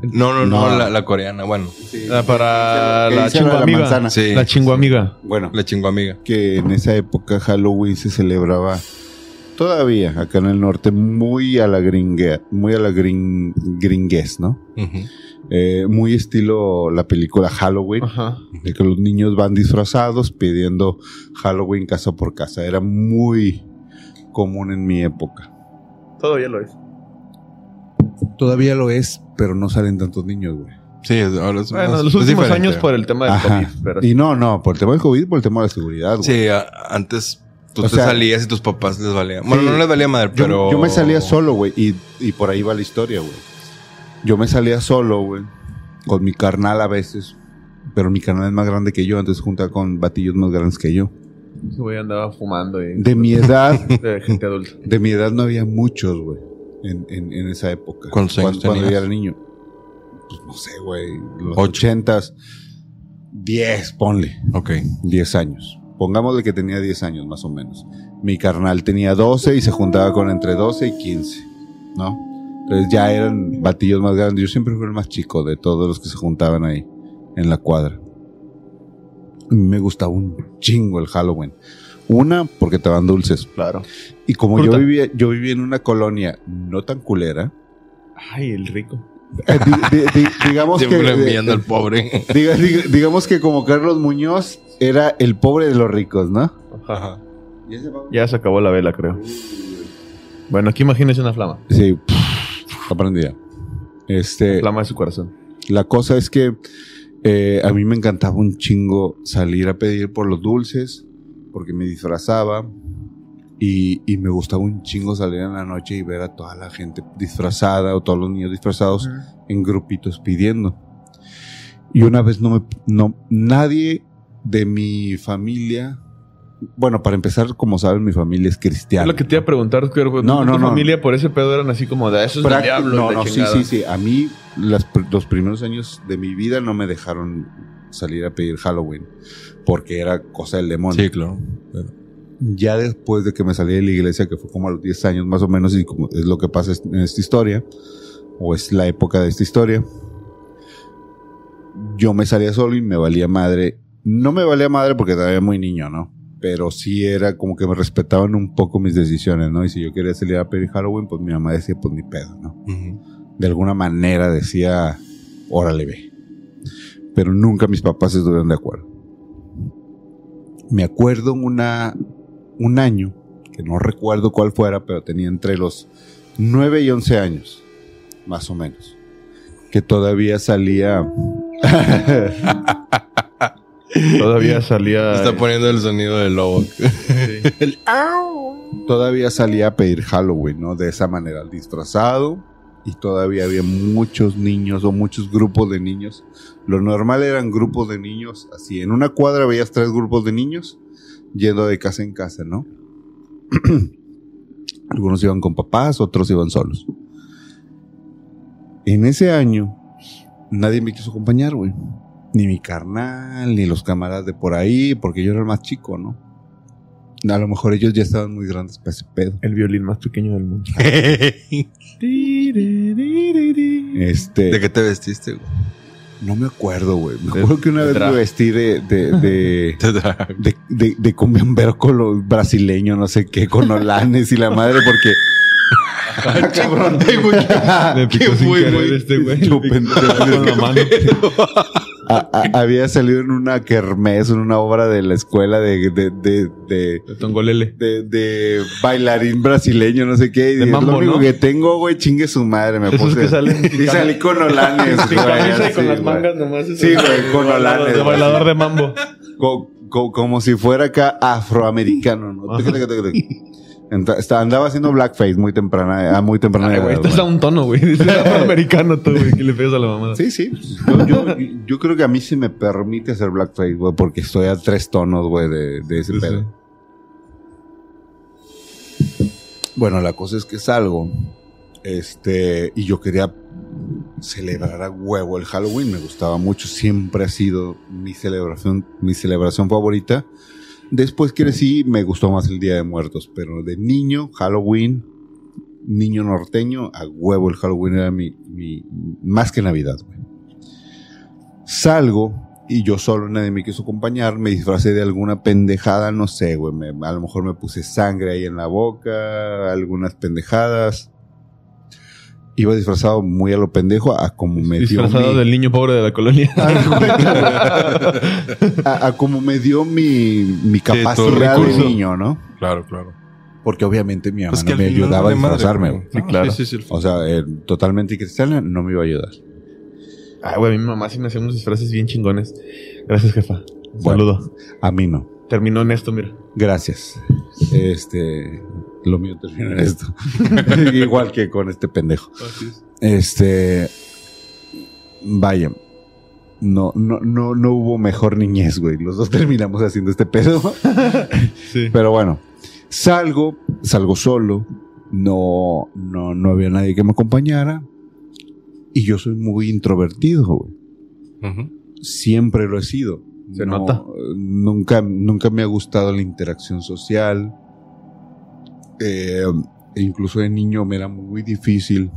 [0.02, 0.78] No, no, no, No.
[0.78, 1.44] la, la coreana.
[1.44, 1.66] Bueno,
[2.12, 3.78] Ah, para ¿Qué la chingua la amiga.
[3.80, 4.10] manzana?
[4.10, 4.34] Sí.
[4.34, 5.16] La chingua amiga.
[5.22, 6.18] Bueno, la chingo amiga.
[6.24, 8.78] que en esa época Halloween se celebraba
[9.56, 14.58] todavía acá en el norte muy a la gringue, muy a la gring, gringuez, ¿no?
[15.48, 18.02] Eh, muy estilo la película Halloween,
[18.64, 20.98] de que los niños van disfrazados pidiendo
[21.42, 22.66] Halloween casa por casa.
[22.66, 23.62] Era muy
[24.32, 25.50] común en mi época.
[26.20, 26.70] Todavía lo es.
[28.38, 30.74] Todavía lo es, pero no salen tantos niños, güey.
[31.02, 32.68] Sí, ahora es Bueno, más- los últimos diferente.
[32.68, 33.48] años por el tema del Ajá.
[33.48, 33.82] COVID.
[33.84, 36.16] Pero Y no, no, por el tema del COVID, por el tema de la seguridad,
[36.16, 36.24] güey.
[36.24, 37.42] Sí, a- antes
[37.74, 39.40] tú O te sea- salías y tus papás les valía.
[39.42, 39.68] Bueno, Sí.
[39.70, 40.72] no les valía madre, Yo, pero.
[40.72, 43.32] yo me salía solo, güey, y, y por ahí va la historia, güey.
[44.24, 45.42] Yo me salía solo, güey,
[46.06, 47.36] con mi carnal a veces,
[47.94, 50.92] pero mi carnal es más grande que yo, entonces junta con batillos más grandes que
[50.92, 51.10] yo.
[51.70, 52.82] ese güey andaba fumando.
[52.82, 54.70] Y, De mi edad, de gente adulta.
[54.84, 56.38] de mi edad no había muchos, güey,
[56.84, 58.10] en, en, en esa época.
[58.10, 59.36] ¿Cuántos años cuando, cuando yo era niño.
[60.28, 61.08] Pues no sé, güey,
[61.38, 62.34] los ochentas,
[63.32, 64.36] diez, ponle.
[64.52, 64.70] Ok.
[65.02, 65.78] 10 años.
[65.98, 67.86] Pongámosle que tenía 10 años más o menos.
[68.22, 71.44] Mi carnal tenía 12 y se juntaba con entre 12 y 15,
[71.96, 72.18] ¿no?
[72.62, 74.42] Entonces ya eran batillos más grandes.
[74.42, 76.84] Yo siempre fui el más chico de todos los que se juntaban ahí
[77.36, 78.00] en la cuadra.
[79.48, 81.54] Me gustaba un chingo el Halloween.
[82.08, 83.46] Una, porque te daban dulces.
[83.54, 83.82] Claro.
[84.26, 84.72] Y como Fruta.
[84.72, 87.52] yo vivía, yo vivía en una colonia no tan culera,
[88.32, 88.98] Ay, el rico.
[89.46, 90.88] eh, di- di- di- digamos que...
[90.88, 92.10] Siempre enviando al pobre.
[92.34, 96.52] diga- diga- digamos que como Carlos Muñoz era el pobre de los ricos, ¿no?
[96.88, 97.20] Ajá.
[98.12, 99.20] Ya se acabó la vela, creo.
[100.48, 101.58] Bueno, aquí imagínese una flama.
[101.68, 101.98] Sí,
[102.88, 103.34] aprendía.
[104.08, 105.32] Este, Flama de su corazón.
[105.68, 106.54] la cosa es que
[107.24, 111.05] eh, a mí me encantaba un chingo salir a pedir por los dulces,
[111.56, 112.66] porque me disfrazaba
[113.58, 116.68] y, y me gustaba un chingo salir en la noche y ver a toda la
[116.68, 119.08] gente disfrazada o todos los niños disfrazados
[119.48, 120.76] en grupitos pidiendo.
[121.94, 124.04] Y una vez no me, no, nadie
[124.44, 125.98] de mi familia,
[126.76, 129.04] bueno, para empezar, como saben, mi familia es cristiana.
[129.04, 129.94] Es lo que te iba a preguntar, pues,
[130.24, 130.68] No, tu no, no.
[130.68, 132.92] familia por ese pedo eran así como de eso es del Práct- diablo.
[132.92, 133.56] y No, no, sí, chingada".
[133.56, 133.84] sí, sí.
[133.84, 134.28] A mí
[134.58, 137.48] las los primeros años de mi vida no me dejaron
[137.88, 139.06] salir a pedir Halloween
[139.66, 141.04] porque era cosa del demonio.
[141.04, 141.38] Sí, claro.
[142.38, 145.04] Ya después de que me salí de la iglesia, que fue como a los 10
[145.06, 147.64] años más o menos, y como es lo que pasa en esta historia,
[148.38, 149.84] o es la época de esta historia,
[151.98, 153.78] yo me salía solo y me valía madre.
[154.04, 156.14] No me valía madre porque todavía muy niño, ¿no?
[156.40, 159.64] Pero sí era como que me respetaban un poco mis decisiones, ¿no?
[159.64, 162.36] Y si yo quería salir a pedir Halloween, pues mi mamá decía, pues ni pedo,
[162.40, 162.64] ¿no?
[163.38, 164.96] De alguna manera decía,
[165.50, 166.12] órale, ve.
[167.14, 168.95] Pero nunca mis papás estuvieron de acuerdo.
[170.70, 171.94] Me acuerdo una,
[172.58, 173.14] un año,
[173.52, 175.88] que no recuerdo cuál fuera, pero tenía entre los
[176.38, 177.62] 9 y 11 años,
[178.26, 178.96] más o menos,
[179.70, 181.06] que todavía salía...
[184.18, 185.14] Todavía salía.
[185.14, 186.64] Está poniendo el sonido del lobo.
[188.86, 190.74] todavía salía a pedir Halloween, ¿no?
[190.74, 192.38] De esa manera, disfrazado.
[192.86, 196.24] Y todavía había muchos niños o muchos grupos de niños.
[196.66, 198.80] Lo normal eran grupos de niños, así.
[198.80, 200.78] En una cuadra veías tres grupos de niños
[201.34, 202.64] yendo de casa en casa, ¿no?
[204.88, 206.86] Algunos iban con papás, otros iban solos.
[208.84, 209.76] En ese año,
[210.52, 211.74] nadie me quiso acompañar, güey.
[212.34, 215.98] Ni mi carnal, ni los camaradas de por ahí, porque yo era el más chico,
[215.98, 216.25] ¿no?
[217.28, 219.32] A lo mejor ellos ya estaban muy grandes para ese pedo.
[219.42, 220.70] El violín más pequeño del mundo.
[223.98, 224.50] Este.
[224.50, 225.46] ¿De qué te vestiste, güey?
[226.22, 227.16] No me acuerdo, güey.
[227.22, 228.10] Me acuerdo que una vez drag.
[228.10, 228.80] me vestí de.
[228.80, 229.76] de, de
[230.38, 235.12] de, de, de con los brasileño, no sé qué, con olanes y la madre, porque.
[236.54, 236.98] Cabrón,
[237.96, 239.40] Me picó sin muy, querer muy- este güey.
[239.40, 240.16] Yo Me picó pendejo.
[240.16, 240.80] con la mano.
[242.08, 246.10] A- a- había salido en una kermés, en una obra de la escuela de, de,
[246.10, 247.74] de, de, De Tongolele.
[247.76, 250.52] de, de bailarín brasileño, no sé qué.
[250.52, 251.20] Y De es mambo, lo único ¿no?
[251.20, 252.78] que tengo, güey, chingue su madre.
[252.80, 253.16] Me puse.
[253.28, 254.96] que y salí con olanes.
[255.06, 256.66] Güey, y con las mangas nomás.
[256.66, 258.94] Sí, güey, con olanes, De bailador de mambo.
[259.38, 262.58] Co- co- como si fuera acá afroamericano, ¿no?
[263.90, 267.38] Está- andaba haciendo blackface muy temprana, a muy temprana Ay, güey, edad, estás a un
[267.38, 267.80] tono, güey.
[267.84, 270.16] Dices afroamericano tú, güey, que le pegas a la mamada.
[270.16, 270.50] Sí, sí.
[270.88, 271.24] Yo, yo,
[271.66, 274.90] yo creo que a mí sí me permite hacer blackface, güey, porque estoy a tres
[274.90, 276.40] tonos, güey, de, de ese Sí, pedo.
[276.40, 276.46] sí.
[279.76, 281.10] Bueno, la cosa es que salgo,
[281.84, 283.32] este, y yo quería
[284.20, 289.68] celebrar a huevo el Halloween, me gustaba mucho, siempre ha sido mi celebración, mi celebración
[289.68, 290.24] favorita.
[290.90, 295.04] Después crecí, me gustó más el Día de Muertos, pero de niño, Halloween,
[295.86, 298.84] niño norteño, a huevo el Halloween era mi, mi
[299.22, 300.18] más que Navidad, güey.
[301.64, 302.34] Salgo
[302.68, 306.72] y yo solo, nadie me quiso acompañar, me disfracé de alguna pendejada, no sé, güey,
[306.72, 311.10] me- a lo mejor me puse sangre ahí en la boca, algunas pendejadas.
[312.58, 315.92] Iba disfrazado muy a lo pendejo, a como me dio Disfrazado mi- del niño pobre
[315.92, 316.50] de la colonia.
[318.84, 322.38] a, a como me dio mi, mi capacidad de niño, ¿no?
[322.58, 323.12] Claro, claro.
[323.64, 325.90] Porque obviamente mi mamá Pues no me ayudaba a madre, disfrazarme.
[325.90, 326.00] güey.
[326.02, 326.12] güey.
[326.12, 326.50] Sí, No, claro.
[326.52, 326.84] Sí, sí, sí.
[326.88, 329.30] O sea, eh, totalmente cristiana no me iba a ayudar.
[330.42, 332.54] Ah, güey, mi mamá sí me hacía unos disfraces bien chingones.
[333.08, 333.62] Gracias, jefa.
[333.94, 334.10] Bueno.
[334.32, 334.54] Saludo.
[334.80, 335.28] A mí no.
[335.48, 336.32] Terminó en esto, mira.
[336.54, 337.20] Gracias.
[337.72, 338.62] Este,
[339.06, 340.14] lo mío termina en esto.
[340.92, 342.30] Igual que con este pendejo.
[343.00, 343.88] Este,
[345.22, 345.70] vaya.
[346.60, 348.96] No, no, no, no hubo mejor niñez, güey.
[348.98, 350.60] Los dos terminamos haciendo este pedo.
[351.72, 351.88] Sí.
[351.92, 352.38] Pero bueno,
[352.88, 354.66] salgo, salgo solo.
[355.12, 357.82] No, no, no había nadie que me acompañara.
[358.92, 360.72] Y yo soy muy introvertido, güey.
[362.00, 363.22] Siempre lo he sido.
[363.52, 364.02] Se No, nota.
[364.34, 367.54] Nunca, nunca me ha gustado la interacción social.
[369.00, 369.42] Eh,
[369.96, 372.10] incluso de niño me era muy difícil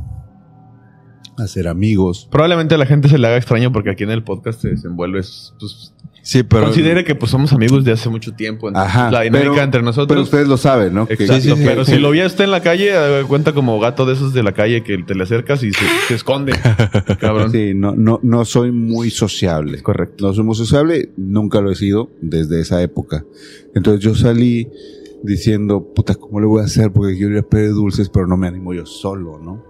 [1.38, 2.28] hacer amigos.
[2.30, 5.20] Probablemente a la gente se le haga extraño porque aquí en el podcast se desenvuelve.
[5.58, 6.64] Pues, Sí, pero.
[6.66, 8.68] considere que pues somos amigos de hace mucho tiempo.
[8.68, 10.08] entonces, Ajá, la dinámica pero- entre nosotros.
[10.08, 11.06] Pero ustedes lo saben, ¿no?
[11.08, 11.62] Exacto, Sí, sí, sí.
[11.64, 12.92] pero si lo vi a usted en la calle,
[13.26, 16.14] cuenta como gato de esos de la calle que te le acercas y se, se
[16.14, 16.52] esconde.
[17.20, 17.50] Cabrón.
[17.50, 19.82] Sí, no, no, no soy muy sociable.
[19.82, 20.26] Correcto.
[20.26, 23.24] No soy muy sociable, nunca lo he sido desde esa época.
[23.74, 24.68] Entonces yo salí
[25.22, 26.92] diciendo, puta, ¿cómo le voy a hacer?
[26.92, 29.68] Porque quiero ir a pedir dulces, pero no me animo yo solo, ¿no?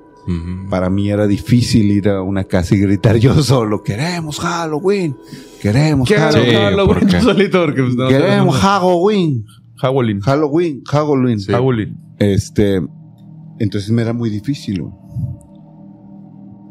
[0.68, 5.16] Para mí era difícil ir a una casa y gritar yo solo, queremos Halloween,
[5.60, 7.16] queremos Halloween, Sí, Halloween ¿por qué?
[7.18, 9.44] tú solito porque pues, no, queremos Halloween,
[9.76, 10.20] Halloween.
[10.20, 11.40] Halloween, Halloween.
[11.40, 11.96] Halloween.
[12.18, 12.80] Este,
[13.58, 14.84] entonces me era muy difícil.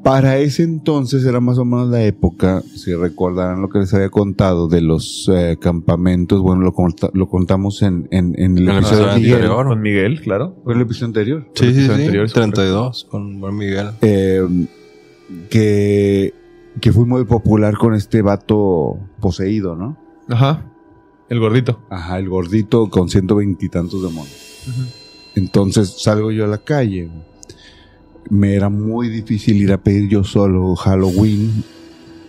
[0.04, 4.10] Para ese entonces era más o menos la época, si recordarán lo que les había
[4.10, 8.78] contado de los eh, campamentos, bueno, lo, conta- lo contamos en, en, en el el
[8.78, 9.36] episodio anterior.
[9.42, 9.66] anterior.
[9.68, 10.56] Con Miguel, claro.
[10.64, 11.48] ¿Fue el episodio anterior?
[11.54, 12.02] Sí, sí, episodio sí.
[12.02, 13.88] anterior es 32 con Juan Miguel.
[14.02, 14.68] Eh,
[15.50, 16.34] que,
[16.82, 19.98] que fue muy popular con este vato poseído, ¿no?
[20.28, 20.66] Ajá.
[21.30, 21.82] El gordito.
[21.90, 24.64] Ajá, el gordito con ciento veintitantos demonios.
[25.36, 27.10] Entonces salgo yo a la calle.
[28.30, 31.64] Me era muy difícil ir a pedir yo solo Halloween,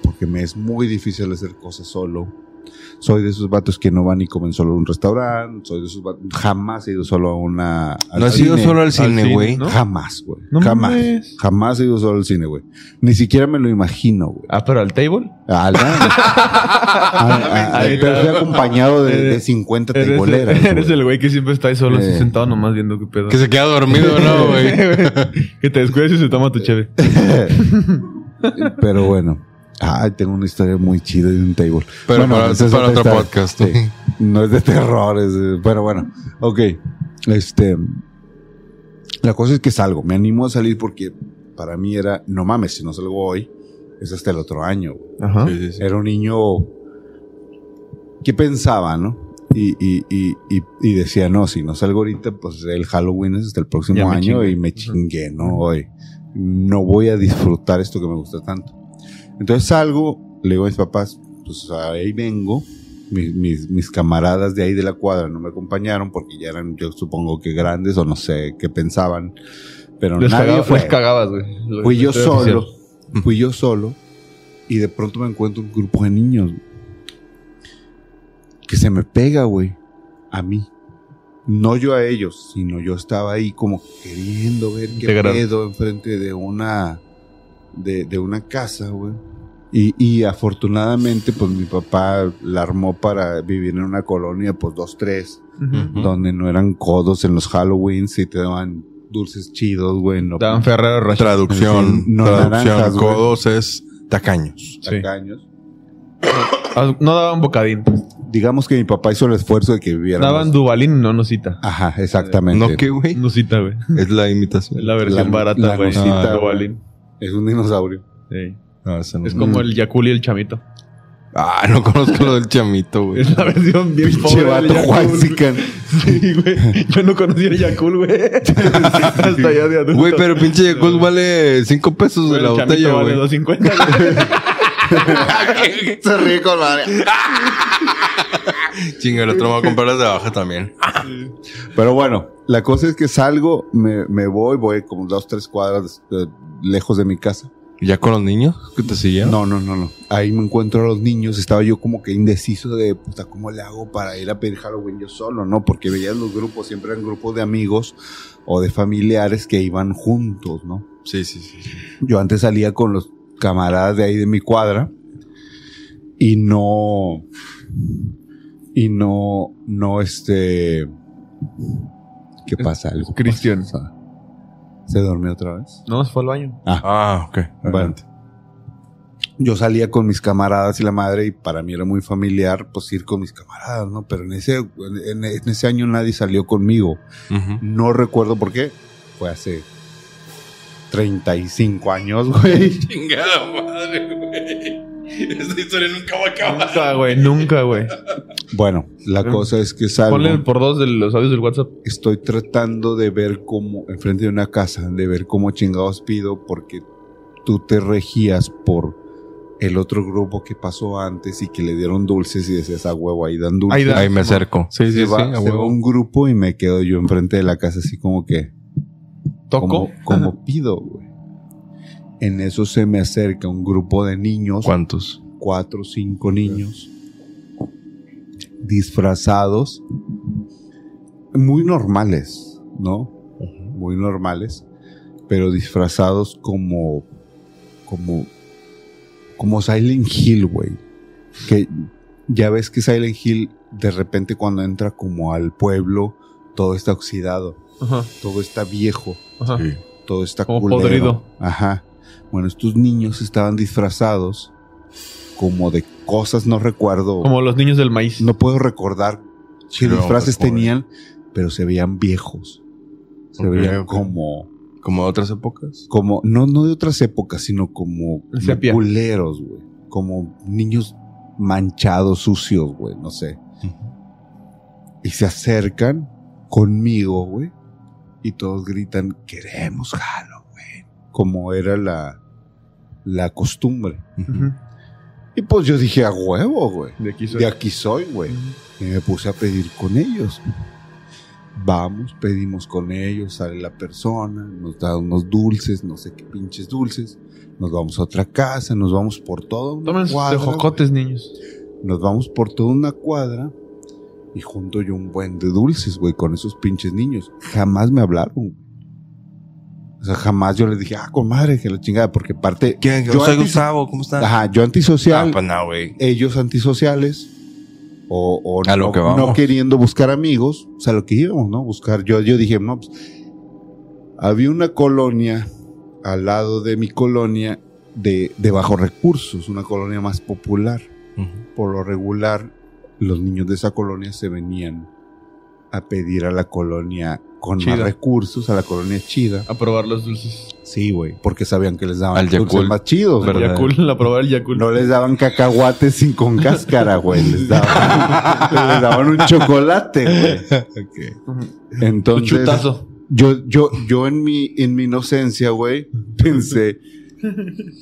[0.03, 2.27] porque me es muy difícil hacer cosas solo.
[2.99, 5.67] Soy de esos vatos que no van y comen solo a un restaurante.
[5.67, 6.23] Soy de esos vatos.
[6.35, 7.93] Jamás he ido solo a una.
[7.93, 9.57] al No has ido solo al cine, güey.
[9.57, 9.69] ¿no?
[9.71, 10.43] Jamás, güey.
[10.51, 10.91] No Jamás.
[10.93, 11.37] mames.
[11.41, 12.63] Jamás he ido solo al cine, güey.
[13.01, 14.47] Ni siquiera me lo imagino, güey.
[14.51, 15.31] Ah, pero al table.
[15.49, 15.79] Ah, no.
[15.83, 20.21] Ah, pero fui acompañado de, de Eres- 50 Eres,
[20.65, 22.19] eres el güey que siempre está ahí solo, así Eh.
[22.19, 23.29] sentado nomás viendo qué pedo.
[23.29, 24.73] Que se queda dormido, ¿no, güey?
[25.61, 26.91] que te descuides y se toma tu cheve.
[28.81, 29.39] Pero bueno.
[29.81, 31.87] Ay, tengo una historia muy chida de un table.
[32.07, 33.13] Pero Bueno, para, para otra otro historia.
[33.15, 33.59] podcast.
[33.63, 33.73] Sí.
[34.19, 36.11] No es de terror, es de- pero bueno.
[36.41, 36.61] Ok.
[37.27, 37.77] Este.
[39.23, 40.03] La cosa es que salgo.
[40.03, 41.13] Me animo a salir porque
[41.57, 43.51] para mí era, no mames, si no salgo hoy,
[44.01, 44.95] es hasta el otro año.
[45.21, 45.47] Ajá.
[45.49, 45.83] Sí, sí, sí.
[45.83, 46.37] Era un niño
[48.25, 49.35] que pensaba, ¿no?
[49.55, 53.47] Y, y, y, y, y decía, no, si no salgo ahorita, pues el Halloween es
[53.49, 54.51] hasta el próximo año chingué.
[54.51, 55.57] y me chingué, ¿no?
[55.57, 55.87] Hoy
[56.35, 58.73] no voy a disfrutar esto que me gusta tanto.
[59.41, 62.63] Entonces salgo, le digo a mis papás, pues ahí vengo.
[63.11, 66.77] Mis, mis, mis camaradas de ahí de la cuadra no me acompañaron porque ya eran,
[66.77, 69.35] yo supongo que grandes o no sé qué pensaban.
[69.99, 70.79] Pero Les, nadie cagaba- fue.
[70.79, 71.43] les cagabas, güey.
[71.83, 72.61] Fui yo solo.
[72.61, 73.23] oficial.
[73.25, 73.95] Fui yo solo.
[74.69, 76.53] Y de pronto me encuentro un grupo de niños.
[78.69, 79.75] Que se me pega, güey.
[80.31, 80.65] A mí.
[81.47, 86.33] No yo a ellos, sino yo estaba ahí como queriendo ver qué pedo enfrente de
[86.33, 87.01] una.
[87.77, 89.13] De, de una casa, güey.
[89.73, 94.97] Y, y afortunadamente, pues mi papá la armó para vivir en una colonia, pues dos,
[94.99, 100.23] tres, donde no eran codos en los Halloweens y te daban dulces chidos, güey.
[100.23, 101.19] No, Daban Ferrero Rocher.
[101.19, 102.03] Traducción.
[102.05, 102.51] Sí, no traducción.
[102.65, 103.15] naranjas, güey.
[103.15, 104.79] Codos es tacaños.
[104.83, 104.91] Sí.
[105.03, 105.47] tacaños.
[106.77, 107.83] Ah, No daban bocadín.
[108.31, 110.27] Digamos que mi papá hizo el esfuerzo de que viviéramos.
[110.33, 111.59] Daban Dubalín y no Nusita.
[111.63, 112.59] Ajá, exactamente.
[112.59, 113.15] ¿No qué, güey?
[113.17, 113.75] Nusita, güey.
[113.99, 114.79] Es la imitación.
[114.81, 115.93] Es la versión La- barata, la Ah, güey.
[115.93, 116.81] Dubalín.
[117.21, 118.01] Es un dinosaurio.
[118.31, 118.55] Sí.
[118.85, 119.27] No, ese no.
[119.27, 120.61] Es como el Yakul y el Chamito.
[121.35, 123.21] Ah, no conozco lo del chamito, güey.
[123.21, 125.57] Es la versión bien Pinche pobre del vato Yakul.
[126.05, 126.87] Sí, güey.
[126.89, 128.11] Yo no conocía el Yakul, güey.
[128.35, 129.95] Hasta ya de adulto.
[129.95, 133.29] Güey, pero pinche Yakult vale 5 pesos de El la Chamito botella, vale güey.
[133.29, 134.15] 2.50, güey.
[136.03, 136.85] Se ríe con madre.
[138.99, 140.75] Chinga, el otro me va a comprar las de abajo también.
[141.75, 146.03] Pero bueno, la cosa es que salgo, me, me voy, voy como dos, tres cuadras
[146.11, 146.27] eh,
[146.63, 147.51] lejos de mi casa.
[147.83, 149.31] ¿Ya con los niños que te siguieron?
[149.31, 149.91] No, no, no, no.
[150.11, 151.39] Ahí me encuentro a los niños.
[151.39, 155.01] Estaba yo como que indeciso de, puta, ¿cómo le hago para ir a pedir Halloween
[155.01, 155.47] yo solo?
[155.47, 155.65] ¿No?
[155.65, 157.95] Porque veías los grupos, siempre eran grupos de amigos
[158.45, 160.87] o de familiares que iban juntos, ¿no?
[161.05, 161.63] Sí, sí, sí.
[161.63, 161.71] sí.
[162.03, 164.93] Yo antes salía con los camaradas de ahí de mi cuadra
[166.19, 167.25] y no,
[168.75, 170.89] y no, no, este,
[172.47, 172.91] ¿qué pasa?
[172.91, 173.61] Algo Cristian.
[173.61, 173.93] pasa.
[174.87, 175.83] ¿Se durmió otra vez?
[175.89, 176.61] No, se fue al baño.
[176.67, 177.39] Ah, ok.
[177.63, 178.03] Bueno, Adelante.
[179.39, 182.93] yo salía con mis camaradas y la madre y para mí era muy familiar pues
[182.93, 184.03] ir con mis camaradas, ¿no?
[184.09, 186.97] Pero en ese, en, en ese año nadie salió conmigo.
[187.61, 188.73] No recuerdo por qué.
[189.19, 189.63] Fue hace
[190.91, 192.79] 35 años, güey.
[192.81, 194.90] Chingada madre, güey.
[195.41, 196.67] Esta historia nunca va a acabar.
[196.69, 197.17] Nunca, güey.
[197.17, 197.87] Nunca, güey.
[198.55, 200.17] Bueno, la cosa es que salgo.
[200.17, 201.69] Ponle por dos de los audios del WhatsApp.
[201.85, 206.81] Estoy tratando de ver cómo, enfrente de una casa, de ver cómo chingados pido, porque
[207.45, 208.97] tú te regías por
[209.61, 213.27] el otro grupo que pasó antes y que le dieron dulces y decías a huevo,
[213.27, 213.77] ahí dan dulces.
[213.79, 214.67] Ahí da- Ahí me acerco.
[214.71, 215.13] Sí, sí, se sí.
[215.13, 215.59] va, a se huevo.
[215.59, 218.53] va un grupo y me quedo yo enfrente de la casa así como que,
[219.51, 219.69] Toco.
[219.69, 221.10] como, como pido, güey.
[222.21, 225.23] En eso se me acerca un grupo de niños, ¿Cuántos?
[225.39, 226.91] cuatro o cinco niños,
[228.63, 229.83] disfrazados,
[231.35, 233.11] muy normales, ¿no?
[233.75, 234.65] Muy normales,
[235.29, 237.05] pero disfrazados como,
[237.87, 238.27] como,
[239.37, 240.73] como Silent Hill, güey.
[241.49, 241.69] Que
[242.29, 246.15] ya ves que Silent Hill, de repente cuando entra como al pueblo,
[246.55, 248.05] todo está oxidado, Ajá.
[248.21, 249.57] todo está viejo, Ajá.
[249.59, 249.73] Sí.
[250.07, 250.81] todo está Como culero.
[250.83, 251.23] podrido.
[251.39, 251.85] Ajá.
[252.33, 254.53] Bueno, estos niños estaban disfrazados
[255.37, 257.23] como de cosas, no recuerdo.
[257.23, 258.21] Como los niños del maíz.
[258.21, 259.23] No puedo recordar
[259.77, 260.87] qué disfraces tenían,
[261.33, 262.63] pero se veían viejos.
[263.33, 264.49] Se veían como,
[264.83, 265.87] ¿Como de otras épocas?
[265.89, 268.23] como, no, no de otras épocas, sino como,
[268.73, 269.63] culeros, güey.
[269.89, 270.95] Como niños
[271.39, 273.39] manchados, sucios, güey, no sé.
[275.03, 276.09] Y se acercan
[276.51, 277.51] conmigo, güey.
[278.23, 280.40] Y todos gritan, queremos Halloween.
[281.13, 282.21] Como era la,
[283.05, 283.99] la costumbre.
[285.35, 286.93] Y pues yo dije, a huevo, güey.
[286.99, 287.41] De aquí soy.
[287.41, 288.31] De aquí soy, güey.
[288.81, 290.41] Y me puse a pedir con ellos.
[291.65, 296.69] Vamos, pedimos con ellos, sale la persona, nos da unos dulces, no sé qué pinches
[296.69, 297.19] dulces.
[297.59, 300.39] Nos vamos a otra casa, nos vamos por toda una Tomen sus cuadra.
[300.39, 301.31] tejocotes, niños.
[301.85, 303.53] Nos vamos por toda una cuadra
[304.35, 307.31] y junto yo un buen de dulces, güey, con esos pinches niños.
[307.41, 308.55] Jamás me hablaron.
[310.01, 312.79] O sea, jamás yo les dije, ah, comadre, que la chingada, porque parte.
[312.81, 313.05] ¿Quién?
[313.05, 314.25] Yo Yo soy Gustavo, ¿cómo estás?
[314.25, 315.95] Ajá, yo antisocial Ah, pues no, güey.
[315.99, 317.29] ellos antisociales
[318.09, 319.19] o, o A lo no, que vamos.
[319.19, 321.63] no queriendo buscar amigos, o sea, lo que íbamos, ¿no?
[321.63, 322.03] Buscar.
[322.05, 322.91] Yo, yo dije, no, pues,
[324.19, 325.47] había una colonia
[326.03, 327.61] al lado de mi colonia
[327.95, 330.81] de, de bajos recursos, una colonia más popular.
[331.55, 332.51] Por lo regular,
[332.99, 334.89] los niños de esa colonia se venían
[335.73, 337.77] a pedir a la colonia con Chida.
[337.77, 339.45] más recursos, a la colonia chida.
[339.49, 340.49] A probar los dulces.
[340.63, 343.49] Sí, güey, porque sabían que les daban Al dulces más chidos, El güey.
[343.49, 344.61] Yakult, a probar el Yakult.
[344.61, 347.23] No les daban cacahuates sin con cáscara, güey.
[347.23, 350.63] Les daban, les daban un chocolate, güey.
[351.27, 352.87] Un Entonces, chutazo.
[353.09, 356.79] yo, yo, yo en mi, en mi inocencia, güey, pensé,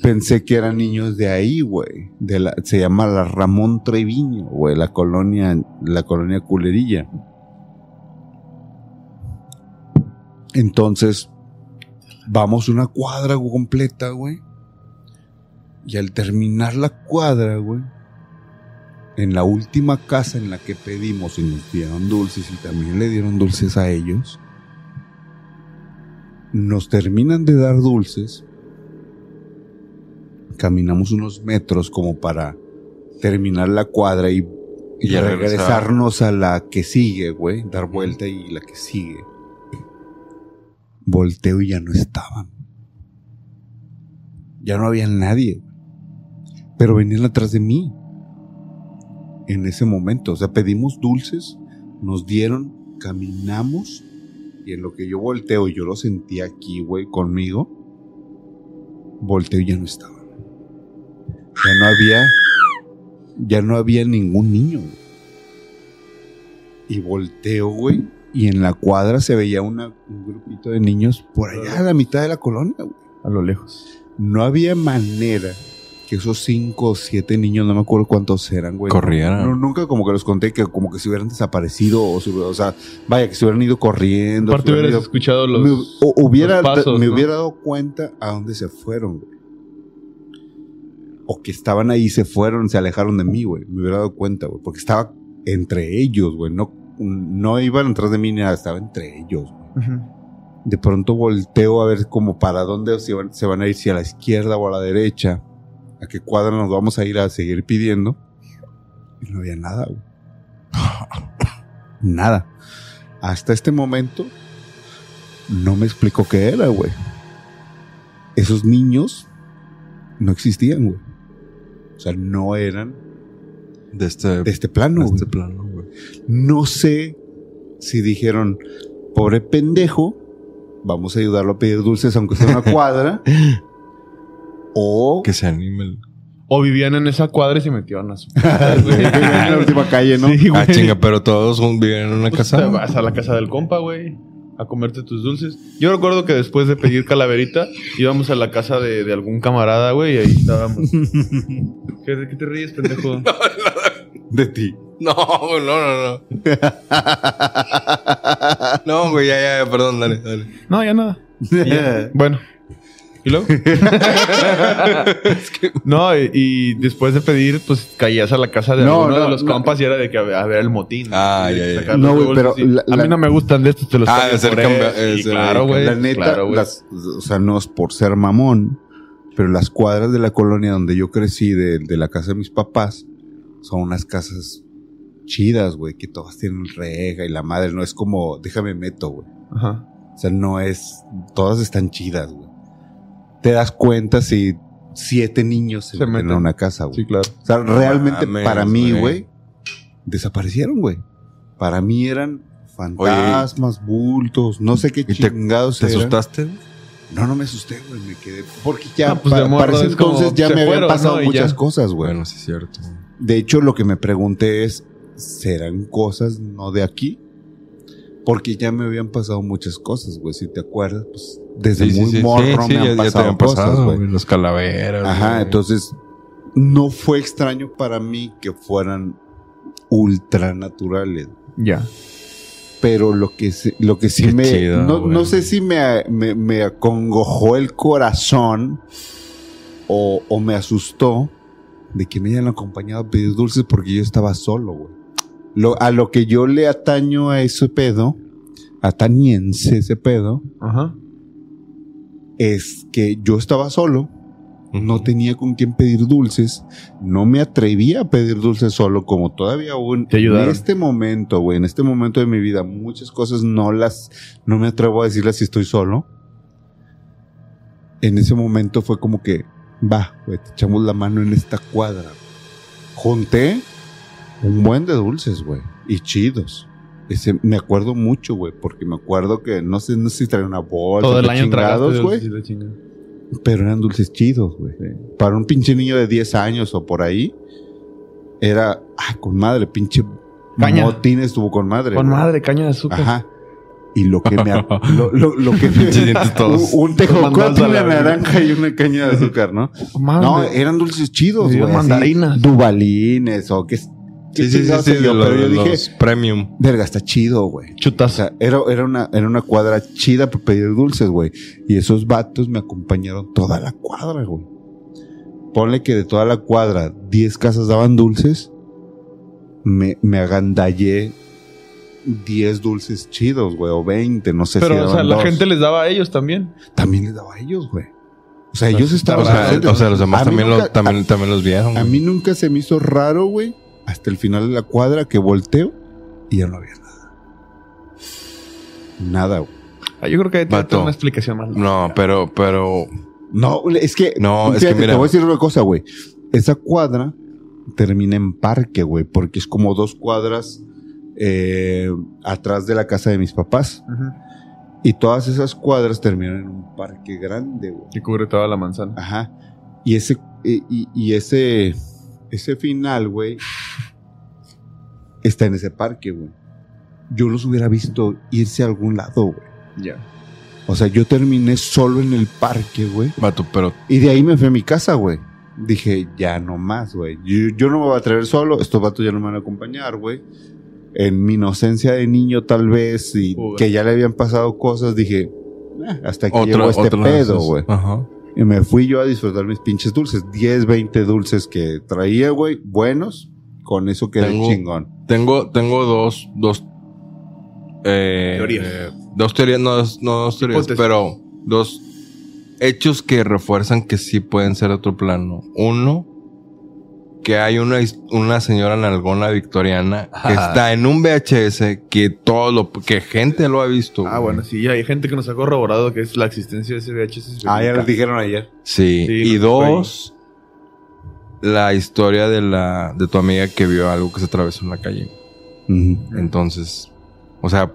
[0.01, 2.09] pensé que eran niños de ahí, güey.
[2.19, 5.55] De la, se llama la Ramón Treviño, güey, la colonia,
[5.85, 7.07] la colonia culerilla.
[10.53, 11.29] Entonces,
[12.27, 14.41] vamos una cuadra completa, güey.
[15.85, 17.81] Y al terminar la cuadra, güey,
[19.17, 23.09] en la última casa en la que pedimos y nos dieron dulces y también le
[23.09, 24.39] dieron dulces a ellos,
[26.53, 28.43] nos terminan de dar dulces,
[30.57, 32.55] caminamos unos metros como para
[33.21, 34.47] terminar la cuadra y,
[34.99, 39.23] y regresarnos a la que sigue, güey, dar vuelta y la que sigue.
[41.11, 42.49] Volteo y ya no estaban.
[44.61, 45.63] Ya no había nadie,
[46.77, 47.91] pero venían atrás de mí.
[49.47, 50.33] en ese momento.
[50.33, 51.57] O sea, pedimos dulces,
[52.03, 54.03] nos dieron, caminamos
[54.63, 57.67] y en lo que yo volteo, yo lo sentí aquí, güey, conmigo,
[59.21, 60.19] volteo y ya no estaba.
[61.65, 62.27] Ya no había,
[63.47, 64.79] ya no había ningún niño.
[64.81, 64.99] güey.
[66.89, 71.49] Y volteo, güey, y en la cuadra se veía una- un grupito de niños por
[71.49, 72.93] allá a la mitad de la colonia, güey.
[73.23, 73.87] A lo lejos.
[74.17, 75.49] No había manera
[76.07, 78.89] que esos cinco o siete niños, no me acuerdo cuántos eran, güey.
[78.91, 79.47] Corrieran.
[79.47, 82.53] No, nunca como que los conté que como que se hubieran desaparecido o, se- o
[82.53, 82.75] sea,
[83.07, 84.51] vaya, que se hubieran ido corriendo.
[84.51, 87.13] Aparte hubieras ido- escuchado los, me, o- hubiera, los pasos, me ¿no?
[87.13, 89.39] hubiera dado cuenta a dónde se fueron, güey.
[91.27, 93.63] O que estaban ahí se fueron, se alejaron de mí, güey.
[93.67, 94.61] Me hubiera dado cuenta, güey.
[94.63, 95.13] Porque estaba
[95.45, 96.51] entre ellos, güey.
[96.51, 99.51] No, no iban atrás de mí ni nada, estaba entre ellos.
[100.65, 103.89] De pronto volteo a ver como para dónde se van, se van a ir, si
[103.89, 105.41] a la izquierda o a la derecha,
[106.01, 108.17] a qué cuadra nos vamos a ir a seguir pidiendo.
[109.21, 110.01] Y no había nada, güey.
[112.01, 112.47] Nada.
[113.21, 114.25] Hasta este momento
[115.49, 116.91] no me explicó qué era, güey.
[118.35, 119.27] Esos niños
[120.19, 120.99] no existían, güey.
[121.95, 122.95] O sea, no eran
[123.91, 125.68] De este, de este plano, de este plano, güey.
[126.27, 127.15] No sé
[127.79, 128.57] si dijeron,
[129.15, 130.15] pobre pendejo,
[130.83, 133.21] vamos a ayudarlo a pedir dulces aunque sea una cuadra.
[134.75, 135.83] o Que se anime.
[135.83, 135.99] el-
[136.47, 139.03] O vivían en esa cuadra y se metieron a su en
[139.51, 140.29] la última calle, ¿no?
[140.29, 140.49] Sí.
[140.53, 142.57] Ah, chinga, pero todos viven en una Pues casa.
[142.57, 144.17] te vas a la casa del compa, güey.
[144.57, 145.57] A comerte tus dulces.
[145.79, 147.67] Yo recuerdo que después de pedir calaverita,
[147.97, 150.91] íbamos a la casa de, de algún camarada, güey, y ahí estábamos.
[152.05, 153.21] ¿Qué, ¿De qué te ríes, pendejo?
[154.31, 154.75] De ti.
[154.99, 156.21] No, no, no, no.
[158.85, 160.45] No, güey, ya, ya, ya, perdón, dale, dale.
[160.69, 161.17] No, ya nada.
[161.51, 162.09] Ya.
[162.13, 162.39] Bueno.
[163.23, 163.45] ¿Y luego?
[165.83, 169.23] No, y, y después de pedir, pues caías a la casa de No, alguno no,
[169.25, 169.51] de los no.
[169.53, 171.07] compas y era de que a ver, a ver el motín.
[171.11, 171.97] Ah, ya, ya.
[171.97, 174.27] No, güey, pero la- a mí la- no me gustan de estos, te los Ah.
[174.31, 175.85] Sí, ese- claro, güey.
[175.85, 176.55] La neta, claro, güey.
[176.55, 176.85] las-
[177.17, 178.79] o sea, no es por ser mamón,
[179.35, 182.49] pero las cuadras de la colonia donde yo crecí, de, de la casa de mis
[182.49, 183.05] papás,
[183.61, 184.63] son unas casas
[185.25, 189.27] chidas, güey, que todas tienen rega y la madre, no es como, déjame meto, güey.
[189.55, 189.85] Ajá.
[190.15, 191.03] O sea, no es,
[191.35, 192.49] todas están chidas, güey.
[193.41, 194.55] Te das cuenta si
[194.95, 196.31] siete niños se, Se meten meten.
[196.31, 196.95] a una casa, güey.
[196.97, 197.29] Sí, claro.
[197.41, 199.27] O sea, realmente Mames, para mí, güey.
[200.05, 200.97] desaparecieron, güey.
[201.57, 202.43] Para mí eran
[202.75, 205.97] fantasmas, bultos, no sé qué ¿Y te- chingados ¿Te eran.
[205.99, 206.47] asustaste?
[207.13, 208.43] No, no me asusté, güey, me quedé.
[208.63, 211.55] Porque ya, Ah, pues para ese como, entonces ya me habían fueron, pasado muchas ya.
[211.55, 212.11] cosas, güey.
[212.11, 212.79] Bueno, sí es cierto.
[213.19, 214.83] De hecho, lo que me pregunté es,
[215.15, 217.19] ¿serán cosas no de aquí?
[218.25, 220.33] Porque ya me habían pasado muchas cosas, güey.
[220.33, 222.97] Si te acuerdas, pues desde Sí, muy sí, morro sí, me han ya- ya te
[223.11, 224.07] pasado cosas, pasado, güey.
[224.07, 225.05] Los calaveras.
[225.05, 225.41] Ajá, güey.
[225.43, 225.93] entonces
[226.55, 229.15] no fue extraño para mí que fueran
[229.89, 231.27] ultranaturales.
[231.57, 231.85] Ya.
[232.81, 234.43] Pero lo que, lo que sí Qué me...
[234.45, 238.79] chido, no, no sé si me, me, me acongojó el corazón
[239.87, 241.29] o, o me asustó
[241.93, 244.93] de que me hayan acompañado a pedir dulces porque yo estaba solo, güey.
[245.55, 248.15] Lo, a lo que yo le ataño a ese pedo,
[248.81, 250.95] atañense ese pedo, Ajá.
[252.37, 254.09] es que yo estaba solo,
[254.73, 256.63] no tenía con quién pedir dulces,
[257.01, 261.65] no me atrevía a pedir dulces solo, como todavía aún en este momento, güey, en
[261.65, 264.11] este momento de mi vida, muchas cosas no las,
[264.45, 266.05] no me atrevo a decirlas si estoy solo.
[268.01, 269.43] En ese momento fue como que,
[269.81, 272.11] va, güey, te echamos la mano en esta cuadra.
[272.95, 273.61] Junté
[274.43, 276.67] un buen de dulces, güey, y chidos.
[277.09, 280.45] Ese, me acuerdo mucho, güey, porque me acuerdo que no sé, no sé si traía
[280.45, 281.09] una bolsa.
[281.09, 282.21] Todo el año chingados, güey.
[283.43, 284.73] Pero eran dulces chidos, güey.
[285.17, 287.33] Para un pinche niño de 10 años o por ahí,
[288.41, 290.03] era, ah, con madre, pinche
[290.57, 290.83] Caña.
[290.83, 291.95] motín estuvo con madre.
[291.95, 292.19] Con güey.
[292.19, 293.01] madre, caña de azúcar.
[293.01, 293.25] Ajá.
[293.95, 294.51] Y lo que me...
[294.95, 295.69] lo, lo, lo que
[296.37, 296.73] todos.
[296.73, 299.71] Un, un tejocote, una naranja y una caña de azúcar, ¿no?
[299.99, 301.71] No, eran dulces chidos, güey.
[301.71, 302.41] mandarinas.
[302.41, 303.77] Dubalines o qué...
[303.77, 303.83] qué
[304.43, 306.55] Sí, sí, sí, sí, sé yo, de pero yo los, dije, premium.
[306.59, 307.71] verga, está chido, güey.
[307.73, 308.15] O Chutazo.
[308.15, 311.31] sea, era, era, una, era una cuadra chida para pedir dulces, güey.
[311.67, 314.45] Y esos vatos me acompañaron toda la cuadra, güey.
[315.53, 318.51] Ponle que de toda la cuadra, 10 casas daban dulces.
[319.63, 321.11] Me, me agandallé
[322.25, 325.23] 10 dulces chidos, güey, o 20, no sé si Pero, o sea, la dos.
[325.25, 326.53] gente les daba a ellos también.
[326.75, 327.85] También les daba a ellos, güey.
[328.51, 329.23] O sea, ellos estaban...
[329.25, 331.77] O sea, o sea, los demás también, nunca- lo, también, también los vieron.
[331.77, 333.55] A mí nunca se me hizo raro, güey,
[333.85, 335.71] hasta el final de la cuadra que volteo
[336.29, 337.11] y ya no había nada.
[338.99, 339.51] Nada, güey.
[340.01, 340.67] Ah, yo creo que hay que Vato.
[340.69, 341.49] tener una explicación más.
[341.49, 342.85] No, pero, pero.
[343.31, 344.13] No, es que.
[344.19, 344.93] No, es que mira.
[344.93, 345.83] Te voy a decir una cosa, güey.
[346.31, 347.13] Esa cuadra
[347.75, 350.61] termina en parque, güey, porque es como dos cuadras
[351.19, 351.89] eh,
[352.23, 353.83] atrás de la casa de mis papás.
[354.83, 357.89] Y todas esas cuadras terminan en un parque grande, güey.
[357.91, 358.93] Que cubre toda la manzana.
[358.95, 359.29] Ajá.
[359.83, 361.75] Y ese, y, y- ese,
[362.31, 363.37] ese final, güey,
[365.23, 366.29] está en ese parque, güey.
[367.11, 369.37] Yo los hubiera visto irse a algún lado, güey.
[369.77, 369.97] Ya.
[370.67, 373.11] O sea, yo terminé solo en el parque, güey.
[373.17, 375.19] Vato, pero Y de ahí me fui a mi casa, güey.
[375.57, 377.17] Dije, ya no más, güey.
[377.25, 378.61] Yo, yo no me voy a atrever solo.
[378.61, 380.21] Estos vatos ya no me van a acompañar, güey.
[380.95, 385.31] En mi inocencia de niño, tal vez, y que ya le habían pasado cosas, dije,
[385.87, 387.63] "Ah, hasta aquí otra, llegó este pedo, güey.
[388.35, 390.23] Y me fui yo a disfrutar mis pinches dulces.
[390.31, 392.59] 10, 20 dulces que traía, güey.
[392.63, 393.29] Buenos.
[393.63, 394.87] Con eso quedé Tengo- chingón.
[395.07, 396.63] Tengo, tengo dos, dos,
[397.83, 398.65] eh, Teorías.
[398.67, 400.77] eh, dos teorías, no, no dos teorías, Hipótesis.
[400.77, 401.81] pero dos
[402.59, 405.43] hechos que refuerzan que sí pueden ser otro plano.
[405.55, 406.05] Uno,
[407.23, 407.79] que hay una,
[408.11, 413.61] una señora nalgona victoriana que está en un VHS que todo lo, que gente lo
[413.61, 414.05] ha visto.
[414.07, 414.35] Ah, güey.
[414.35, 417.45] bueno, sí, hay gente que nos ha corroborado que es la existencia de ese VHS.
[417.45, 418.49] Ah, ya les dijeron ayer.
[418.63, 419.05] Sí.
[419.07, 420.13] Sí, y dos,
[421.41, 424.77] la historia de la, de tu amiga que vio algo que se atravesó en la
[424.77, 425.11] calle.
[425.67, 426.91] Entonces,
[427.41, 427.71] o sea,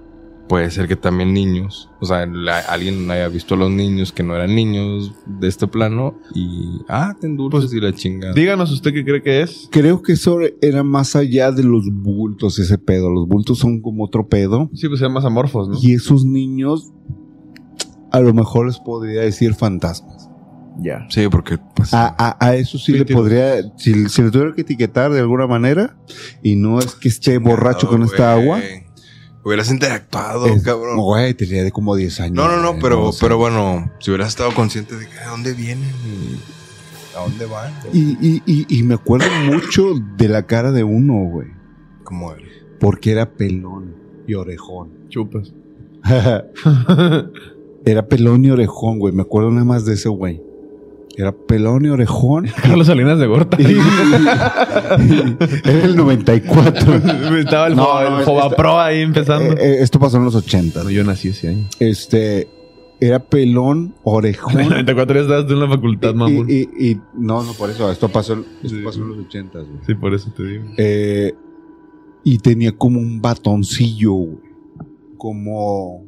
[0.49, 4.23] puede ser que también niños, o sea, la- alguien haya visto a los niños que
[4.23, 8.35] no eran niños de este plano y, ah, ten dulces y la chingada.
[8.35, 9.69] Díganos usted qué cree que es.
[9.73, 13.11] Creo que eso era más allá de los bultos, ese pedo.
[13.11, 14.69] Los bultos son como otro pedo.
[14.75, 15.79] Sí, pues sean más amorfos, ¿no?
[15.81, 16.93] Y esos niños,
[18.12, 20.29] a lo mejor les podría decir fantasmas.
[20.81, 21.07] Ya.
[21.09, 24.62] Sí, porque, pues, A, a- a eso sí, le podría, si, si le tuviera que
[24.62, 25.97] etiquetar de alguna manera,
[26.43, 28.59] y no es que esté borracho con esta agua,
[29.45, 30.97] Hubieras interactuado, es- cabrón.
[30.97, 32.35] güey, tenía de como 10 años.
[32.37, 35.91] No, no, no, pero, pero bueno, si hubieras estado consciente de que, ¿a dónde vienen?
[36.07, 36.41] y
[37.16, 37.73] ¿A dónde van?
[37.93, 41.49] Y, y, y, y me acuerdo mucho de la cara de uno, güey,
[42.05, 42.43] ¿Cómo era?
[42.81, 43.95] porque era pelón
[44.27, 44.91] y orejón.
[45.11, 45.53] Chupas.
[47.85, 50.43] era pelón y orejón, güey, me acuerdo nada más de ese güey.
[51.16, 52.47] Era pelón y orejón.
[52.62, 53.57] Carlos Salinas de Gorta.
[55.65, 56.95] Era el 94.
[57.39, 59.55] Estaba el, No, Fo- no, el es- Fobapro ahí empezando.
[59.57, 60.82] Eh, eh, esto pasó en los 80.
[60.85, 61.65] No, yo nací ese año.
[61.78, 62.49] Este,
[63.01, 64.55] era pelón, orejón.
[64.55, 66.49] En el 94 ya estabas tú en la facultad, mamón.
[66.51, 69.59] y, y- y- no, no, por eso, esto pasó, en- esto pasó en los 80,
[69.59, 69.70] güey.
[69.86, 70.65] Sí, por eso te digo.
[70.77, 71.32] Eh,
[72.24, 74.39] y tenía como un batoncillo, güey.
[75.16, 76.05] Como,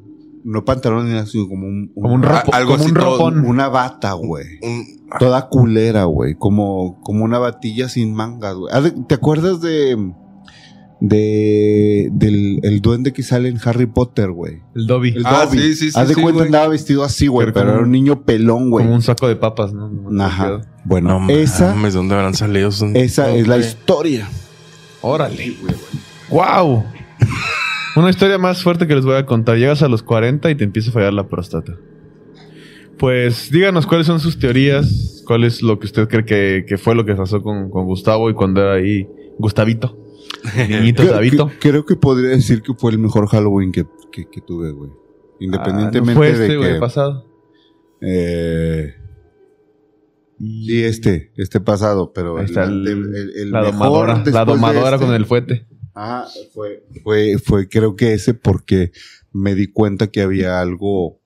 [0.47, 3.17] no pantalón ni nada, sino como un, Como un, ropo- algo como así un todo-
[3.31, 3.45] ropón.
[3.45, 4.47] una bata, güey.
[4.63, 4.87] Un,
[5.19, 6.35] Toda culera, güey.
[6.37, 8.73] Como, como una batilla sin mangas, güey.
[9.09, 9.97] ¿Te acuerdas de,
[11.01, 14.63] de, del el duende que sale en Harry Potter, güey?
[14.75, 15.11] El Dobby.
[15.17, 15.59] El Ah, Dobby.
[15.59, 16.47] sí, sí, sí, Haz de sí, cuenta güey.
[16.49, 18.85] andaba vestido así, güey, Pero pero como era un niño pelón, güey.
[18.85, 19.91] Como un saco de papas, ¿no?
[20.23, 20.61] Ajá.
[20.85, 23.67] Bueno, no esa, mames, ¿dónde habrán salido esa es la güey.
[23.69, 24.29] historia.
[25.03, 25.57] Órale.
[26.31, 26.85] ¡Wow!
[27.97, 29.57] Una historia más fuerte que les voy a contar.
[29.57, 31.75] Llegas a los 40 y te empieza a fallar la próstata.
[32.99, 36.95] Pues díganos cuáles son sus teorías, cuál es lo que usted cree que, que fue
[36.95, 39.07] lo que pasó con, con Gustavo y cuando era ahí
[39.39, 39.99] Gustavito.
[40.69, 44.41] Niñito Creo, que- creo que podría decir que fue el mejor Halloween que, que, que
[44.41, 44.91] tuve, güey.
[45.41, 46.79] Independientemente Ah, ¿no fue de este, güey, que...
[46.81, 47.27] pasado.
[48.01, 48.95] eh,
[50.39, 54.45] sí, este, este pasado, pero Ahí está el, el- el- el la mejor domadora, la
[54.45, 55.67] de domadora este- con el fuete.
[55.99, 58.93] Ah, fue, fue, fue creo que ese porque
[59.33, 61.21] me di cuenta que había algo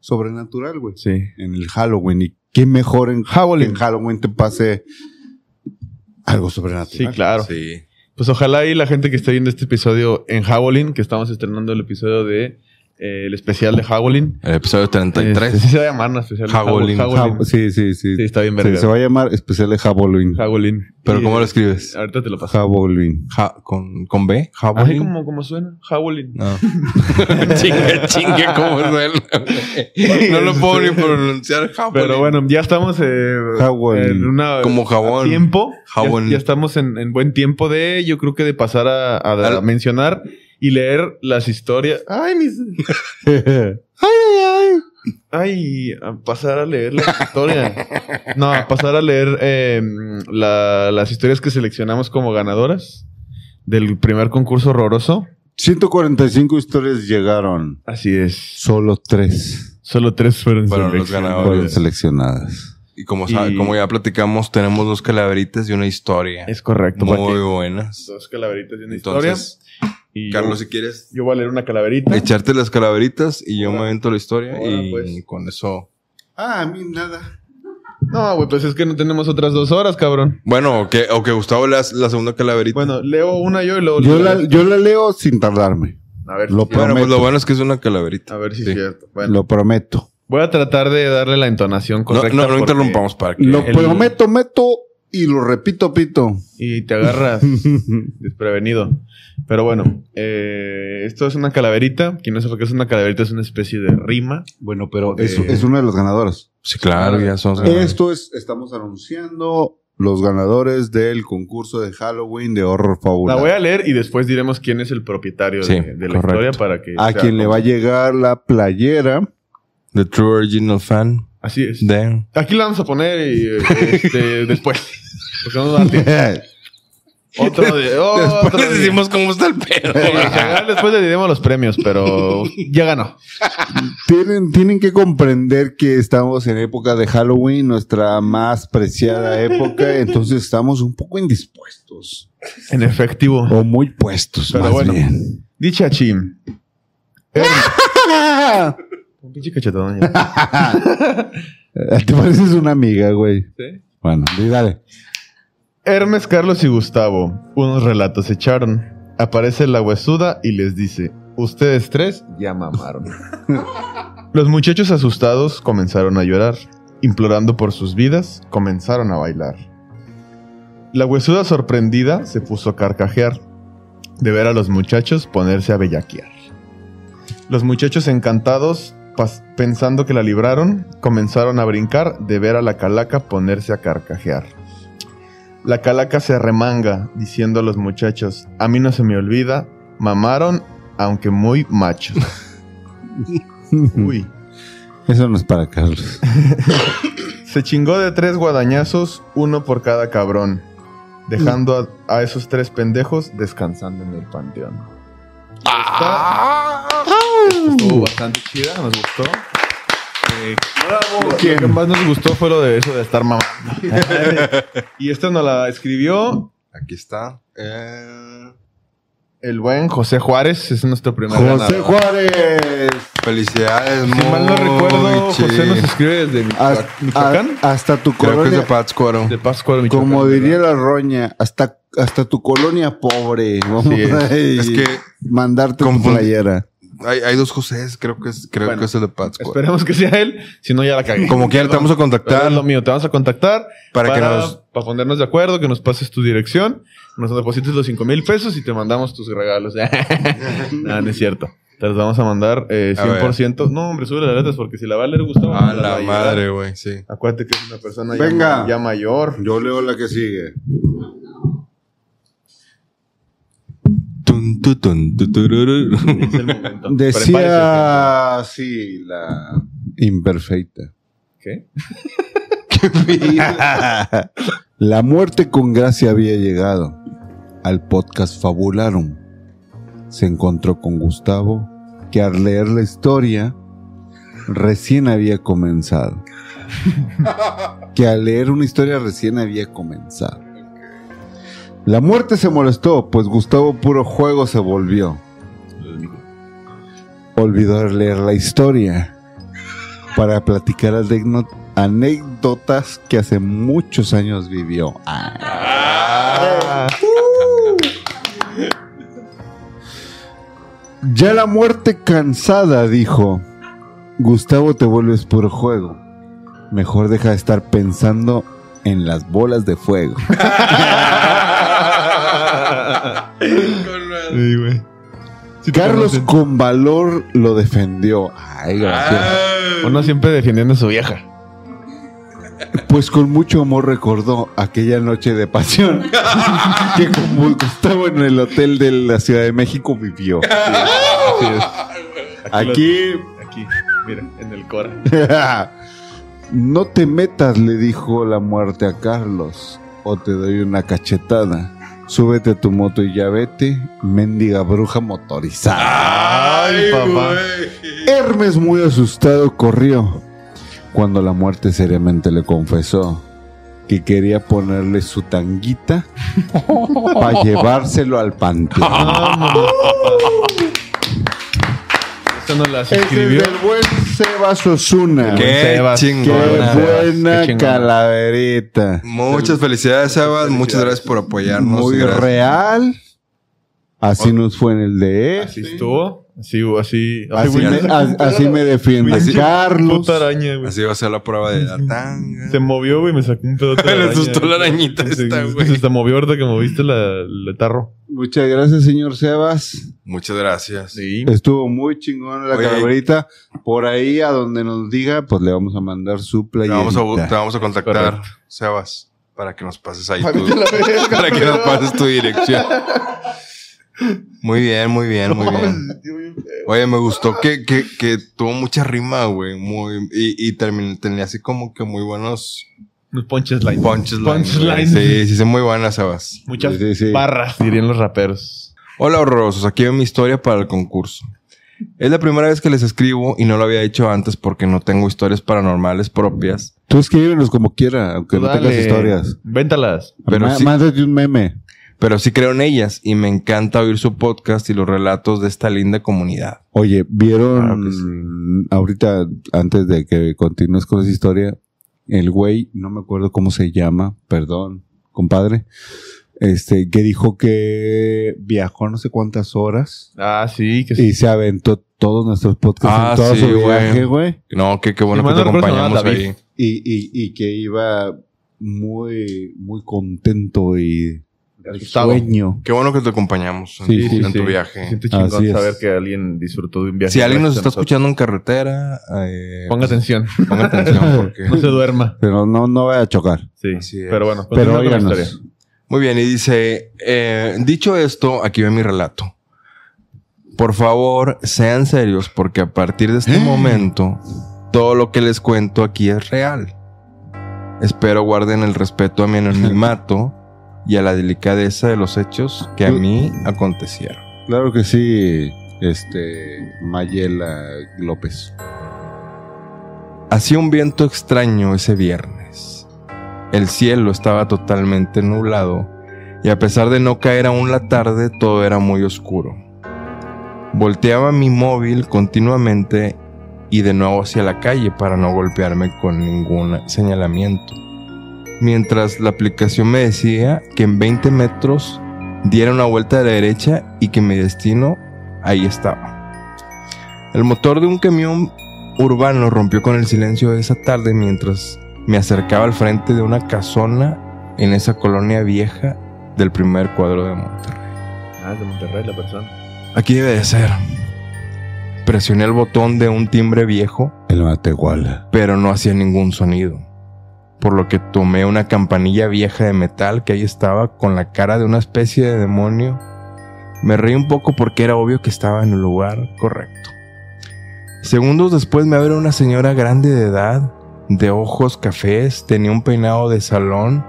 [0.00, 0.96] sobrenatural, güey.
[0.96, 1.22] Sí.
[1.38, 2.22] En el Halloween.
[2.22, 3.70] Y qué mejor en Halloween.
[3.70, 4.84] en Halloween te pase
[6.24, 7.14] algo Sí, sobrenatural.
[7.14, 7.44] claro.
[7.44, 7.82] Sí.
[8.16, 11.72] Pues ojalá y la gente que esté viendo este episodio en Howlin, que estamos estrenando
[11.72, 12.60] el episodio de
[12.98, 14.38] eh, el especial de Howlin.
[14.42, 15.54] El episodio 33.
[15.54, 16.20] Este, sí se va a llamar, ¿no?
[16.20, 17.00] Especial de Howlin.
[17.00, 17.38] Howlin.
[17.38, 18.16] Ja- sí, sí, sí.
[18.16, 18.78] Sí, está bien Sí, verga.
[18.80, 20.34] se va a llamar especial de Halloween.
[20.40, 20.86] Howlin.
[21.02, 21.94] Pero Y, ¿cómo eh, lo escribes?
[21.96, 22.56] Ahorita te lo paso.
[22.58, 23.26] Halloween.
[23.28, 24.38] Ja- con, ¿Con B?
[24.38, 24.98] Así ¿Jabolín?
[24.98, 25.76] como, como suena.
[25.90, 26.32] Howlin.
[26.34, 26.56] No.
[27.56, 29.12] chingue, chingue, ¿cómo suena?
[30.30, 31.72] no lo puedo ni pronunciar.
[31.72, 32.06] Jabolín.
[32.06, 33.36] Pero bueno, ya estamos eh,
[33.96, 35.28] en una Como jabón.
[35.28, 35.70] tiempo.
[35.72, 36.28] Ya, Jabón.
[36.30, 39.60] ya estamos en, en buen tiempo de, yo creo que de pasar a, a- a
[39.60, 40.22] mencionar
[40.66, 42.02] y leer las historias.
[42.08, 42.58] Ay, mis.
[45.30, 47.74] Ay, a pasar a leer las historias.
[48.36, 49.82] No, a pasar a leer eh,
[50.32, 53.06] la- las historias que seleccionamos como ganadoras
[53.66, 55.26] del primer concurso horroroso.
[55.56, 57.82] 145 historias llegaron.
[57.86, 58.34] Así es.
[58.36, 61.46] Solo tres Solo tres fueron, Fueron los seleccionadas.
[61.46, 62.78] fueron seleccionadas.
[62.96, 66.44] Y como, Y- como ya platicamos, tenemos dos calaveritas y una historia.
[66.46, 67.04] Es correcto.
[67.04, 68.06] muy buenas.
[68.06, 69.34] Dos calaveritas y una historia.
[70.14, 72.16] Y Carlos, yo, si quieres yo voy a leer una calaverita.
[72.16, 73.88] echarte las calaveritas y yo me Ahora.
[73.90, 75.10] avento la historia y pues.
[75.26, 75.90] con eso.
[76.36, 77.40] Ah, a mí nada.
[78.00, 80.40] No, güey, pues es que no tenemos otras dos horas, cabrón.
[80.44, 82.74] Bueno, o que, o que Gustavo lea la segunda calaverita.
[82.74, 84.00] Bueno, leo una yo y luego...
[84.02, 85.98] Yo la, yo la leo sin tardarme.
[86.26, 87.06] A ver, Lo si- Bueno, pues prometo.
[87.08, 88.34] lo bueno es que es una calaverita.
[88.34, 88.70] a ver si Sí.
[88.70, 89.06] es cierto.
[89.14, 90.10] Bueno, Lo prometo.
[90.28, 92.28] voy a tratar de darle la entonación No, correcta.
[92.36, 93.44] no, no porque- interrumpamos para que...
[93.44, 94.76] Lo el- prometo, meto
[95.22, 96.36] y lo repito, pito.
[96.58, 97.42] Y te agarras
[98.20, 98.90] desprevenido.
[99.46, 102.18] Pero bueno, eh, esto es una calaverita.
[102.22, 104.44] Quien no sepa qué es una calaverita, es una especie de rima.
[104.60, 106.50] Bueno, pero Eh, es, es uno de los ganadores.
[106.62, 107.62] Sí, claro, ya somos...
[107.64, 113.38] Esto es, estamos anunciando los ganadores del concurso de Halloween de horror La fabular.
[113.38, 116.40] voy a leer y después diremos quién es el propietario Sí, de, de la correcto.
[116.40, 116.94] historia para que...
[116.98, 119.32] A sea quien le va a llegar la playera.
[119.92, 121.26] The True Original Fan.
[121.40, 121.86] Así es.
[121.86, 122.26] De...
[122.34, 123.48] Aquí la vamos a poner y,
[123.92, 124.80] este, después.
[125.42, 126.10] Porque no nos da tiempo.
[127.36, 127.98] Otro de...
[127.98, 128.78] Otro Después les día.
[128.78, 129.92] decimos cómo está el pedo.
[130.68, 133.16] Después le diremos los premios, pero ya ganó.
[134.06, 140.44] tienen, tienen que comprender que estamos en época de Halloween, nuestra más preciada época, entonces
[140.44, 142.30] estamos un poco indispuestos.
[142.70, 143.40] En efectivo.
[143.50, 144.92] O muy puestos, Pero más bueno.
[144.92, 145.44] bien.
[145.58, 146.36] Dicha Chim.
[149.22, 151.30] Un pinche cachetadón ya.
[152.06, 153.42] Te pareces una amiga, güey.
[153.56, 153.82] ¿Sí?
[154.00, 154.82] Bueno, dale.
[155.86, 158.82] Hermes, Carlos y Gustavo, unos relatos echaron.
[159.18, 163.04] Aparece la huesuda y les dice, ustedes tres ya mamaron.
[164.32, 166.54] Los muchachos asustados comenzaron a llorar.
[167.02, 169.56] Implorando por sus vidas, comenzaron a bailar.
[170.94, 173.38] La huesuda sorprendida se puso a carcajear,
[174.20, 176.30] de ver a los muchachos ponerse a bellaquear.
[177.50, 178.94] Los muchachos encantados,
[179.54, 184.63] pensando que la libraron, comenzaron a brincar de ver a la calaca ponerse a carcajear.
[185.64, 189.66] La calaca se remanga, diciendo a los muchachos, a mí no se me olvida,
[189.98, 190.62] mamaron,
[190.98, 192.16] aunque muy machos.
[193.96, 194.26] Uy.
[195.08, 196.20] Eso no es para Carlos.
[197.46, 200.60] Se chingó de tres guadañazos, uno por cada cabrón,
[201.28, 204.78] dejando a, a esos tres pendejos descansando en el panteón.
[205.58, 206.88] Esta-
[207.70, 209.24] Estuvo bastante chida, nos gustó.
[211.28, 213.46] Lo que más nos gustó fue lo de eso de estar mamando.
[214.98, 217.40] y esta nos la escribió Aquí está.
[217.56, 218.52] Eh,
[219.40, 221.82] el buen José Juárez, es nuestro primer José ganador.
[221.82, 222.90] Juárez.
[223.22, 225.30] Felicidades, Si mal no recuerdo.
[225.32, 226.44] José nos escribe desde
[227.00, 227.58] Michoacán.
[227.62, 228.66] a- hasta tu Creo que es de colonia.
[228.66, 229.28] Pátzcuaro.
[229.28, 230.08] De Pátzcuaro, Michoacán.
[230.10, 230.40] Como ¿verdad?
[230.42, 233.60] diría la roña, hasta, hasta tu colonia pobre.
[233.60, 234.12] Vamos es.
[234.12, 234.84] a Es que
[235.20, 236.66] mandarte tu playera.
[237.04, 239.50] Hay, hay dos Josés, creo que es, creo Bueno, que es el de Pátzcuaro.
[239.50, 241.26] Esperemos que sea él, si no ya la cagué.
[241.26, 244.14] Como quiera, te vamos a contactar es lo mío, te vamos a contactar para, para,
[244.14, 244.56] que nos...
[244.72, 246.82] para ponernos de acuerdo, que nos pases tu dirección,
[247.16, 249.74] nos deposites los 5 mil pesos y te mandamos tus regalos.
[250.72, 251.48] no, no es cierto.
[251.78, 253.22] Te los vamos a mandar eh, A ver.
[253.22, 253.70] 100%.
[253.70, 255.54] No, hombre, sube las letras porque si la va a leer Gustavo.
[255.54, 256.90] A la madre, güey, sí.
[257.08, 258.66] Acuérdate que es una persona.
[258.66, 259.36] Ya, mayor.
[259.44, 260.54] Yo leo la que sigue.
[264.34, 265.94] Tun, tu, tun, tu, tururu.
[265.94, 266.88] Es el momento.
[266.94, 269.62] Prepárese, Decía así la
[269.96, 270.92] imperfecta.
[271.38, 271.68] ¿Qué?
[274.78, 276.98] La muerte con gracia había llegado
[277.62, 279.16] al podcast Fabularum.
[280.08, 281.68] Se encontró con Gustavo,
[282.10, 283.54] que al leer la historia
[284.48, 286.22] recién había comenzado.
[287.94, 290.42] que al leer una historia recién había comenzado.
[291.86, 295.18] La muerte se molestó, pues Gustavo puro juego se volvió.
[297.36, 299.14] Olvidó leer la historia
[300.16, 304.94] para platicar anécdot- anécdotas que hace muchos años vivió.
[305.06, 306.86] Ah.
[311.14, 313.40] Ya la muerte cansada dijo,
[314.18, 315.96] Gustavo te vuelves puro juego.
[316.70, 318.42] Mejor deja de estar pensando
[318.84, 320.14] en las bolas de fuego.
[323.40, 324.82] Sí, güey.
[325.62, 328.30] Sí te Carlos con valor lo defendió.
[328.36, 329.22] Ay, gracias.
[329.84, 331.22] Uno siempre defendiendo a su vieja.
[332.88, 336.02] Pues con mucho amor recordó aquella noche de pasión
[336.96, 340.40] que como Gustavo en el hotel de la Ciudad de México vivió.
[340.42, 341.64] Así es.
[342.52, 343.14] Aquí
[343.54, 343.66] aquí,
[344.06, 344.90] mira, en el Cora.
[346.52, 351.72] no te metas, le dijo la muerte a Carlos, o te doy una cachetada.
[352.06, 356.66] Súbete a tu moto y ya vete, mendiga bruja motorizada.
[356.66, 357.34] Ay, papá.
[358.06, 360.20] Hermes muy asustado corrió
[360.92, 363.22] cuando la muerte seriamente le confesó
[363.88, 366.04] que quería ponerle su tanguita
[367.14, 368.88] para llevárselo al panteón.
[372.38, 373.82] Esta nos las Ese es escribió del buen
[374.16, 375.34] Sebas Osuna.
[375.34, 376.00] Qué Sebas.
[376.00, 376.74] Qué chingona.
[376.74, 377.56] buena Qué chingona.
[377.58, 379.00] calaverita.
[379.04, 380.50] Muchas felicidades, Sebas.
[380.50, 381.80] Muchas gracias por apoyarnos.
[381.80, 382.20] Muy Gracias.
[382.20, 382.94] real.
[384.00, 386.23] Así nos fue en el de Así estuvo.
[386.38, 387.28] Así, así.
[387.30, 389.98] Así, me, así me Carlos.
[389.98, 390.68] Puta araña, güey.
[390.68, 392.50] Así va a ser la prueba de la tanga.
[392.50, 393.74] Se movió, güey, me sacó un pedo.
[393.84, 395.66] Le asustó la arañita Se, esta, güey.
[395.68, 397.92] se, se movió ahorita que moviste la, el tarro.
[398.08, 399.94] Muchas gracias, señor Sebas.
[400.04, 400.92] Muchas gracias.
[400.92, 401.24] Sí.
[401.28, 402.66] Estuvo muy chingón la Oye.
[402.68, 403.28] calaverita.
[403.64, 406.78] Por ahí, a donde nos diga, pues le vamos a mandar su Te playerita.
[406.78, 408.28] vamos, a, bu- te vamos a contactar, Correcto.
[408.48, 410.42] Sebas, para que nos pases ahí verga,
[411.10, 412.64] para que nos pases tu dirección.
[414.42, 416.34] Muy bien, muy bien, muy bien.
[416.66, 419.56] Oye, me gustó que, que, que tuvo mucha rima, güey.
[419.58, 422.66] Muy, y, y terminó, tenía así como que muy buenos
[423.28, 423.80] punchline.
[423.80, 424.56] Punchlines.
[424.58, 424.86] güey.
[424.86, 426.42] Sí, sí, son muy buenas, Sebas.
[426.46, 427.12] Muchas Sí, sí.
[427.12, 428.74] barras, dirían los raperos.
[428.98, 429.64] Hola, horrorosos.
[429.64, 431.24] Aquí mi historia para el concurso.
[431.98, 434.80] Es la primera vez que les escribo y no lo había hecho antes porque no
[434.80, 436.76] tengo historias paranormales propias.
[436.86, 439.36] Tú escríbenos como quiera, aunque no tengas historias.
[439.42, 440.14] Véntalas.
[440.26, 441.56] Pero sí- Mándate un meme.
[441.98, 445.48] Pero sí creo en ellas y me encanta oír su podcast y los relatos de
[445.48, 446.62] esta linda comunidad.
[446.70, 448.66] Oye, ¿vieron Claro que sí.
[448.70, 451.56] ahorita, antes de que continúes con esa historia,
[452.08, 455.64] el güey, no me acuerdo cómo se llama, perdón, compadre,
[456.40, 461.06] este, que dijo que viajó no sé cuántas horas Ah, sí, que sí.
[461.06, 464.94] y se aventó todos nuestros podcasts Ah, en todo sí, su viaje, güey, No, que
[464.94, 466.34] qué bueno Sí, que te acompañamos ahí.
[466.56, 468.18] y, y, y que iba
[468.58, 471.22] muy, muy contento y
[471.70, 472.10] Asustado.
[472.10, 472.60] sueño.
[472.64, 474.88] Qué bueno que te acompañamos en, Sí, sí, en tu Se viaje.
[474.88, 475.52] siente chingón Así es.
[475.52, 477.12] saber que alguien disfrutó de un viaje.
[477.12, 477.82] Si alguien nos a está nosotros.
[477.82, 480.26] escuchando en carretera, eh, Ponga atención.
[480.48, 481.48] ponga atención porque...
[481.48, 482.16] No se duerma.
[482.20, 483.48] Pero no, no vaya a chocar.
[483.54, 483.72] Sí.
[483.78, 483.90] Es.
[484.10, 485.42] Pero bueno, Pero con la óiganos.
[485.88, 489.34] Muy bien, y dice, eh, dicho esto, aquí va mi relato.
[490.56, 494.18] Por favor, sean serios porque a partir de este momento,
[494.72, 496.74] todo lo que les cuento aquí es real.
[497.82, 500.32] Espero guarden el respeto a mi anonimato
[500.86, 504.22] y a la delicadeza de los hechos que a mí acontecieron.
[504.46, 507.62] Claro que sí, este, Mayela
[507.98, 508.54] López.
[510.30, 512.86] Hacía un viento extraño ese viernes.
[513.52, 515.88] El cielo estaba totalmente nublado
[516.42, 519.56] y a pesar de no caer aún la tarde, todo era muy oscuro.
[520.72, 523.16] Volteaba mi móvil continuamente
[523.70, 527.83] y de nuevo hacia la calle para no golpearme con ningún señalamiento.
[528.60, 532.00] Mientras la aplicación me decía que en 20 metros
[532.44, 534.96] diera una vuelta a la derecha y que mi destino
[535.42, 536.14] ahí estaba.
[537.34, 538.52] El motor de un camión
[538.98, 543.46] urbano rompió con el silencio de esa tarde mientras me acercaba al frente de una
[543.48, 544.18] casona
[544.56, 545.96] en esa colonia vieja
[546.36, 547.80] del primer cuadro de Monterrey.
[548.44, 549.50] Ah, de Monterrey la persona.
[549.96, 550.70] Aquí debe de ser.
[552.06, 555.26] Presioné el botón de un timbre viejo, El Matehuala.
[555.32, 556.78] pero no hacía ningún sonido.
[557.64, 561.58] Por lo que tomé una campanilla vieja de metal que ahí estaba con la cara
[561.58, 563.00] de una especie de demonio.
[563.82, 566.90] Me reí un poco porque era obvio que estaba en el lugar correcto.
[568.02, 570.74] Segundos después me abrió una señora grande de edad,
[571.08, 574.04] de ojos cafés, tenía un peinado de salón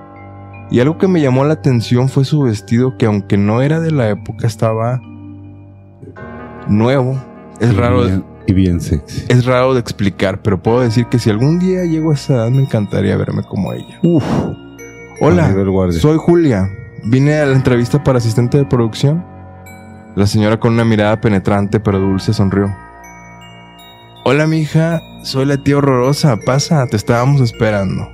[0.70, 3.92] y algo que me llamó la atención fue su vestido que aunque no era de
[3.92, 5.00] la época estaba
[6.68, 7.18] nuevo.
[7.62, 8.04] Es raro,
[8.48, 9.26] y bien sexy.
[9.28, 12.50] es raro de explicar, pero puedo decir que si algún día llego a esa edad
[12.50, 14.00] me encantaría verme como ella.
[14.04, 14.24] Uf.
[15.22, 15.54] Hola,
[15.92, 16.70] soy Julia.
[17.06, 19.26] Vine a la entrevista para asistente de producción.
[20.16, 22.76] La señora con una mirada penetrante pero dulce sonrió.
[24.26, 25.02] Hola, mija.
[25.24, 26.38] Soy la tía horrorosa.
[26.38, 28.10] Pasa, te estábamos esperando.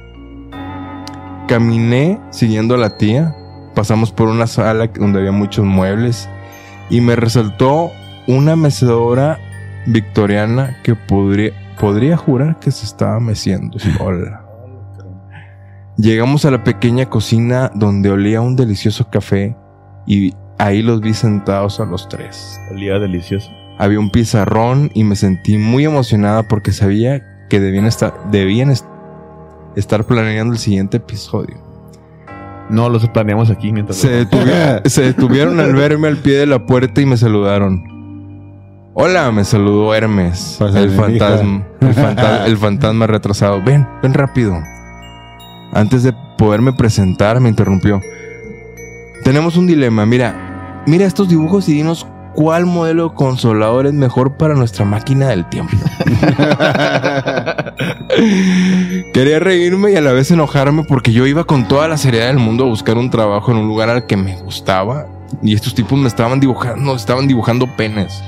[1.47, 3.35] Caminé siguiendo a la tía.
[3.75, 6.29] Pasamos por una sala donde había muchos muebles
[6.89, 7.91] y me resaltó
[8.27, 9.39] una mecedora
[9.87, 14.45] victoriana que podría, podría jurar que se estaba meciendo sola.
[15.97, 19.55] Llegamos a la pequeña cocina donde olía un delicioso café
[20.07, 22.59] y ahí los vi sentados a los tres.
[22.71, 23.49] Olía delicioso.
[23.77, 28.85] Había un pizarrón y me sentí muy emocionada porque sabía que debían estar, debían est-
[29.75, 31.57] estar planeando el siguiente episodio.
[32.69, 33.97] No, los planeamos aquí mientras.
[33.97, 37.83] Se detuvieron al verme al pie de la puerta y me saludaron.
[38.93, 41.89] Hola, me saludó Hermes, Pásale, el fantasma, mija.
[41.89, 43.61] el, fanta- el fantasma retrasado.
[43.61, 44.61] Ven, ven rápido.
[45.73, 48.01] Antes de poderme presentar, me interrumpió.
[49.23, 50.05] Tenemos un dilema.
[50.05, 52.05] Mira, mira estos dibujos y dinos
[52.35, 55.77] cuál modelo consolador es mejor para nuestra máquina del tiempo.
[59.13, 62.39] Quería reírme y a la vez enojarme porque yo iba con toda la seriedad del
[62.39, 65.07] mundo a buscar un trabajo en un lugar al que me gustaba
[65.41, 68.21] y estos tipos me estaban dibujando, estaban dibujando penes.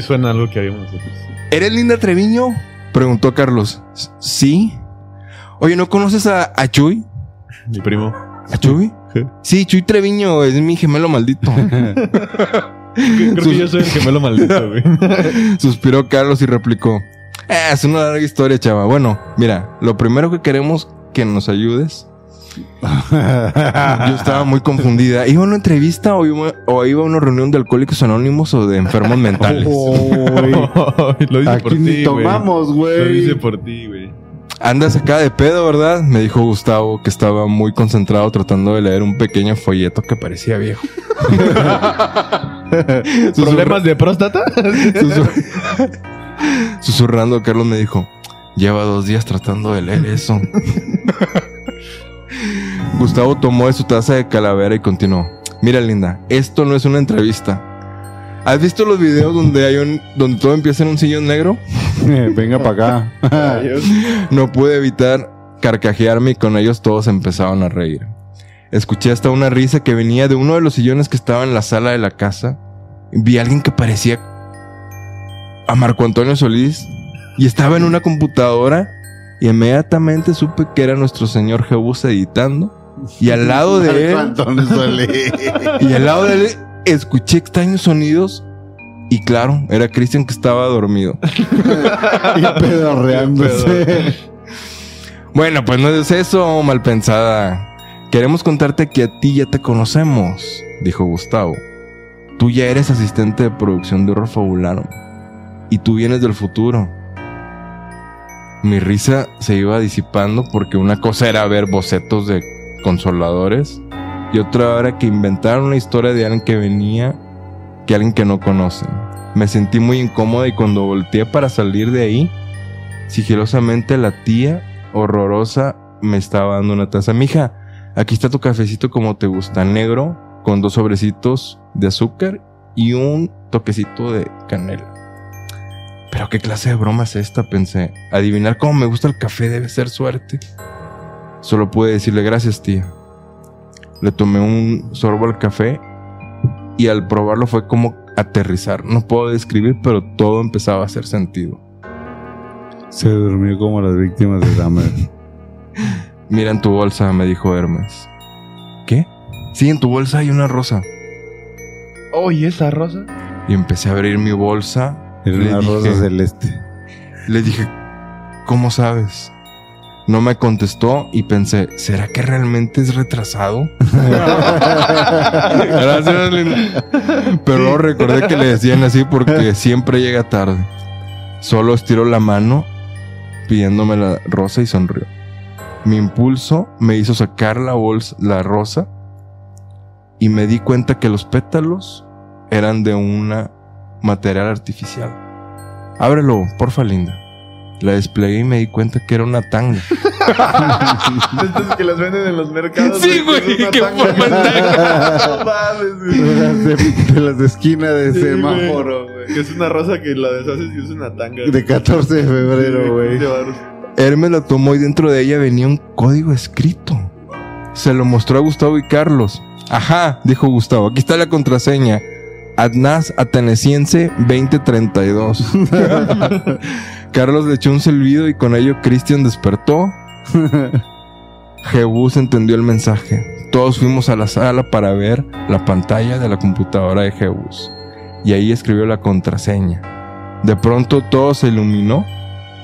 [0.00, 1.12] Sí suena algo que habíamos nosotros.
[1.50, 2.48] ¿Eres Linda Treviño?
[2.92, 3.82] Preguntó Carlos.
[3.94, 4.74] "S- Sí.
[5.60, 7.02] Oye, ¿no conoces a, a Chuy?
[7.68, 8.12] Mi primo.
[8.52, 8.92] ¿A Chuy?
[9.42, 11.50] Sí, Chuy Treviño es mi gemelo maldito.
[12.94, 14.82] Creo que yo soy el gemelo maldito, güey.
[15.58, 17.00] Suspiró Carlos y replicó.
[17.48, 18.84] "Ah, es una larga historia, chava.
[18.84, 22.06] Bueno, mira, lo primero que queremos que nos ayudes.
[23.10, 25.26] Yo estaba muy confundida.
[25.26, 28.66] ¿Iba a una entrevista o iba, o iba a una reunión de alcohólicos anónimos o
[28.66, 29.64] de enfermos mentales?
[29.68, 32.98] Lo dice Aquí por ti, tomamos, güey.
[32.98, 34.10] Lo dice por ti, güey.
[34.58, 36.00] Andas acá de pedo, ¿verdad?
[36.02, 40.56] Me dijo Gustavo, que estaba muy concentrado tratando de leer un pequeño folleto que parecía
[40.56, 40.80] viejo.
[43.36, 44.44] ¿Problemas de próstata?
[44.56, 46.00] Susur-
[46.80, 48.08] Susurrando, Carlos me dijo,
[48.56, 50.40] lleva dos días tratando de leer eso.
[52.98, 55.26] Gustavo tomó de su taza de calavera y continuó.
[55.62, 57.62] Mira, linda, esto no es una entrevista.
[58.44, 61.58] ¿Has visto los videos donde hay un, donde todo empieza en un sillón negro?
[62.04, 63.12] Venga para acá.
[64.30, 65.30] No pude evitar
[65.60, 68.06] carcajearme y con ellos todos empezaron a reír.
[68.70, 71.62] Escuché hasta una risa que venía de uno de los sillones que estaba en la
[71.62, 72.58] sala de la casa.
[73.12, 74.20] Vi a alguien que parecía
[75.68, 76.86] a Marco Antonio Solís
[77.38, 78.90] y estaba en una computadora
[79.40, 82.72] y inmediatamente supe que era nuestro señor Jebus editando
[83.20, 84.34] y al lado de él
[85.80, 86.46] y al lado de él
[86.86, 88.42] escuché extraños sonidos
[89.08, 91.16] y claro, era Cristian que estaba dormido.
[92.36, 94.14] y pedorreándose.
[95.32, 97.76] Bueno, pues no es eso, mal pensada.
[98.10, 101.54] Queremos contarte que a ti ya te conocemos, dijo Gustavo.
[102.38, 104.86] Tú ya eres asistente de producción de Horror Fabularum.
[105.70, 106.88] Y tú vienes del futuro.
[108.66, 112.42] Mi risa se iba disipando porque una cosa era ver bocetos de
[112.82, 113.80] consoladores
[114.32, 117.14] y otra era que inventaron una historia de alguien que venía,
[117.86, 118.88] que alguien que no conocen.
[119.36, 122.30] Me sentí muy incómoda y cuando volteé para salir de ahí,
[123.06, 127.12] sigilosamente la tía horrorosa me estaba dando una taza.
[127.12, 127.52] Mija,
[127.94, 132.40] aquí está tu cafecito como te gusta, negro, con dos sobrecitos de azúcar
[132.74, 134.95] y un toquecito de canela.
[136.10, 137.92] Pero qué clase de broma es esta, pensé.
[138.12, 140.40] Adivinar cómo me gusta el café debe ser suerte.
[141.40, 142.86] Solo pude decirle gracias, tía.
[144.02, 145.80] Le tomé un sorbo al café
[146.76, 148.84] y al probarlo fue como aterrizar.
[148.84, 151.60] No puedo describir, pero todo empezaba a hacer sentido.
[152.88, 154.90] Se durmió como las víctimas de Dahmer.
[156.28, 158.08] Mira en tu bolsa, me dijo Hermes.
[158.86, 159.06] ¿Qué?
[159.54, 160.82] Sí, en tu bolsa hay una rosa.
[162.12, 163.04] Oh, ¿y esa rosa?
[163.48, 164.96] Y empecé a abrir mi bolsa.
[165.26, 166.60] Era Le una dije- rosa celeste.
[167.28, 167.68] Le dije,
[168.46, 169.30] ¿cómo sabes?
[170.06, 173.68] No me contestó y pensé, ¿será que realmente es retrasado?
[175.00, 176.84] Gracias, Linda.
[177.44, 180.64] Pero luego recordé que le decían así porque siempre llega tarde.
[181.40, 182.64] Solo estiró la mano
[183.48, 185.04] pidiéndome la rosa y sonrió.
[185.84, 188.88] Mi impulso me hizo sacar la bolsa, la rosa,
[190.18, 192.04] y me di cuenta que los pétalos
[192.50, 193.50] eran de una
[194.02, 195.10] material artificial.
[195.98, 197.18] Ábrelo, porfa, linda.
[197.80, 199.80] La desplegué y me di cuenta que era una tanga.
[201.42, 203.00] Estas que las venden en los mercados.
[203.02, 204.14] Sí, güey, que tanga.
[205.38, 206.18] No mames, güey.
[206.18, 209.26] De las de, de las de esquina de Sí, semáforo, güey.
[209.26, 211.42] Que es una rosa que la deshaces y es una tanga.
[211.50, 213.18] De 14 de febrero, güey.
[213.98, 216.98] Hermes la tomó y dentro de ella venía un código escrito.
[217.74, 219.42] Se lo mostró a Gustavo y Carlos.
[219.68, 222.00] Ajá, dijo Gustavo, aquí está la contraseña.
[222.56, 225.52] Adnaz Ateneciense 2032.
[227.12, 229.92] Carlos le echó un silbido y con ello Cristian despertó.
[231.64, 233.24] Jebus entendió el mensaje.
[233.52, 237.70] Todos fuimos a la sala para ver la pantalla de la computadora de Jebus.
[238.24, 240.40] Y ahí escribió la contraseña.
[240.42, 242.04] De pronto todo se iluminó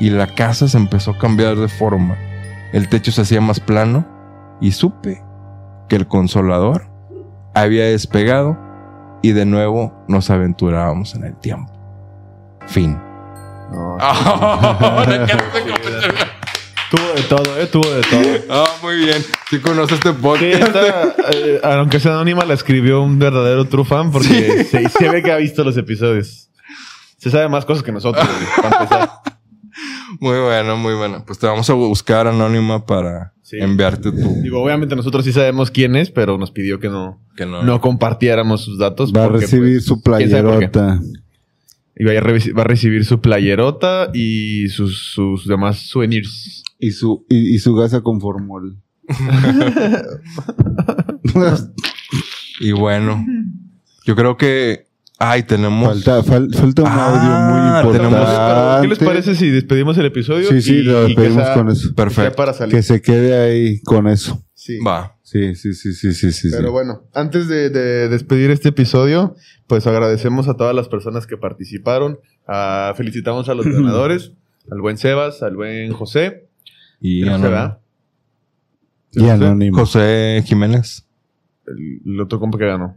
[0.01, 2.17] y la casa se empezó a cambiar de forma.
[2.73, 4.07] El techo se hacía más plano
[4.61, 5.23] y supe
[5.89, 6.87] que el consolador
[7.55, 8.59] había despegado
[9.23, 11.73] y de nuevo nos aventurábamos en el tiempo.
[12.67, 12.99] Fin.
[16.91, 18.21] Tuvo de todo, eh, tuvo de todo.
[18.51, 19.25] Ah, muy bien.
[19.49, 20.63] Si conoces este Sí, podcast.
[20.63, 25.23] esta, eh, aunque sea anónima, la escribió un verdadero true fan porque se, se ve
[25.23, 26.51] que ha visto los episodios.
[27.17, 28.27] Se sabe más cosas que nosotros,
[28.61, 29.11] para empezar.
[30.21, 31.25] Muy bueno, muy bueno.
[31.27, 33.59] Pues te vamos a buscar anónima para Sí.
[33.61, 34.41] enviarte tu.
[34.43, 37.63] Digo, obviamente nosotros sí sabemos quién es, pero nos pidió que no, Que no.
[37.65, 39.13] no compartiéramos sus datos.
[39.13, 41.01] Va a recibir pues, su playerota.
[41.95, 46.63] Y va a, revi- va a recibir su playerota y sus, sus demás souvenirs.
[46.79, 48.79] Y su, y, y su gasa con formol.
[52.61, 53.25] Y bueno,
[54.05, 54.87] yo creo que
[55.25, 55.89] Ay, tenemos.
[56.05, 58.83] Falta, fal- falta un Ah, audio muy tenemos- importante.
[58.83, 60.49] ¿Qué les parece si despedimos el episodio?
[60.49, 61.95] Sí, sí, y- lo despedimos sea- con eso.
[61.95, 62.37] Perfecto.
[62.37, 62.75] para salir.
[62.75, 64.45] Que se quede ahí con eso.
[64.55, 64.79] Sí.
[64.81, 65.17] Va.
[65.23, 66.49] Sí, sí, sí, sí, sí, sí.
[66.51, 66.71] Pero sí.
[66.73, 69.35] bueno, antes de, de despedir este episodio,
[69.67, 72.19] pues agradecemos a todas las personas que participaron.
[72.47, 74.33] Ah, felicitamos a los ganadores,
[74.71, 76.49] al buen Sebas, al buen José.
[77.01, 77.51] Y anónimo.
[77.51, 77.81] va.
[79.13, 79.79] Y José, anónimo.
[79.79, 81.07] José Jiménez.
[81.67, 82.97] El, el otro compa que ganó.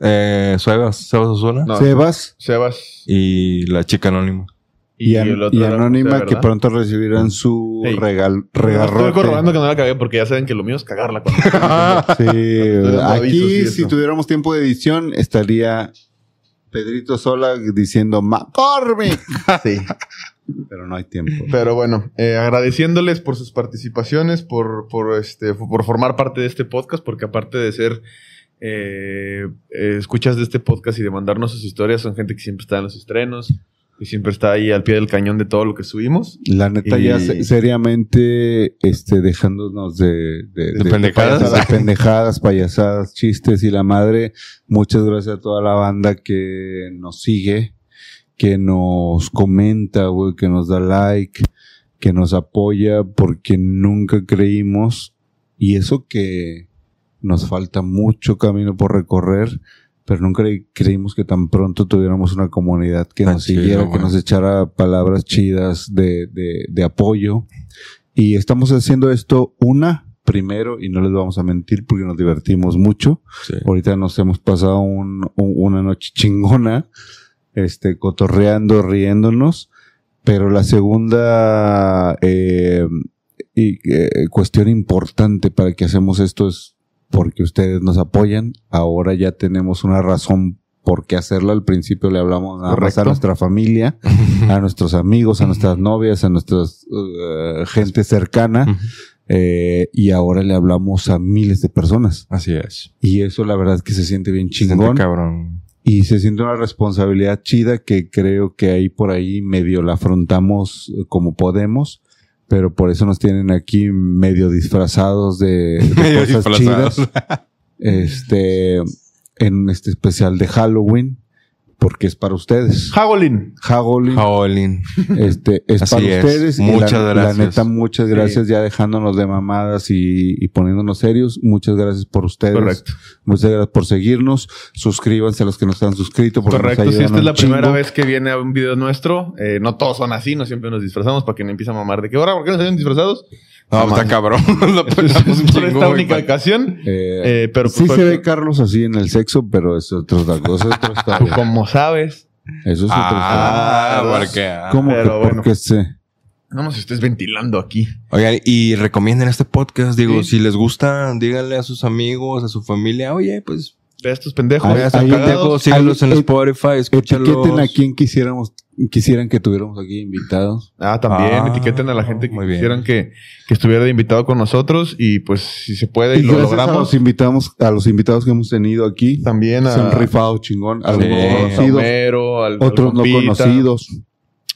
[0.00, 1.64] Eh, Sebas, Sebas Osuna.
[1.64, 3.02] No, Sebas Sebas.
[3.06, 4.46] Y la chica anónima.
[4.96, 7.96] y, an- el otro y Anónima que pronto recibirán su Ey.
[7.96, 11.22] regal, Estoy corroborando que no la cagué porque ya saben que lo mío es cagarla.
[11.22, 12.14] Cuando...
[12.18, 15.92] Sí, y aquí si tuviéramos tiempo de edición estaría
[16.70, 19.20] Pedrito Sola diciendo McCormick.
[19.62, 19.78] sí.
[20.68, 21.44] Pero no hay tiempo.
[21.50, 26.64] Pero bueno, eh, agradeciéndoles por sus participaciones, por, por, este, por formar parte de este
[26.64, 28.02] podcast, porque aparte de ser
[28.60, 32.62] eh, eh, escuchas de este podcast y de mandarnos sus historias, son gente que siempre
[32.64, 33.54] está en los estrenos
[34.00, 36.38] y siempre está ahí al pie del cañón de todo lo que subimos.
[36.46, 41.38] La neta, ya se- seriamente, este, dejándonos de, de, De pendejadas.
[41.40, 44.32] payasadas, pendejadas, payasadas, chistes y la madre.
[44.68, 47.74] Muchas gracias a toda la banda que nos sigue,
[48.36, 51.42] que nos comenta, güey, que nos da like,
[51.98, 55.16] que nos apoya, porque nunca creímos,
[55.56, 56.67] y eso que
[57.20, 59.60] nos falta mucho camino por recorrer,
[60.04, 63.90] pero nunca cre- creímos que tan pronto tuviéramos una comunidad que Tan nos chido, siguiera,
[63.90, 67.46] que nos echara palabras chidas de, de, de apoyo.
[68.14, 72.76] Y estamos haciendo esto una, primero, y no les vamos a mentir porque nos divertimos
[72.76, 73.22] mucho.
[73.46, 73.54] Sí.
[73.66, 76.88] Ahorita nos hemos pasado un- un- una noche chingona,
[77.54, 79.70] este, cotorreando, riéndonos.
[80.24, 82.86] Pero la segunda eh,
[83.54, 86.76] y, eh, cuestión importante para que hacemos esto es
[87.10, 88.52] porque ustedes nos apoyan.
[88.68, 91.52] Ahora ya tenemos una razón por qué hacerlo.
[91.52, 93.00] Al principio le hablamos nada más Correcto.
[93.00, 93.98] a nuestra familia,
[94.48, 98.78] a nuestros amigos, a nuestras novias, a nuestras uh, gente cercana.
[99.28, 102.26] Eh, y ahora le hablamos a miles de personas.
[102.30, 102.94] Así es.
[103.00, 104.96] Y eso la verdad es que se siente bien Se siente chingón.
[104.96, 105.62] cabrón.
[105.84, 110.90] Y se siente una responsabilidad chida que creo que ahí por ahí medio la afrontamos
[110.96, 112.02] eh, como podemos.
[112.48, 116.96] Pero por eso nos tienen aquí medio disfrazados de, de Medio cosas disfrazados.
[116.96, 117.10] chidas.
[117.78, 118.76] Este,
[119.36, 121.18] en este especial de Halloween.
[121.80, 122.90] Porque es para ustedes.
[122.92, 123.54] Hagolin.
[123.62, 124.16] Halloween.
[124.16, 124.82] Jolín.
[125.16, 126.24] Este, es Así para es.
[126.24, 126.58] ustedes.
[126.58, 127.38] y Muchas la, gracias.
[127.38, 131.38] La neta, muchas gracias ya dejándonos de mamadas y, y poniéndonos serios.
[131.40, 132.54] Muchas gracias por ustedes.
[132.56, 132.92] Correcto.
[133.24, 134.48] Muchas gracias por seguirnos.
[134.74, 136.42] Suscríbanse a los que no están suscritos.
[136.42, 136.84] porque Correcto.
[136.84, 137.52] nos Si esta es la chingo.
[137.54, 140.70] primera vez que viene a un video nuestro, eh, no todos son así, no siempre
[140.70, 142.74] nos disfrazamos para que no empiece a mamar de qué hora, ¿por qué no salen
[142.74, 143.24] disfrazados?
[143.70, 144.40] No, está cabrón.
[144.74, 146.78] Lo un por esta única ocasión.
[146.86, 150.38] Eh, Eh, pero sí pues, se ve Carlos así en el sexo, pero es otra
[150.42, 150.70] cosa.
[151.34, 152.26] Como sabes.
[152.64, 154.24] Eso es otra Ah, porque.
[154.24, 154.68] historia.
[154.72, 155.34] ¿Cómo pero que bueno.
[155.36, 155.96] porque sé?
[156.50, 157.86] No nos estés ventilando aquí.
[158.10, 159.98] Oigan, y recomienden este podcast.
[159.98, 160.30] Digo, Sí.
[160.30, 163.12] si les gusta, díganle a sus amigos, a su familia.
[163.14, 164.70] Oye, pues, Ve a estos pendejos.
[164.70, 164.92] Ahí cagados.
[165.10, 167.28] pendejos, síganlos en Spotify, escúchalos.
[167.28, 168.52] Etiqueten a quien quisiéramos,
[168.88, 170.72] quisieran que tuviéramos aquí invitados.
[170.78, 172.58] Ah, también Ah, etiqueten a la gente que muy bien.
[172.58, 173.10] quisieran que,
[173.48, 176.52] que estuviera de invitado con nosotros y pues si se puede y, Y lo gracias
[176.52, 176.80] a logramos.
[176.82, 179.20] los invitados, a los invitados que hemos tenido aquí.
[179.22, 180.84] También Se han a, rifado chingón.
[180.86, 181.36] a Algunos Sí.
[181.36, 183.88] conocidos, Homero, al, al otros no conocidos.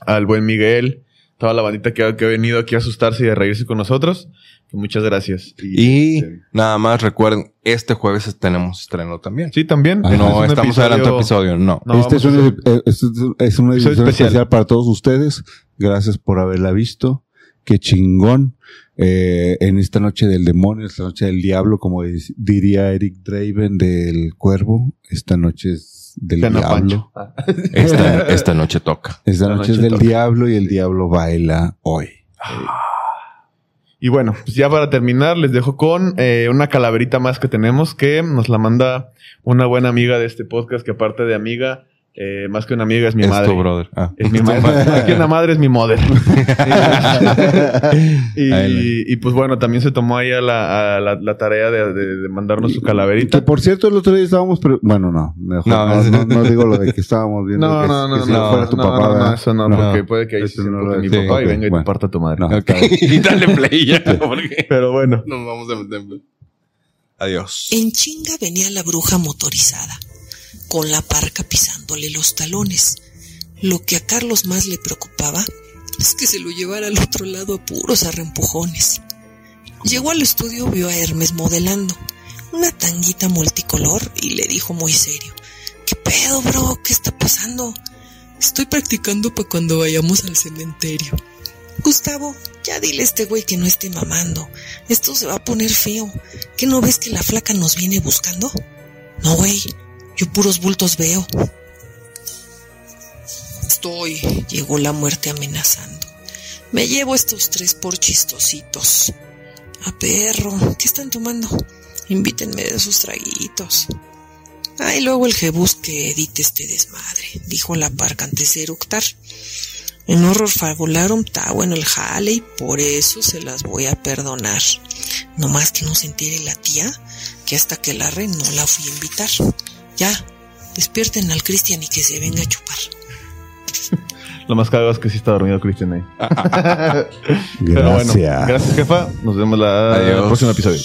[0.07, 1.03] al buen Miguel,
[1.39, 3.78] toda la bandita que ha, que ha venido aquí a asustarse y a reírse con
[3.78, 4.28] nosotros.
[4.73, 5.55] Que muchas gracias.
[5.62, 6.23] Y
[6.53, 9.53] nada más recuerden, este jueves tenemos estreno también.
[9.53, 10.01] sí, también.
[10.05, 11.81] Ah, no es estamos episodio- adelantando episodio, no.
[11.85, 13.07] No, este es, un, eh, este
[13.39, 14.28] es una edición Episodio especial.
[14.28, 14.49] especial.
[14.49, 15.44] para todos ustedes.
[15.78, 17.24] Gracias por haberla visto.
[17.65, 18.57] Qué chingón.
[18.97, 22.03] Eh, en esta noche del demonio, esta noche del diablo, como
[22.36, 27.11] diría Eric Draven del cuervo, esta noche es del Cana diablo.
[27.15, 27.35] Ah.
[27.73, 29.20] Esta, esta noche toca.
[29.24, 30.05] Esta La noche es del toca.
[30.05, 32.09] diablo y el diablo baila hoy.
[34.05, 37.95] Y bueno, pues ya para terminar, les dejo con eh, una calaverita más que tenemos
[37.95, 39.12] que nos la manda
[39.45, 43.09] una buena amiga de este podcast, que aparte de amiga, eh, más que una amiga
[43.09, 43.48] es mi es madre.
[43.48, 43.89] tu brother.
[43.97, 44.12] Ah.
[44.18, 44.60] Es mi madre.
[44.62, 45.98] Más que una madre es mi mother.
[48.36, 51.70] y, Ahí y, pues bueno, también se tomó ahí a la, a la, la tarea
[51.70, 53.44] de, de- de mandarnos su Que calaverita.
[53.44, 54.60] por cierto, el otro día estábamos.
[54.60, 57.66] pre- bueno, no, mejor No, no, no, no digo lo de que estábamos viendo.
[57.66, 59.55] No, que, no, no, que no, si no, fuera tu no, papá, no, no, eso
[59.55, 59.76] no, No.
[59.76, 61.66] porque puede que ahí se no no lo- mi sí, papá y ok, venga y
[61.66, 61.84] te bueno.
[61.84, 62.40] parta tu madre.
[62.40, 62.52] No, Ok.
[62.59, 62.90] está bien.
[63.01, 64.02] y dale play ya.
[64.18, 66.02] porque Pero bueno, nos vamos a meter.
[67.18, 67.68] Adiós.
[67.72, 69.94] En chinga venía la bruja motorizada,
[70.69, 72.97] con la parca pisándole los talones.
[73.61, 75.45] Lo que a Carlos más le preocupaba
[75.99, 79.01] es que se lo llevara al otro lado a puros arrempujones.
[79.85, 81.97] Llegó al estudio, vio a Hermes modelando
[82.53, 85.35] una tanguita multicolor y le dijo muy serio,
[85.87, 86.79] ¿qué pedo, bro?
[86.85, 87.74] ¿Qué está pasando?
[88.39, 91.16] Estoy practicando para cuando vayamos al cementerio.
[91.79, 94.49] Gustavo, ya dile a este güey que no esté mamando.
[94.89, 96.12] Esto se va a poner feo.
[96.57, 98.53] ¿Qué no ves que la flaca nos viene buscando?
[99.23, 99.62] No, güey.
[100.16, 101.26] Yo puros bultos veo.
[103.66, 104.16] Estoy.
[104.48, 106.06] Llegó la muerte amenazando.
[106.72, 109.12] Me llevo estos tres por chistositos.
[109.84, 111.48] A perro, ¿qué están tomando?
[112.09, 113.89] Invítenme de sus traguitos.
[114.78, 119.16] Ay, luego el jebus que edite este desmadre, dijo la parca antes de.
[120.06, 124.62] En Horror Fabularum está bueno el jale y por eso se las voy a perdonar.
[125.36, 126.09] No más que no se
[126.40, 126.93] la tía
[127.47, 129.30] que hasta que la re no la fui a invitar.
[130.03, 130.11] Ya,
[130.74, 132.77] despierten al Cristian y que se venga a chupar.
[134.49, 136.03] Lo más cagado es que sí está dormido Cristian ahí.
[136.19, 137.07] Ah, ah, ah.
[137.61, 138.16] gracias.
[138.16, 139.09] Bueno, gracias, jefa.
[139.23, 140.81] Nos vemos la, el próximo episodio.